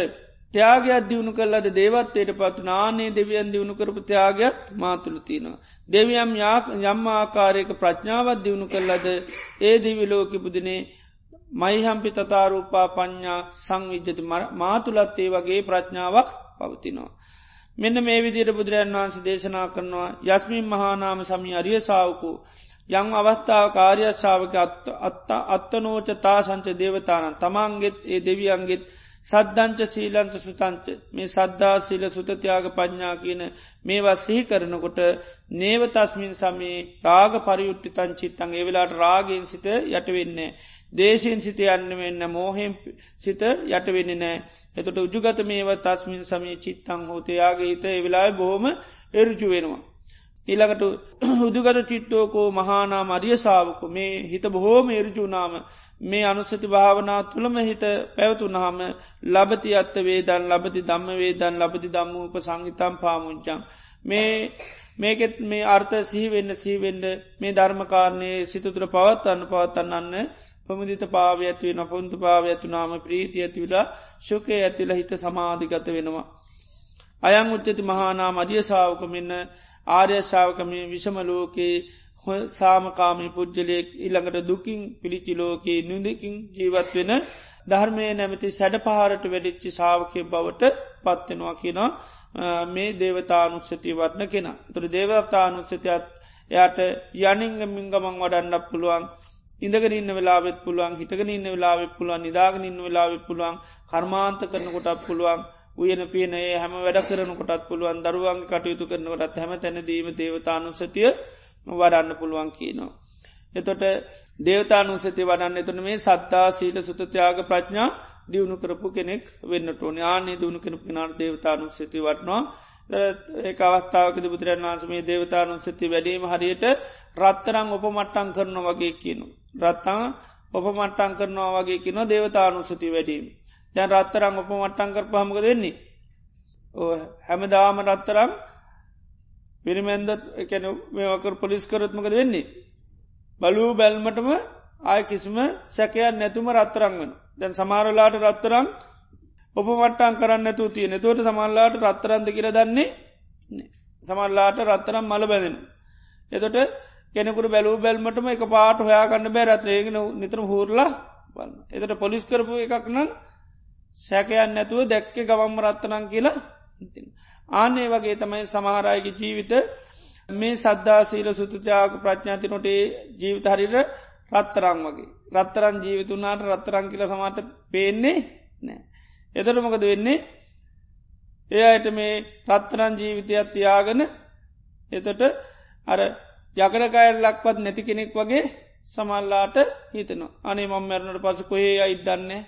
ත්‍යයාගයක් 0.54 1.06
දියුණු 1.08 1.32
කල්ලද 1.32 1.66
දේවත්වයට 1.72 2.30
පත්තු 2.32 2.62
නානේ 2.62 3.10
දෙවියන් 3.10 3.48
දියුණු 3.52 3.74
කරපු 3.74 4.00
ත්‍යයාගයක් 4.02 4.58
මාතුළ 4.74 5.18
තියෙනවා. 5.20 5.62
දෙවියම් 5.88 6.30
යම් 6.84 7.00
ආකාරයක 7.10 7.70
ප්‍රඥාවත් 7.74 8.44
දියුණු 8.44 8.66
කල්ලද 8.66 9.06
ඒ 9.60 9.76
දිවිලෝකිපුදිනේ 9.78 10.80
මයිහම්පි 11.54 12.10
තතාරූපා 12.10 12.86
පඤ්ඥා 12.90 13.40
සංවිජ්ජති 13.58 14.22
මාතුලත්තේ 14.54 15.28
වගේ 15.30 15.60
ප්‍රඥාවක් 15.62 16.28
පවතිනවා. 16.58 17.10
මෙන්න 17.78 17.96
මේ 18.00 18.20
විදියට 18.20 18.52
බුදුරජන් 18.52 18.92
වහන්ස 18.92 19.16
දේශනා 19.20 19.68
කරනවා 19.68 20.10
යස්මින් 20.28 20.66
මහානාම 20.66 21.20
සමි 21.24 21.50
අරිය 21.54 21.80
සාවකු 21.80 22.30
යං 22.90 23.08
අවස්ථාව 23.12 23.66
කාර්යශාවක 23.72 24.54
අත්ත 25.00 25.30
අත්තනෝච 25.48 26.08
තා 26.18 26.38
සංච 26.42 26.66
දේවතානන් 26.74 27.36
තමන්ගෙත් 27.36 27.98
ඒ 28.06 28.20
දෙවියන්ගෙත් 28.20 28.82
සද්ධංච 29.26 29.80
සීලන්ත 29.86 30.34
සුතංච 30.38 30.86
මේ 31.12 31.28
සද්ධා 31.28 31.76
සීල 31.80 32.02
සුතතියාග 32.10 32.66
පඥ්ඥා 32.72 33.14
කියන 33.16 33.42
මේවා 33.84 34.16
සිහි 34.16 34.42
කරනකොට 34.44 34.98
නේවතස්මින් 35.52 36.34
සමේ 36.34 36.78
රාග 37.02 37.38
පරියුට්ටි 37.42 37.92
තංචිත්තන් 37.92 38.52
ඒවෙලාට 38.54 38.92
රාගෙන් 38.94 39.46
සිත 39.46 39.66
යටවෙන්නේ. 39.66 40.50
දේශයෙන් 40.92 41.40
සිත 41.40 41.60
යන්න 41.68 41.96
වෙන්න 41.96 42.26
මෝහෙම් 42.30 42.76
සිත 43.18 43.42
යටවෙන්න 43.70 44.12
නෑ 44.18 44.36
එතට 44.76 44.98
උජුගත 44.98 45.40
මේව 45.44 45.68
තස්මින් 45.80 46.22
සමී 46.24 46.56
චිත්තං 46.58 47.02
හෝතයාගේ 47.06 47.68
හිත 47.68 47.84
එවෙලායි 47.90 48.32
බොහොම 48.34 48.64
එරජු 49.14 49.48
වෙනවා. 49.48 49.82
ඊළඟට 50.48 50.82
උදුගත 51.46 51.78
චිත්තෝකෝ 51.84 52.48
මහානා 52.52 53.04
මරිය 53.04 53.36
සාාවකු 53.38 53.86
මේ 53.88 54.12
හිත 54.24 54.44
බොහෝම 54.50 54.90
එරජුනාම 54.92 55.52
මේ 56.00 56.24
අනුස්සති 56.24 56.68
භාවනා 56.68 57.20
තුළම 57.24 57.56
හිත 57.60 57.84
පැවතුනහම 58.14 58.78
ලබති 59.30 59.70
අත්ත 59.74 59.94
වේදන් 60.02 60.44
ලබති 60.50 60.80
දම්ම 60.82 61.08
වේදන් 61.16 61.54
ලබති 61.58 61.88
දම්මූප 61.90 62.34
සංහිතම් 62.38 62.94
පාමුංචන් 62.98 63.60
මේ 64.04 64.32
මේකෙත් 64.96 65.40
මේ 65.42 65.64
අර්ථ 65.66 65.94
සිහිවෙන්න 66.04 66.50
සීවෙන්ඩ 66.56 67.04
මේ 67.40 67.52
ධර්මකාරණය 67.52 68.32
සිතුතුර 68.46 68.84
පවත්වන්න 68.88 69.48
පවත්තන්නන්න 69.48 70.28
පමුදිත 70.68 71.04
පාව 71.08 71.38
ඇතිවෙන 71.42 71.88
පොන්තු 71.88 72.16
පාව 72.18 72.44
ඇතුනාම 72.46 72.92
ප්‍රීති 73.00 73.42
ඇතිවිලා 73.42 73.86
ශුකය 74.20 74.54
ඇතිල 74.58 74.90
හිත 74.92 75.10
සමාධිගත 75.16 75.86
වෙනවා. 75.88 76.26
අයං 77.22 77.52
උච්චති 77.52 77.82
මහානා 77.84 78.30
මදිය 78.32 78.62
සාාවක 78.62 79.02
මෙන්න 79.08 79.32
ආර්යශාවකම 79.86 80.70
විෂමලෝකයේ 80.90 81.76
සාමකාමී 82.52 83.30
පුද්ජලයෙක් 83.30 83.88
ඉල්ළඟට 84.00 84.46
දුකින් 84.46 84.80
පිළිචිලෝකයේ 84.98 85.80
නුදකින් 85.84 86.36
ජීවත් 86.52 86.94
වෙන 86.94 87.12
ධර්මය 87.66 88.06
නැමති 88.14 88.48
සැඩ 88.50 88.76
පහරට 88.80 89.24
වැඩිච්චි 89.28 89.70
සාාවකය 89.72 90.20
බවට 90.26 90.72
පත්වෙනවා 91.04 91.54
කියෙනවා 91.54 91.90
මේ 92.66 92.88
දේවතානුස්සතිය 92.94 93.94
වත්න 93.94 94.22
කෙන. 94.28 94.46
තුර 94.68 94.84
දේවතානුස්සතියත් 94.90 96.06
එයට 96.50 96.78
යනිංග 97.22 97.58
මිංගමං 97.68 98.16
වඩන්නක් 98.16 98.64
පුළුවන් 98.70 99.04
ඉඳගෙන 99.62 99.92
ඉන්න 99.92 100.10
වෙලාවෙත් 100.12 100.58
පුළුවන් 100.60 100.96
හිටගෙන 100.96 101.30
ඉන්න 101.30 101.46
වෙලාවෙත් 101.46 101.92
පුළුවන් 101.98 102.22
නිදාගෙන 102.22 102.64
ඉන්න 102.64 102.80
වෙලාවෙත් 102.80 103.22
පුළුවන් 103.26 103.60
කර්මාන්ත 103.88 104.40
කරන 104.46 104.66
කොටත් 104.68 105.06
පුළුවන් 105.06 105.44
උයන 105.76 106.00
පියනේ 106.08 106.50
හැම 106.56 106.74
වැඩ 106.78 107.00
කරන 107.02 107.32
කොටත් 107.32 107.62
පුළුවන් 107.68 107.98
දරුවන් 108.00 108.40
කටයුතු 108.44 108.84
කරනකොටත් 108.86 109.36
හැම 109.36 109.52
තැනදීම 109.58 110.08
දේවතානුසතිය 110.14 111.08
වඩන්න 111.66 112.10
පුළුවන් 112.14 112.50
කියනවා. 112.52 112.92
එතොට 113.54 113.82
දේවතානුසති 114.40 115.22
වඩන්න 115.22 115.56
එතුන 115.56 115.80
මේ 115.80 115.98
සත්තා 115.98 116.46
සීල 116.50 116.76
සුතතියාග 116.80 117.38
ප්‍රඥා 117.44 117.88
දියුණු 118.26 118.56
කරපු 118.56 118.88
කෙනෙක් 118.90 119.24
වෙන්නට 119.44 119.82
ඕන 119.82 119.98
ආනේ 120.04 120.36
දියුණු 120.36 120.60
කෙනපු 120.60 120.88
නාට 120.90 121.18
දේවතානුසති 121.18 121.98
වටනවා 122.00 122.42
ඒ 122.90 123.52
අවස්ථාවකද 123.66 124.24
බුදුරන් 124.26 124.64
වන්සමේ 124.64 125.02
දේවතානුසති 125.04 125.86
වැඩීම 125.88 126.24
හරියට 126.26 126.64
රත්තරං 127.16 127.68
ඔපමට්ටං 127.72 128.28
කරන 128.32 128.56
වගේ 128.66 128.94
කියනු. 128.94 129.26
රත්තං 129.60 130.02
ඔපමට්ටං 130.54 131.12
කරනවා 131.14 131.52
වගේ 131.56 131.78
කියන 131.78 131.98
දේවතානුසති 132.06 132.88
වැඩීම. 132.88 133.24
දැන් 133.76 133.90
රත්තරං 133.92 134.40
ඔපමට්ටං 134.40 134.94
කර 134.94 135.06
පහමක 135.06 135.38
දෙන්නේ. 135.40 135.74
හැමදාම 137.28 137.78
රත්තරං 137.82 138.30
පිරිමැන්දත් 139.64 140.10
එකැන 140.36 140.64
මේවකර 140.92 141.34
පොලිස් 141.36 141.64
කරත්මක 141.66 142.06
වෙන්නේ. 142.10 142.50
බලූ 143.40 143.70
බැල්මටම 143.74 144.28
ආය 144.84 145.02
කිසිම 145.04 145.36
සැකයක් 145.70 146.14
නැතුම 146.14 146.46
රත්තරංගන 146.52 147.12
දැන් 147.38 147.52
සමාරලාට 147.52 148.16
රත්තරං 148.22 148.66
ඔප 149.56 149.66
මට්ටන් 149.70 150.14
කරන්න 150.20 150.46
ඇතු 150.46 150.64
තියෙන 150.68 150.94
තුවට 150.96 151.20
සමල්ලාට 151.22 151.74
රත්තරන්ද 151.80 152.28
කියර 152.36 152.48
දන්නේ 152.50 152.86
සමල්ලාට 154.04 154.58
රත්තරම් 154.62 155.04
මල 155.06 155.24
බැදෙන. 155.26 155.56
එතොට 156.32 156.56
කෙනෙකුට 157.14 157.48
බැලූ 157.48 157.76
බැල්මටම 157.78 158.26
එක 158.28 158.42
පාට 158.48 158.78
හොයාගන්න 158.80 159.28
බෑ 159.30 159.46
රත්‍රයගෙන 159.48 159.98
නිතර 160.20 160.40
හූරලා 160.42 160.90
වන්න. 161.36 161.52
එතට 161.72 161.94
පොලිස් 162.02 162.24
කරපු 162.26 162.58
එකක් 162.64 162.86
නම් 162.88 163.08
සැකයන් 164.02 164.50
නැතුව 164.50 164.80
දැක්ක 164.86 165.16
ගවම්ම 165.20 165.56
රත්තනං 165.60 166.06
කියලා 166.08 166.36
ආනේ 167.48 167.88
වගේ 167.88 168.16
තමයි 168.16 168.44
සමහරයගේ 168.46 169.14
ජීවිත. 169.14 169.52
මේ 170.28 170.56
සද්ධාසීල 170.56 171.28
සුතතියාක 171.32 171.92
ප්‍රඥාති 171.98 172.46
නොටේ 172.48 172.82
ජීවිත 173.14 173.46
හරිර 173.46 173.74
රත්තරං 174.32 174.78
වගේ. 174.84 175.08
රත්තරන් 175.32 175.76
ජීවිතුනාට 175.82 176.40
රත්තරං 176.42 176.86
කියල 176.90 177.04
සමට 177.04 177.38
පේන්නේ 177.72 178.18
නෑ. 178.62 178.80
එතට 179.36 179.58
මොකද 179.58 179.82
වෙන්නේ? 179.82 180.18
ඒ 181.50 181.64
අයට 181.64 181.86
මේ 181.90 182.14
රත්තරන් 182.48 182.94
ජීවිතයක් 182.94 183.52
තියාගන 183.52 184.00
එතට 184.92 185.22
අර 185.86 186.00
යකරකයල්ලක්වත් 186.56 187.56
නැති 187.58 187.82
කෙනෙක් 187.82 188.12
වගේ 188.12 188.44
සමල්ලාට 188.92 189.56
හිතනවා. 189.92 190.34
අනේ 190.42 190.66
මං 190.66 190.84
මැරණට 190.84 191.22
පසු 191.22 191.44
කොහේ 191.44 191.82
අයිදන්නේ 191.82 192.42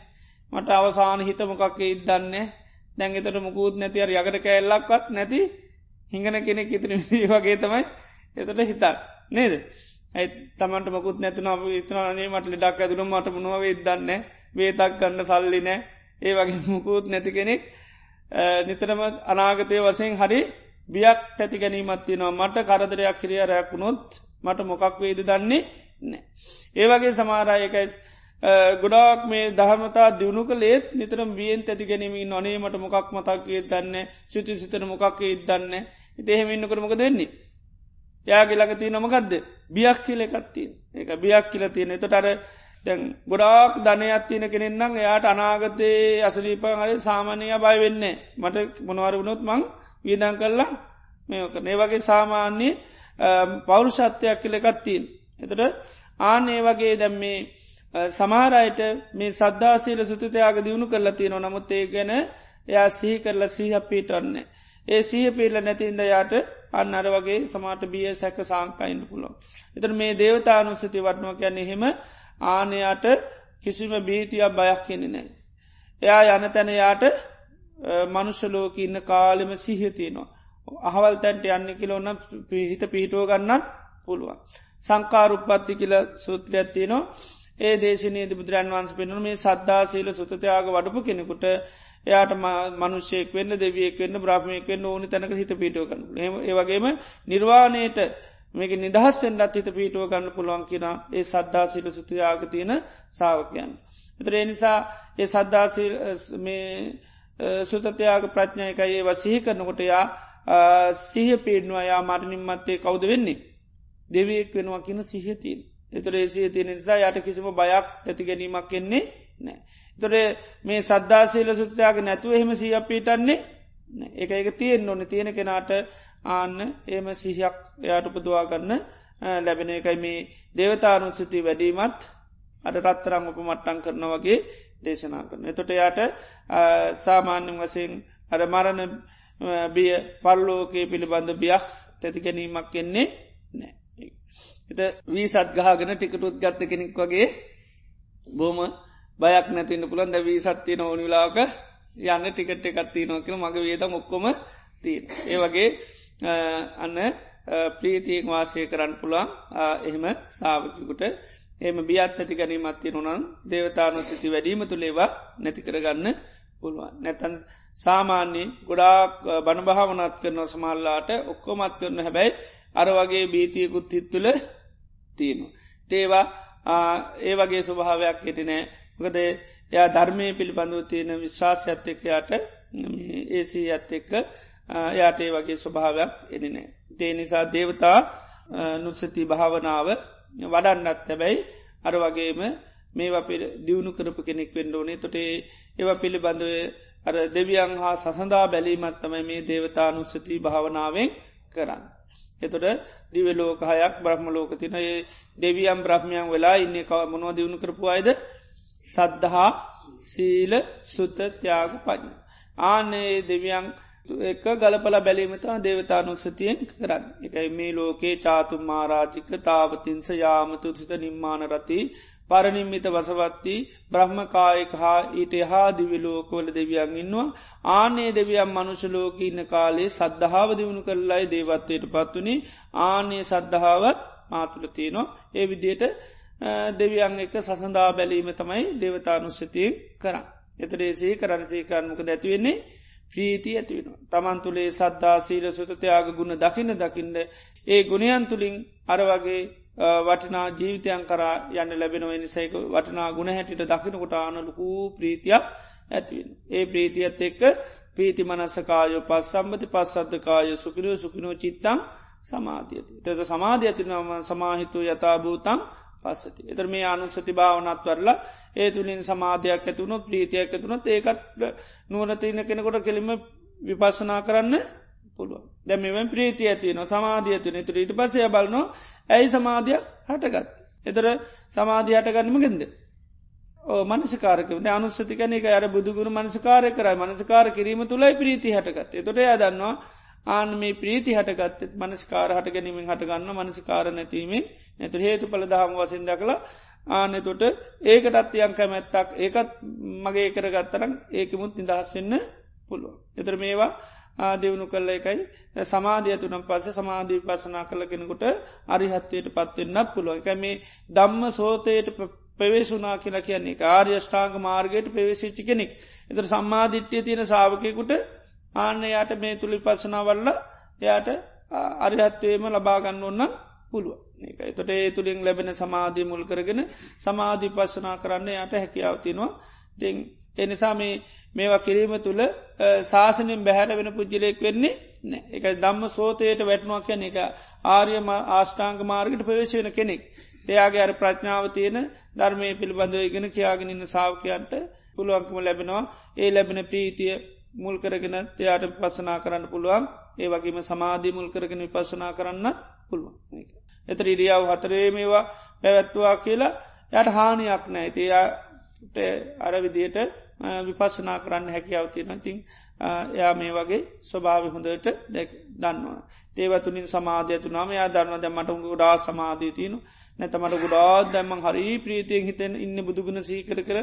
මට 0.52 0.68
අවසාන 0.70 1.20
හිතමොකක්ක 1.22 1.78
ඉදන්නේ 1.86 2.46
දැන් 2.98 3.12
එතට 3.14 3.38
මුකුත් 3.40 3.74
නැති 3.76 4.02
අර 4.02 4.10
යකට 4.12 4.42
කෑල්ලක්වත් 4.42 5.10
නැති 5.10 5.40
හිඟන 6.12 6.38
කෙනෙක් 6.42 6.70
ඉතිර 6.70 6.92
වගේ 7.30 7.56
තමයි 7.58 7.84
එතට 8.36 8.60
හිතක් 8.62 8.84
නේද? 9.30 9.54
ඇයි 10.12 10.28
තමන්ට 10.56 10.88
මකුත් 10.90 11.18
නැතුන 11.18 11.48
ඉතනනේ 11.72 12.28
මට 12.28 12.46
ලඩක් 12.48 12.78
ඇතුළු 12.78 13.04
මට 13.06 13.26
මුණුව 13.28 13.64
ඉදන්න 13.64 14.10
වේතක් 14.54 14.94
කන්න 15.00 15.24
සල්ලි 15.24 15.60
නෑ. 15.60 15.78
ඒ 16.22 16.32
වගේ 16.34 16.60
මුකුත් 16.66 17.06
නැති 17.06 17.32
කෙනෙක් 17.32 17.62
නිතරම 18.66 19.00
අනාගතය 19.26 19.80
වසයෙන් 19.80 20.16
හරි 20.16 20.40
බියක් 20.88 21.20
තැති 21.38 21.58
ගැනීමත්තිනවා 21.58 22.32
මට 22.32 22.64
කරදරයක් 22.64 23.18
කිරියරයක් 23.20 23.72
වුණොත් 23.72 24.20
මට 24.44 24.60
මොකක් 24.64 25.00
වේද 25.00 25.20
දන්නේ? 25.22 25.62
නෑ. 26.02 26.22
ඒවගේ 26.76 27.14
සමාරයකයි 27.14 27.86
ගොඩාක් 28.42 29.26
මේ 29.26 29.50
දහමතා 29.52 30.10
දියුණු 30.12 30.44
කළේත් 30.44 30.94
නිතරම් 30.94 31.30
වියෙන් 31.32 31.62
තැති 31.62 31.84
ගැනීමින් 31.84 32.28
නොනේ 32.28 32.58
මට 32.58 32.76
මොකක් 32.76 33.08
මතක්ගේ 33.10 33.62
දන්න 33.64 33.94
ශුති 34.28 34.52
සිතන 34.54 34.84
මොකක් 34.84 35.20
ඉදන්න 35.22 35.72
ඉතහෙම 36.18 36.50
ඉන්න 36.50 36.64
කරමක 36.64 36.94
දෙන්නේ. 36.94 37.30
යාගේ 38.26 38.56
ළඟති 38.56 38.90
නොමකක්ද 38.90 39.32
බියක් 39.68 39.98
කියල 40.04 40.20
එකත්තින් 40.22 40.70
ඒක 40.94 41.10
බියක් 41.16 41.46
කියල 41.50 41.64
තියෙන. 41.70 41.90
එතොටර 41.92 42.26
දැන් 42.86 43.00
ගොඩාක් 43.24 43.74
ධනයක් 43.78 44.22
තියෙන 44.28 44.44
කෙනෙන්නම් 44.46 44.92
එයාට 44.94 45.24
අනාගතයේ 45.24 46.22
අසලීපන් 46.22 46.76
හරි 46.76 46.94
සාමානය 47.00 47.46
බය 47.56 47.76
වෙන්නේ 47.78 48.14
මට 48.36 48.56
මොනවර 48.80 49.14
වුණොත් 49.14 49.40
මං 49.40 49.62
වීදන් 50.04 50.36
කරලා 50.36 50.72
මේක 51.28 51.54
ඒ 51.56 51.76
වගේ 51.76 52.00
සාමාන්‍ය 52.02 52.68
පෞරුෂත්වයක් 53.66 54.38
කියල 54.42 54.54
එකත්තින් 54.54 55.02
එතට 55.40 55.60
ආන 56.20 56.44
ඒ 56.48 56.60
වගේ 56.62 56.94
දැම් 56.96 57.16
මේ 57.94 58.10
සමහරයට 58.10 58.80
මේ 59.14 59.32
සද්ධාසීල 59.32 60.00
සුතතියාග 60.04 60.56
දියුණු 60.60 60.86
කරලා 60.88 61.12
තියෙන 61.12 61.38
නමුත් 61.40 61.70
ඒ 61.72 61.86
ගැන 61.86 62.12
එයා 62.68 62.88
සිහි 62.90 63.16
කරලා 63.20 63.48
සීහ 63.48 63.74
පීටන්නේ 63.82 64.44
ඒ 64.88 65.02
සීහ 65.02 65.30
පිල්ල 65.32 65.56
නැතින්ද 65.60 66.00
යාට 66.04 66.32
අන්න 66.72 66.94
අර 66.94 67.06
වගේ 67.06 67.38
සමාට 67.46 67.82
බිය 67.86 68.06
සැක 68.14 68.36
සංකයින්න 68.42 69.00
පුළො. 69.06 69.28
එතර 69.76 69.90
මේ 69.92 70.12
දේවතානුත්සති 70.14 70.98
වටනුව 71.00 71.34
කියන්න 71.36 71.58
එහෙම 71.58 71.82
ආනයාට 72.48 73.06
කිසිම 73.64 73.92
බීතියක් 74.02 74.52
බයක් 74.52 74.80
කෙනෙ 74.86 75.08
නෑ. 75.08 75.28
එයා 76.02 76.36
යන 76.36 76.46
තැන 76.50 76.70
යාට 76.72 77.04
මනුෂලෝක 78.08 78.76
ඉන්න 78.78 78.96
කාලෙම 79.02 79.50
සිහතියනවා. 79.58 80.28
අහවල් 80.82 81.16
තැන්ට 81.16 81.44
යන්න 81.48 81.68
කිලෝන්න 81.76 82.18
පිහිත 82.50 82.82
පිහිටුව 82.88 83.22
ගන්නත් 83.26 83.64
පුළුවන්. 84.04 84.38
සංකාරුපත්ති 84.86 85.74
කියල 85.76 85.94
සූත්‍රයක්ත්තියනවා 86.16 87.02
ඒ 87.58 87.74
දේශනයේ 87.78 88.28
බුදුරන් 88.32 88.70
වන්ස 88.70 88.92
පෙනුන 88.92 89.22
මේ 89.22 89.36
සද්ධාසීල 89.36 90.08
සුතතියාග 90.14 90.66
වඩපු 90.68 91.00
කෙනෙකුට 91.02 91.44
එයාට 92.06 92.32
මනුෂ්‍යයෙක් 92.76 93.32
වෙන්න 93.32 93.56
දෙවියෙක් 93.56 93.98
වෙන්න 93.98 94.18
බ්‍රහ්මයක් 94.18 94.66
වෙන්න 94.66 94.84
ඕනි 94.86 95.08
තැනක 95.08 95.32
හිත 95.34 95.52
පිටුව 95.56 95.86
කන්න 95.88 96.02
ඒවගේම 96.44 96.86
නිර්වාණයට 97.28 97.98
මේක 98.54 98.72
නිදහස් 98.76 99.16
වෙන්ඩත් 99.20 99.54
හිත 99.54 99.68
පිටුව 99.70 100.04
ගන්න 100.08 100.30
පුළුවන් 100.32 100.64
කියෙන 100.66 100.86
ඒ 101.12 101.24
සද්ධාසිල 101.24 101.86
සුතියාග 101.92 102.44
තියෙන 102.48 102.72
සාාවකයන්. 103.12 103.70
එතර 104.20 104.34
එනිසා 104.36 104.78
ඒ 105.18 105.26
සද්ධාසිල් 105.28 105.92
සුතතියාග 107.66 108.24
ප්‍රඥයකයි 108.30 108.92
ඒ 108.92 109.04
වසිහි 109.04 109.38
කරනකොට 109.40 109.80
යා 109.82 110.04
සිහ 111.04 111.28
පේඩනවා 111.38 111.84
යා 111.84 112.02
මරණින්මත්තේ 112.02 112.78
කවුද 112.78 113.02
වෙන්නේ. 113.04 113.38
දෙවියෙක් 114.10 114.54
වෙනවා 114.54 114.80
කියන 114.80 115.04
සිහතින්. 115.04 115.60
එතර 115.96 116.14
ඒසිය 116.14 116.48
තියෙන 116.50 116.70
නිසා 116.70 116.98
යට 117.02 117.24
කිසිම 117.24 117.48
බයක් 117.52 117.86
ඇති 118.02 118.22
ගැනීමක් 118.24 118.68
කෙන්නේ 118.68 119.04
නෑ. 119.40 119.58
තොරේ 119.98 120.28
මේ 120.64 120.80
සද්ධාසීල 120.82 121.50
සුත්‍රයාග 121.54 121.96
නැතුව 122.00 122.32
එහෙම 122.32 122.50
සිය 122.54 122.74
පීටන්නේ 122.82 123.38
එක 124.14 124.30
එක 124.32 124.48
තියෙන් 124.54 124.88
ඕන 124.88 125.02
තියෙන 125.04 125.30
කෙනාට 125.32 125.70
ආන්න 126.26 126.56
ඒම 126.86 127.06
සිහියක් 127.14 127.56
එයාට 127.78 128.06
උපදවාගන්න 128.08 128.72
ලැබෙන 129.38 129.70
එකයි 129.70 129.96
මේ 129.96 130.26
දේවතානුත්සති 130.56 131.38
වැඩීමත් 131.40 132.00
අඩ 132.64 132.76
රත්තරං 132.78 133.28
උප 133.28 133.38
මට්ටන් 133.38 133.78
කරන 133.80 134.04
වගේ 134.12 134.38
දේශනා 134.82 135.24
කරන. 135.24 135.44
එතොට 135.44 135.70
යායට 135.70 135.98
සාමාන්‍යෙන් 136.98 137.58
වසයෙන් 137.58 137.92
අර 138.30 138.40
මරණ 138.46 138.92
බිය 139.70 139.92
පල්ලෝකයේ 140.22 140.86
පිළිබඳ 140.86 141.30
බියක් 141.36 141.66
තැති 142.00 142.20
ගැනීමක් 142.20 142.70
කෙන්නේ 142.70 143.06
නෑ. 143.54 143.72
එත 144.70 144.80
වී 145.06 145.28
සත්ගාගෙන 145.28 145.92
ටිකටුත් 145.92 146.36
ගත්ත 146.36 146.60
කෙනෙක් 146.64 146.96
වගේ 146.96 147.26
බෝම 148.28 148.58
බයක් 149.20 149.46
නැතින්න 149.48 149.84
පුළන් 149.84 150.10
දැවී 150.10 150.40
සත්තියන 150.40 150.80
ඕනිලාක 150.82 151.36
යන්න 151.96 152.26
ටිකට් 152.26 152.66
එකත්ති 152.66 153.06
නොකල 153.06 153.34
මඟ 153.34 153.56
වේද 153.58 153.82
ඔක්කොම 153.90 154.24
තිී. 154.82 155.00
ඒ 155.26 155.38
වගේ 155.38 155.68
අන්න 156.76 156.96
ප්‍රීතියෙක් 157.72 158.26
වාසය 158.26 158.66
කරන්න 158.66 158.94
පුළන් 158.96 159.28
එහෙම 159.80 160.04
සාාවකිකුට 160.30 161.02
එම 161.60 161.76
බියත් 161.82 162.14
ඇති 162.14 162.34
ගැනීමත්ති 162.34 162.88
නොනන් 162.92 163.22
දේවතානු 163.44 163.98
සිති 164.02 164.28
වැඩීම 164.28 164.62
තුළේවා 164.64 165.10
නැති 165.38 165.60
කරගන්න 165.62 166.06
පුළුවන්. 166.60 166.92
නැතන් 166.98 167.34
සාමාන්‍ය 167.78 168.42
ගොඩාක් 168.64 169.12
බණභාවනත් 169.44 170.16
කරන 170.20 170.38
සමල්ලාට 170.46 171.10
ඔක්කොමත් 171.26 171.74
කරන 171.78 171.98
හැබැයි 172.00 172.36
අර 172.74 172.88
වගේ 172.90 173.24
බීතියකුත් 173.26 173.88
හිත්තුල 173.90 174.26
තියෙනු. 175.18 175.46
තේවා 175.90 176.24
ඒ 177.20 177.34
වගේ 177.34 177.62
ස්වභාවයක් 177.62 178.18
හිටිනෑ 178.20 178.62
මොකද 178.98 179.16
යා 179.72 179.88
ධර්මය 179.88 180.26
පිළිබඳව 180.34 180.82
තියෙන 180.86 181.10
විශ්වාසයත් 181.20 181.86
එක්කයාට 181.86 182.30
ඒසී 183.30 183.66
ඇත් 183.70 183.90
එක්ක 183.92 184.12
යාට 184.94 185.18
ඒ 185.20 185.30
වගේ 185.32 185.56
ස්වභාවයක් 185.56 186.12
එනිනෑ. 186.30 186.66
දේ 186.92 187.12
නිසා 187.14 187.44
දේවතා 187.48 187.98
නුත්සති 188.78 189.22
භාවනාව 189.24 189.88
වඩන්නත් 190.44 191.06
හැබැයි 191.06 191.38
අර 191.84 191.94
වගේම 191.96 192.40
මේවා 192.94 193.24
දියුණු 193.60 193.90
කරපු 193.92 194.22
කෙනෙක් 194.22 194.50
වෙන්ඩෝනේ 194.54 194.98
තොටේ 194.98 195.30
ඒවා 195.78 195.96
පිළිබඳව 195.96 196.50
අර 197.06 197.14
දෙවියන් 197.30 197.72
හා 197.76 197.96
සසඳා 197.96 198.46
බැලීමත්තමයි 198.48 199.22
මේ 199.22 199.40
දේවතා 199.44 199.90
නුස්සති 199.92 200.38
භාවනාවෙන් 200.38 201.08
කරන්න. 201.54 201.95
එතොට 202.42 202.66
දිවලෝකහයක් 203.12 203.94
බ්‍රහ්ම 204.02 204.26
ලෝකතින 204.30 204.74
ඒ 204.76 204.96
දෙවියම් 205.38 205.78
බ්‍රහ්මයන් 205.82 206.26
වෙලා 206.28 206.56
ඉන්නේ 206.56 206.84
කව 206.84 207.00
මොනව 207.06 207.34
දියුණු 207.36 207.58
කරපු 207.58 207.84
අයිද 207.88 208.08
සද්ධහා 208.84 209.50
සීල 210.02 210.52
සුත 210.84 211.18
ත්‍යාග 211.34 211.72
පඥ. 211.84 212.10
ආනේ 212.58 213.12
දෙවියන් 213.22 213.66
එක 214.22 214.44
ගලපල 214.54 214.96
බැලීමතා 215.00 215.56
දේවතානුක්සතියෙන් 215.60 216.58
කරන්න. 216.68 217.04
එකයි 217.24 217.48
මේ 217.50 217.72
ලෝකේ 217.72 218.14
චාතුම් 218.18 218.62
මාරාජික 218.64 219.30
තාවතින්ස 219.42 220.08
යාමතු 220.16 220.68
සිත 220.74 220.92
නිර්මාණ 220.96 221.42
රති 221.48 221.78
පරනිම්මිත 222.30 222.86
වසවත්ති 222.88 223.56
බ්‍රහ්මකායක 223.90 224.72
හා 224.74 224.98
ඊට 225.14 225.34
හා 225.44 225.68
දිවිලෝකවල 225.72 226.48
දෙවියන් 226.52 226.92
ඉන්නවා 226.96 227.28
ආනේ 227.74 228.10
දෙවියම් 228.12 228.50
මනුෂලෝක 228.52 229.16
ඉන්න 229.22 229.40
කාලේ 229.46 229.88
සද්ධාව 229.90 230.50
දියුණු 230.54 230.82
කරලයි 230.82 231.24
දේවත්වයට 231.28 231.84
පත්වනි 231.88 232.34
ආනේ 232.84 233.22
සද්ධාවත් 233.24 233.98
මාතුළ 234.30 234.68
තියනවා 234.70 235.12
ඒ 235.34 235.46
විදියට 235.46 235.84
දෙවියන් 236.74 237.20
එක 237.20 237.34
සසඳා 237.38 237.92
බැලීම 237.92 238.28
තමයි 238.32 238.64
දේවතානුස්සතිය 238.76 239.70
කරන්න. 239.98 240.24
එතරේසේ 240.58 241.16
කරණසේකරමක 241.16 242.00
දැතිවෙන්නේ 242.00 242.62
ප්‍රීති 243.12 243.56
ඇතිවෙන. 243.56 243.94
තමන් 244.06 244.40
තුළේ 244.40 244.70
සද්ධා 244.70 245.20
සීල 245.20 245.46
සුතතියාග 245.50 246.08
ගුණ 246.14 246.36
දකින්න 246.36 246.72
දකින්න 246.74 247.16
ඒ 247.66 247.82
ගුණයන් 247.84 248.26
තුළින් 248.26 248.56
අර 248.86 249.00
වගේ 249.02 249.40
වටනා 249.76 250.48
ජීවිතයන් 250.50 251.04
කරා 251.04 251.34
යන්න 251.54 251.72
ලැබෙනව 251.76 252.12
නිසයික 252.16 252.52
වටනා 252.70 253.12
ගුණ 253.12 253.28
හැටිට 253.30 253.62
දකිනකොට 253.64 254.14
ආනලකූ 254.14 254.90
ප්‍රීතියක් 254.92 255.44
ඇතිවෙන. 255.90 256.30
ඒ 256.48 256.64
ප්‍රීතියත් 256.66 257.20
එක්ක 257.22 257.40
පීති 257.94 258.24
මනස්සකායෝ 258.24 259.02
පස් 259.02 259.32
සම්බති 259.32 259.66
පස් 259.68 259.94
සද්ධකාය 259.94 260.56
සුකිරෝ 260.56 260.96
සුකිනෝ 260.96 261.34
චිත්තං 261.36 261.78
සමාධියති. 262.22 262.94
තද 263.02 263.18
සමාධියතිනම 263.24 264.10
සමාහිතු 264.22 264.78
යථභූතං 264.84 265.60
පස්සති. 266.02 266.42
එතර 266.46 266.66
මේ 266.66 266.84
අනුසති 266.86 267.32
භාවනත් 267.32 267.84
වරලා 267.86 268.16
ඒ 268.56 268.70
තුළින් 268.70 269.02
සමාධයක් 269.02 269.64
ඇතුුණු 269.64 269.96
ප්‍රීතියක් 270.00 270.50
ඇතුුණත් 270.50 270.86
ඒකත් 270.86 271.20
නුවනතින 271.90 272.38
කෙනෙකොට 272.44 272.84
කෙලිම 272.84 273.08
විපස්සනා 273.60 274.20
කරන්න 274.22 274.54
පුළුව 275.18 275.42
දැමෙන් 275.66 276.08
ප්‍රීතිය 276.08 276.48
ඇතින 276.48 276.80
සමාධිය 276.86 277.38
තුන 277.40 277.58
තුර 277.62 277.76
ඊට 277.76 277.92
පසය 277.92 278.28
බලන 278.28 278.56
ඇයි 279.10 279.28
සමාධයක් 279.30 279.82
හටගත්. 280.06 280.48
එතර 280.86 281.04
සමාධී 281.50 281.96
හටගන්නම 281.96 282.38
ගෙන්ද. 282.40 282.62
මනසකාරක 283.84 284.50
අනුස්සතිකන 284.68 285.32
එක 285.32 285.46
අර 285.48 285.64
බුදුගුරු 285.68 286.10
මනසකාරය 286.12 286.70
කරයි 286.72 286.96
මනසකාර 286.96 287.46
කිරීම 287.50 287.82
තුළයි 287.84 288.14
ප්‍රීති 288.14 288.50
හටගත්. 288.52 288.92
තොට 289.00 289.18
යදන්නවා 289.18 289.74
ආන 290.26 290.48
මේ 290.56 290.74
ප්‍රීති 290.74 291.12
හටගත්තත් 291.12 291.74
මනස්කාර 291.76 292.30
හට 292.32 292.48
ගැනීමෙන් 292.50 292.86
හටගන්න 292.86 293.30
මනස්කාර 293.38 293.86
නැතිීමෙන් 293.90 294.44
නැතු 294.78 294.98
හේතු 294.98 295.26
පල 295.26 295.44
දහම 295.44 295.72
වසින් 295.76 296.04
දකළ 296.04 296.32
ආනෙතොට 296.86 297.42
ඒකටත් 297.84 298.34
යං 298.36 298.54
කැමැත්තක් 298.54 299.08
ඒකත් 299.18 299.52
මගේ 300.04 300.28
කරගත්තරම් 300.30 300.92
ඒකමුත් 301.12 301.54
නිදහස් 301.56 301.94
වෙන්න 301.94 302.14
පුළුව. 302.68 302.94
එතර 303.16 303.34
මේවා 303.36 303.70
ආදියවුණු 304.18 304.66
කල්ල 304.66 304.88
එකයි. 304.90 305.18
සමාධිය 305.64 306.16
තුනම් 306.18 306.42
පස 306.42 306.66
සමාධී 306.72 307.20
පසනා 307.22 307.64
කල 307.64 307.82
කෙනෙකුට 307.86 308.24
අරිහත්වයට 308.68 309.28
පත්වෙන්නත් 309.30 309.88
පුළුව 309.90 310.16
එක 310.16 310.28
මේ 310.36 310.54
දම්ම 310.90 311.22
සෝතයට 311.32 311.88
පෙවේසුනා 312.38 312.96
කියලා 312.98 313.22
කියන්නේ 313.22 313.56
ආර්ය 313.68 313.92
ෂ්ඨාංග 313.96 314.34
මාර්ගයට 314.40 314.88
පෙවේසිච්චි 314.90 315.42
කෙනෙක්. 315.44 315.70
එතර 316.10 316.24
සම්මාධිට්්‍යය 316.26 317.02
තියෙන 317.02 317.26
සාාවකයකුට 317.26 317.92
ආන්න 318.54 318.82
යායට 318.86 319.12
මේ 319.18 319.34
තුළි 319.36 319.58
පසනාවල්ල 319.60 320.28
යායට 320.80 321.08
අරිහත්වේම 321.80 322.44
ලබාගන්න 322.48 323.02
ඔන්න 323.04 323.22
පුළුව 323.70 323.98
ඒක. 324.20 324.38
එතොට 324.42 324.70
ඒ 324.70 324.90
තුළින් 324.90 325.18
ලැබෙන 325.20 325.50
සමාධී 325.54 326.04
මුල් 326.04 326.24
කරගෙන 326.24 326.60
සමාධී 326.98 327.50
පස්සනා 327.50 327.96
කරන්න 327.98 328.28
යට 328.34 328.52
හැකියාවතිනවා 328.54 329.30
දෙ 329.78 329.88
එනිසා 330.38 330.74
මේ 330.74 330.94
මේවා 331.34 331.60
කිරීම 331.60 331.94
තුළ 332.00 332.22
ශාසනින් 332.84 333.40
බැහැර 333.42 333.70
වෙන 333.74 333.90
පුද්ජලයෙක් 333.92 334.38
වෙන්නේ 334.40 334.74
නෑ 335.04 335.22
එක 335.32 335.44
දම්ම 335.56 335.84
සෝතයට 335.90 336.40
වැටනුවක් 336.42 336.86
කියන 336.86 337.02
එක 337.02 337.16
ආර්යම 337.68 338.08
ආෂ්ඨාංග 338.08 338.80
මාර්ගට 338.84 339.22
ප්‍රවේශ 339.22 339.54
වෙන 339.54 339.70
කෙනෙක්. 339.72 340.02
දෙයාගේ 340.48 340.82
අර 340.82 340.92
ප්‍රඥාව 340.94 341.44
තියෙන 341.50 341.76
ධර්මය 342.14 342.48
පිළිබඳව 342.54 343.02
ඉගෙන 343.02 343.26
කියාගෙන 343.30 343.70
ඉන්න 343.70 343.86
සාාවකයන්ට 343.86 344.52
පුළුවන්කම 344.94 345.36
ලැබෙනවා. 345.40 345.82
ඒ 346.16 346.30
ලැබෙන 346.30 346.60
ප්‍රීතිය 346.64 347.14
මුල් 347.56 347.76
කරගෙන 347.78 348.16
එයාට 348.16 348.64
පසනා 348.76 349.18
කරන්න 349.18 349.44
පුළුවන්. 349.46 349.84
ඒ 350.16 350.28
වගේම 350.28 350.58
සමාධී 350.62 351.12
මුල් 351.12 351.28
කරගෙන 351.30 351.62
පසනා 351.68 352.12
කරන්න 352.12 352.46
පුළුවන්. 352.88 353.14
එතර 353.88 354.06
ඉරියාව 354.06 354.42
හතරේ 354.50 354.86
මේවා 354.90 355.24
පැවැත්වා 355.62 356.16
කියලා 356.18 356.52
යට 356.92 357.08
හානියක් 357.10 357.64
නෑ 357.68 357.88
තියාට 357.90 358.96
අර 359.40 359.54
විදියට 359.62 359.96
විපස්සනා 360.40 361.18
කරන්න 361.18 361.48
හැකියාවතින 361.48 362.20
තින් 362.20 362.38
එයා 363.12 363.34
මේ 363.34 363.52
වගේ 363.52 363.82
ස්වභාව 364.02 364.44
හොඳට 364.48 364.86
දැක් 365.08 365.30
දන්නවා. 365.54 366.00
ඒවතුනින් 366.36 366.86
සමාධය 366.86 367.38
තුනාම 367.38 367.70
යා 367.70 367.88
දන්න 367.88 368.20
දැමට 368.20 368.50
ගොඩා 368.62 368.94
සමාධී 368.98 369.52
තියනු 369.52 369.78
නැතමට 370.18 370.54
ගොඩාත් 370.56 371.06
දැම්මන් 371.12 371.40
හරි 371.42 371.78
ප්‍රීතියෙන් 371.78 372.24
හිතෙන් 372.24 372.52
ඉන්න 372.56 372.78
බුදුගුණ 372.80 373.22
සීකර 373.22 373.58
කර 373.62 373.78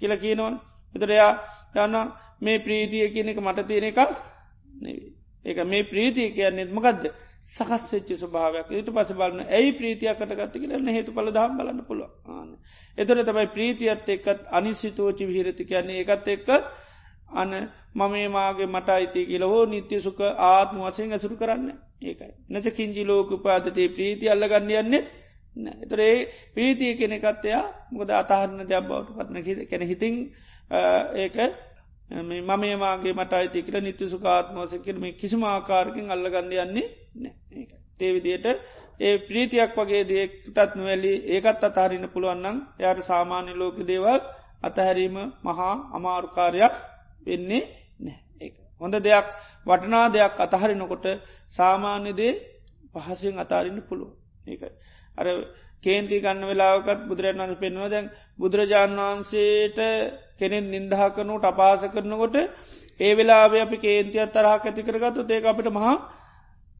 කියල 0.00 0.12
කියනවන්. 0.16 0.54
එතරයා 0.94 1.30
දන්න 1.74 2.12
මේ 2.40 2.58
ප්‍රීතිය 2.58 3.06
කියන 3.08 3.28
එක 3.28 3.38
මට 3.38 3.66
තියෙන 3.66 3.84
එකක් 3.84 4.00
නෙවී. 4.78 5.10
ඒක 5.44 5.58
මේ 5.64 5.82
ප්‍රීතිය 5.84 6.28
කියන්න 6.30 6.56
නෙත්මකක්ද 6.56 7.04
සකස් 7.44 7.84
වෙච්ච 7.90 8.10
ස්වභාවයක්. 8.14 8.68
ඊට 8.70 8.90
පස 8.90 9.10
බලන්න 9.12 9.48
ඇයි 9.48 9.72
ප්‍රීතියකට 9.74 10.34
ගත්ති 10.34 10.60
කියලන්න 10.60 10.88
හේතු 10.90 11.12
පල 11.12 11.30
දහම් 11.30 11.56
බලන්න 11.56 11.80
පුළුව 11.84 12.10
ආන 12.28 12.50
එතන 12.98 13.22
තමයි 13.22 13.46
ප්‍රීතියත් 13.48 14.08
එක්කත් 14.10 14.46
අනිසිතෝචි 14.52 15.24
විහිරති 15.24 15.64
කියන්නේ. 15.64 16.00
එකත් 16.02 16.28
එක්ක 16.28 16.48
අන 17.32 17.50
මමේ 17.94 18.28
මාගේ 18.30 18.68
මට 18.68 18.88
අයිති 18.90 19.26
කියල 19.26 19.44
හෝ 19.44 19.64
නිත්‍ය 19.66 20.00
සුක 20.00 20.20
ආත්ම 20.20 20.78
වසයෙන් 20.80 21.12
ඇසුරු 21.12 21.36
කරන්න. 21.36 21.68
ඒකයි. 22.02 22.32
නච 22.50 22.66
කිංජි 22.72 23.04
ලෝක 23.04 23.30
පාදතේ 23.40 23.88
ප්‍රීති 23.90 24.26
අල්ලගන්න 24.28 24.74
යන්නේ 24.76 25.02
එතරේ 25.82 26.14
ප්‍රීතිය 26.52 26.92
කෙනෙකත්තයා 26.94 27.62
මොකද 27.90 28.10
අතහරණ 28.12 28.60
දෙයක් 28.64 28.84
බවට 28.84 29.16
පත්න 29.18 29.68
කෙන 29.68 29.82
හිතින් 29.84 30.14
ඒක 31.16 31.36
මම 32.14 32.62
ඒමාගේ 32.64 33.12
මට 33.12 33.32
අයිති 33.32 33.62
කියල 33.62 33.76
නිත්‍ය 33.80 34.04
සුකාත්මවසකිරම 34.06 35.04
කිසිම 35.14 35.42
ආකාරකින් 35.44 36.10
අල්ලගන්න 36.10 36.52
යන්නේ 36.56 36.86
තේවිදියට 37.98 38.46
ඒ 39.00 39.14
ප්‍රීතියක් 39.20 39.72
වගේ 39.76 40.02
දේකටත් 40.04 40.72
නොවැලි 40.74 41.12
ඒකත් 41.28 41.62
අතාරන්න 41.62 42.06
පුළුවන්නම් 42.08 42.58
යට 42.80 43.00
සාමාන්‍ය 43.02 43.52
ලෝක 43.54 43.76
දේවල් 43.82 44.20
අතහැරීම 44.62 45.16
මහා 45.42 45.74
අමාරුකාරයක් 45.96 46.74
වෙන්නේ 47.26 47.62
නෑ 48.00 48.50
හොඳ 48.80 48.94
දෙයක් 49.00 49.28
වටනා 49.66 50.06
දෙයක් 50.08 50.34
අතහරිනකොට 50.40 51.06
සාමාන්‍යදේ 51.52 52.32
පහසුවෙන් 52.94 53.38
අතාරන්න 53.38 53.80
පුළුව 53.82 54.10
ඒකයි 54.46 54.72
අර 55.18 55.26
කේන්ති 55.84 56.16
ගන්න 56.20 56.44
වෙලාවකත් 56.44 57.00
බුදුරන් 57.08 57.40
වන්ස 57.40 57.58
පෙන්වා 57.58 57.88
දැන් 57.88 58.06
බුදුරජාණන් 58.38 59.00
වහන්සේට 59.00 59.78
කෙනෙත් 60.40 60.66
නින්දහ 60.66 61.04
කරනුට 61.10 61.44
අපාස 61.44 61.82
කරනකොට 61.88 62.36
ඒ 63.00 63.12
වෙලාේ 63.12 63.60
අපි 63.60 63.76
කේන්තියත් 63.78 64.30
තරහ 64.30 64.50
ඇති 64.50 64.82
කරගත්තු 64.82 65.20
ඒක 65.28 65.44
අපිට 65.44 65.68
මහා 65.70 65.94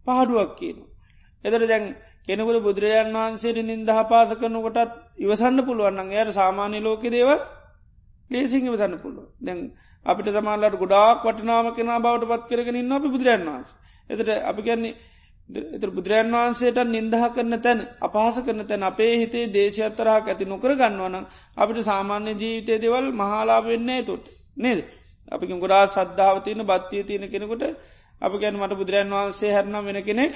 පහඩුවක් 0.06 0.50
කියන. 0.54 0.78
එතට 1.44 1.64
දැන් 1.64 1.84
කෙනෙකුද 2.28 2.56
බුදුරජාන් 2.60 3.08
වහන්සේට 3.12 3.58
නින්දහ 3.62 3.92
පාස 4.04 4.30
කරනකොටත් 4.34 4.92
ඉවසන්න 5.18 5.58
පුළුවන්න 5.60 6.12
යට 6.12 6.30
සාමාන්‍ය 6.32 6.78
ලෝක 6.80 7.02
දේව 7.06 7.30
ලේසිං 8.30 8.62
ඉවසන්න 8.64 8.94
පුළුව 8.98 9.26
දැන් 9.40 9.58
අපිට 10.06 10.28
සමාල්ලට 10.30 10.76
ගොඩාක් 10.76 11.18
වටනාම 11.22 11.66
කෙනා 11.72 11.98
බවට 11.98 12.30
පත් 12.30 12.48
කරගෙන 12.50 12.76
ඉන්න 12.76 12.92
අපි 12.92 13.08
බුදුරන් 13.08 13.44
වහන්ස. 13.46 13.70
එතට 14.10 14.30
අපි 14.42 14.62
ගැන්නේ 14.62 14.94
එත 15.50 15.84
බුදුරන් 15.88 16.30
වහන්සේට 16.32 16.78
නින්දහ 16.86 17.16
කරන 17.30 17.54
තැන් 17.58 17.78
අපහස 18.00 18.36
කරන 18.40 18.60
තැන් 18.64 18.82
අපේ 18.82 19.12
හිතේ 19.16 19.46
දේශයත්තරහක් 19.48 20.26
ඇති 20.26 20.44
නොකර 20.46 20.70
ගන්නවන 20.74 21.16
අපිට 21.56 21.84
සාමාන්‍ය 21.84 22.32
ජීවිතය 22.34 22.74
දෙවල් 22.78 23.06
මහලා 23.12 23.60
වෙන්නේ 23.62 24.02
තුොට 24.02 24.24
නේද? 24.56 24.78
අපි 25.28 25.44
ගොඩා 25.54 25.84
සද්ධාවතියන 25.88 26.60
බත්තිය 26.62 27.02
තියෙන 27.02 27.24
කෙනෙකුට 27.26 27.62
අප 28.22 28.32
ගැන 28.34 28.56
මට 28.56 28.74
බුදුරන් 28.74 29.10
වහන්සේ 29.10 29.50
හැරනම් 29.50 29.84
වෙන 29.84 29.98
කෙනෙක් 30.02 30.32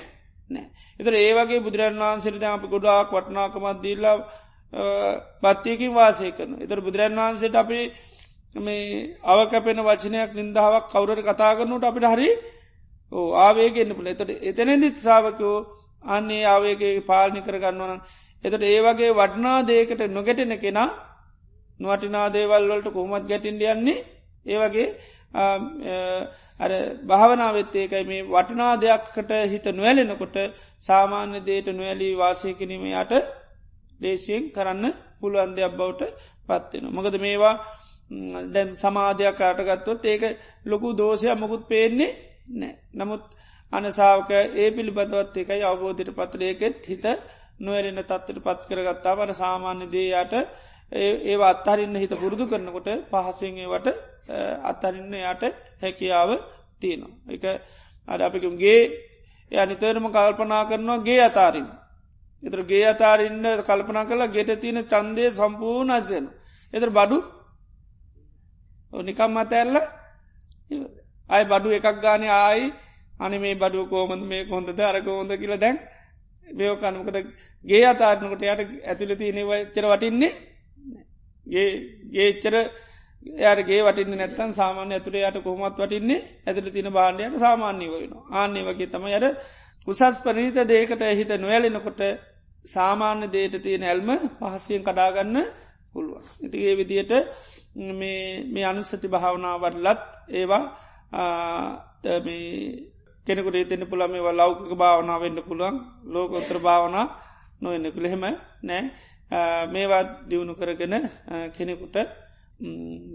නෑ 0.50 0.66
එතර 1.00 1.14
ඒවගේ 1.16 1.60
බුදුරන් 1.60 1.98
වහන්සේට 2.00 2.44
අප 2.46 2.64
ගොඩාක් 2.66 3.08
වටනාකමත් 3.10 3.80
දීල්ලා 3.80 4.16
බත්තියකින් 5.42 5.92
වාසය 5.92 6.28
කරන 6.32 6.52
එතර 6.60 6.78
බුදුරන් 6.80 7.18
වහන්සේට 7.18 7.56
අපි 7.56 7.80
මේ 8.56 9.16
අවකැපෙන 9.24 9.80
වචනයක් 9.80 10.30
නින්දාවක් 10.32 10.86
කවුරට 10.88 11.22
කතා 11.22 11.52
කරනුට 11.54 11.84
අපිට 11.84 12.06
හරි 12.06 12.28
ඕ 13.12 13.28
ආවේගෙන්න්න 13.38 13.96
පුල 13.96 14.08
එතට 14.08 14.30
එතනෙදිත් 14.42 14.98
සාාවකෝ 14.98 15.56
අන්නේ 16.04 16.42
ආවේගේ 16.44 16.94
පාලනි 17.02 17.40
කරගන්නවන 17.40 18.00
එතට 18.44 18.64
ඒ 18.64 18.80
වගේ 18.82 19.12
වටනා 19.12 19.58
දේකට 19.64 20.02
නොගැටෙන 20.08 20.54
කෙනා 20.58 20.88
නොවටිනා 21.80 22.26
දේවල් 22.30 22.64
වලට 22.66 22.92
කොහොමත් 22.92 23.26
ගැටින්ඩියන්නේ 23.26 23.98
ඒ 24.46 24.58
වගේ 24.58 24.86
අර 26.60 26.72
භාවනාවත්තේකයි 27.04 28.04
මේ 28.04 28.22
වටනා 28.26 28.72
දෙයක්කට 28.76 29.30
හිත 29.46 29.66
නොවැලෙනකොට 29.70 30.36
සාමාන්‍ය 30.84 31.38
දේට 31.42 31.68
නොවැලී 31.70 32.14
වාසය 32.16 32.54
කිරීමයට 32.54 33.12
දේශයෙන් 34.00 34.44
කරන්න 34.50 34.84
පුළුවන් 35.20 35.52
දෙයක් 35.54 35.72
බවට 35.72 36.02
පත්වෙන. 36.48 36.84
මොකද 36.90 37.14
මේවා 37.18 37.54
දැන් 38.46 38.68
සමාධයක් 38.76 39.40
අටගත්තොත් 39.42 40.04
ඒක 40.04 40.22
ලොකු 40.64 40.88
දෝෂය 40.94 41.28
මොකුත් 41.34 41.62
පේන්නේ 41.66 42.16
නෑ. 42.48 42.74
නමුත් 42.94 43.24
අනසාාවක 43.72 44.30
ඒ 44.56 44.68
පිළිබඳවත් 44.70 45.36
එකයි 45.38 45.62
අවබෝධයට 45.62 46.12
පත්‍රයකෙත් 46.14 46.86
හිත 46.86 47.06
නොවැරෙන 47.58 48.00
තත්වට 48.00 48.38
පත් 48.40 48.60
කරගත්තා 48.68 49.14
වන 49.14 49.32
සාමාන්‍ය 49.34 49.86
දේයට 49.88 50.32
ඒ 50.92 51.36
අත්හරින්න 51.44 51.96
හිත 51.96 52.12
පුරුදු 52.12 52.44
කරනකොට 52.46 52.88
පහසුවන්ගේවට 53.10 53.88
අත්හරින්න 54.64 55.14
යට 55.24 55.42
හැකියාව 55.78 56.30
තියෙනවා. 56.80 57.16
එක 57.28 57.44
අඩ 58.08 58.20
අපිකුම්ගේ 58.20 58.80
ය 59.52 59.56
නිතරම 59.64 60.06
කල්පනා 60.08 60.64
කරනවා 60.64 60.98
ගේ 61.00 61.20
අතාරින්. 61.22 61.68
එතර 62.42 62.60
ගේ 62.64 62.84
අතාරන්න 62.86 63.46
කල්පනා 63.60 64.04
කලා 64.04 64.28
ගෙට 64.28 64.50
තියෙන 64.56 64.80
චන්දය 64.84 65.24
සම්පූර්ණ 65.32 65.90
අදයන. 65.92 66.26
එතර 66.74 66.90
බඩු 66.90 67.18
නිකම් 68.92 69.30
මතඇල්ල 69.32 69.76
අයි 71.30 71.44
බඩු 71.44 71.68
එකක් 71.70 71.88
ගාන 71.98 72.22
ආයි 72.24 72.66
අනි 73.20 73.36
මේ 73.38 73.54
බඩුව 73.54 73.88
කෝමද 73.88 74.22
මේ 74.24 74.42
කොොඳද 74.44 74.80
අරක 74.82 75.06
හොඳ 75.10 75.32
කියල 75.34 75.54
දැන් 75.56 75.76
මේෝකනමකද 76.46 77.16
ගේ 77.64 77.84
අතාරනකොට 77.84 78.42
යට 78.42 78.60
ඇතුල 78.84 79.12
තියනෙව 79.14 79.50
චර 79.74 79.86
වටින්නේ 79.86 80.32
ගේ 81.46 81.68
ගේච්චර 82.12 82.54
යාගේ 83.36 83.80
වටින්න 83.82 84.14
නැත්තන් 84.14 84.52
සාමාන්‍ය 84.54 84.92
ඇතුළේ 84.94 85.24
යට 85.24 85.38
කොහොමත් 85.40 85.76
වටින්නේ 85.76 86.20
ඇතුළ 86.46 86.70
තින 86.70 86.88
බාණ්ඩයට 86.90 87.38
සාමාන්‍ය 87.38 87.86
වෙන 87.88 88.12
ආන්නේ 88.32 88.64
වගේ 88.64 88.88
තම 88.88 89.06
යට 89.08 89.26
උසස් 89.86 90.18
පනීත 90.18 90.58
දේකට 90.66 91.02
හිත 91.12 91.30
නොවැලෙනකොට 91.36 92.00
සාමාන්‍ය 92.66 93.26
දේට 93.28 93.54
තියෙන 93.58 93.84
ඇල්ම 93.84 94.10
පහස්සියෙන් 94.40 94.82
කඩාගන්න 94.82 95.36
පුළුවන්. 95.94 96.24
ඉතිගේ 96.40 96.74
විදියට 96.76 97.12
මේ 98.50 98.64
අනුස්සති 98.64 99.08
භාවනාවටලත් 99.08 100.02
ඒවා 100.30 100.64
කෙනෙකුට 103.26 103.54
ඒතෙන 103.54 103.84
පුළම 103.86 104.10
මේ 104.10 104.32
ලෞකික 104.32 104.72
භාවනාව 104.74 105.20
වෙන්න 105.20 105.38
පුළුවන් 105.42 105.76
ලෝක 106.06 106.30
උත්‍ර 106.32 106.58
භාවනා 106.58 107.06
නොවෙන්න 107.60 107.86
කළෙහෙම 107.88 108.24
නෑ. 108.62 108.82
මේවා 109.66 110.02
දියුණු 110.24 110.54
කරගෙන 110.54 110.94
කෙනෙකුට 111.52 111.96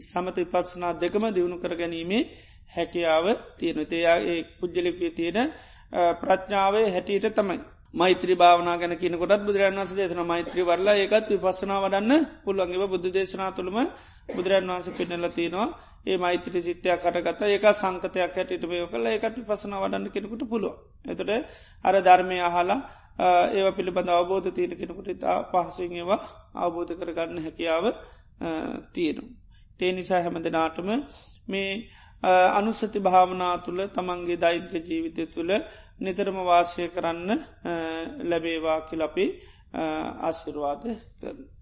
සමත 0.01 0.37
පත්සනා 0.45 0.93
දෙකම 0.95 1.23
දියුණු 1.29 1.57
කර 1.57 1.73
ගැනීමේ 1.73 2.23
හැකියාව 2.69 3.25
තියෙන 3.57 3.85
තේයා 3.85 4.17
ඒ 4.23 4.39
පුද්ජලිකේ 4.59 5.11
තියෙන 5.11 5.53
ප්‍රඥාවේ 6.17 6.85
හැටියට 6.89 7.35
තමයි. 7.35 7.59
මෛත්‍රී 7.93 8.35
භාවනා 8.35 8.77
ගැන 8.77 8.93
කියනකොටත් 8.97 9.43
බුදුරන් 9.43 9.75
වන්ස 9.75 9.91
දේශන 9.91 10.21
මෛත්‍රී 10.25 10.63
වරලා 10.63 10.95
ඒකත් 10.95 11.29
විපස්සනා 11.31 11.79
වඩන්න 11.81 12.21
පුල්ලන්ගේ 12.43 12.87
බුදු 12.87 13.09
දේශනා 13.09 13.51
තුළම 13.51 13.77
බුදුරන් 14.27 14.67
වන්ස 14.67 14.87
පින්නල 14.91 15.27
තියෙනවා. 15.29 15.67
ඒ 16.06 16.18
මෛත්‍රී 16.18 16.62
සිත්‍යයක් 16.62 16.99
කටගත 17.01 17.41
ඒක 17.47 17.66
සංකතයක් 17.74 18.16
හැටිට 18.32 18.66
මේ 18.66 18.88
කල 18.88 19.06
ඒකත් 19.08 19.38
විපසනා 19.39 19.82
වඩන්න 19.82 20.12
කෙනෙකුට 20.12 20.43
පුළුව. 20.47 20.74
එතට 21.06 21.32
අර 21.86 21.95
ධර්මය 22.01 22.38
අහලා 22.41 22.80
ඒව 23.51 23.68
පිළිබඳ 23.74 24.10
අවබෝධ 24.10 24.49
තියෙන 24.51 24.74
කෙනකුට 24.76 25.08
ඉතා 25.10 25.38
පහසුවෙන් 25.45 25.93
ඒවා 25.93 26.22
අවබෝධ 26.58 26.93
කරගන්න 26.93 27.39
හැකියාව 27.39 27.86
තියෙනු. 28.91 29.24
තේ 29.80 29.91
නිසා 29.91 30.22
හැම 30.22 30.36
දෙනාටම 30.39 30.89
මේ 31.47 31.72
අනුස්සති 32.51 32.99
භාවනා 32.99 33.56
තුළ 33.60 33.82
තමන්ගේ 33.89 34.38
දෛත්‍ය 34.38 34.78
ජීවිතය 34.82 35.24
තුළ 35.28 35.51
නිතරම 35.99 36.38
වාසය 36.43 36.88
කරන්න 36.89 37.32
ලැබේවා 38.24 38.80
කිලපි 38.84 39.26
ආශිරවාද 39.74 40.84
කරන. 41.20 41.53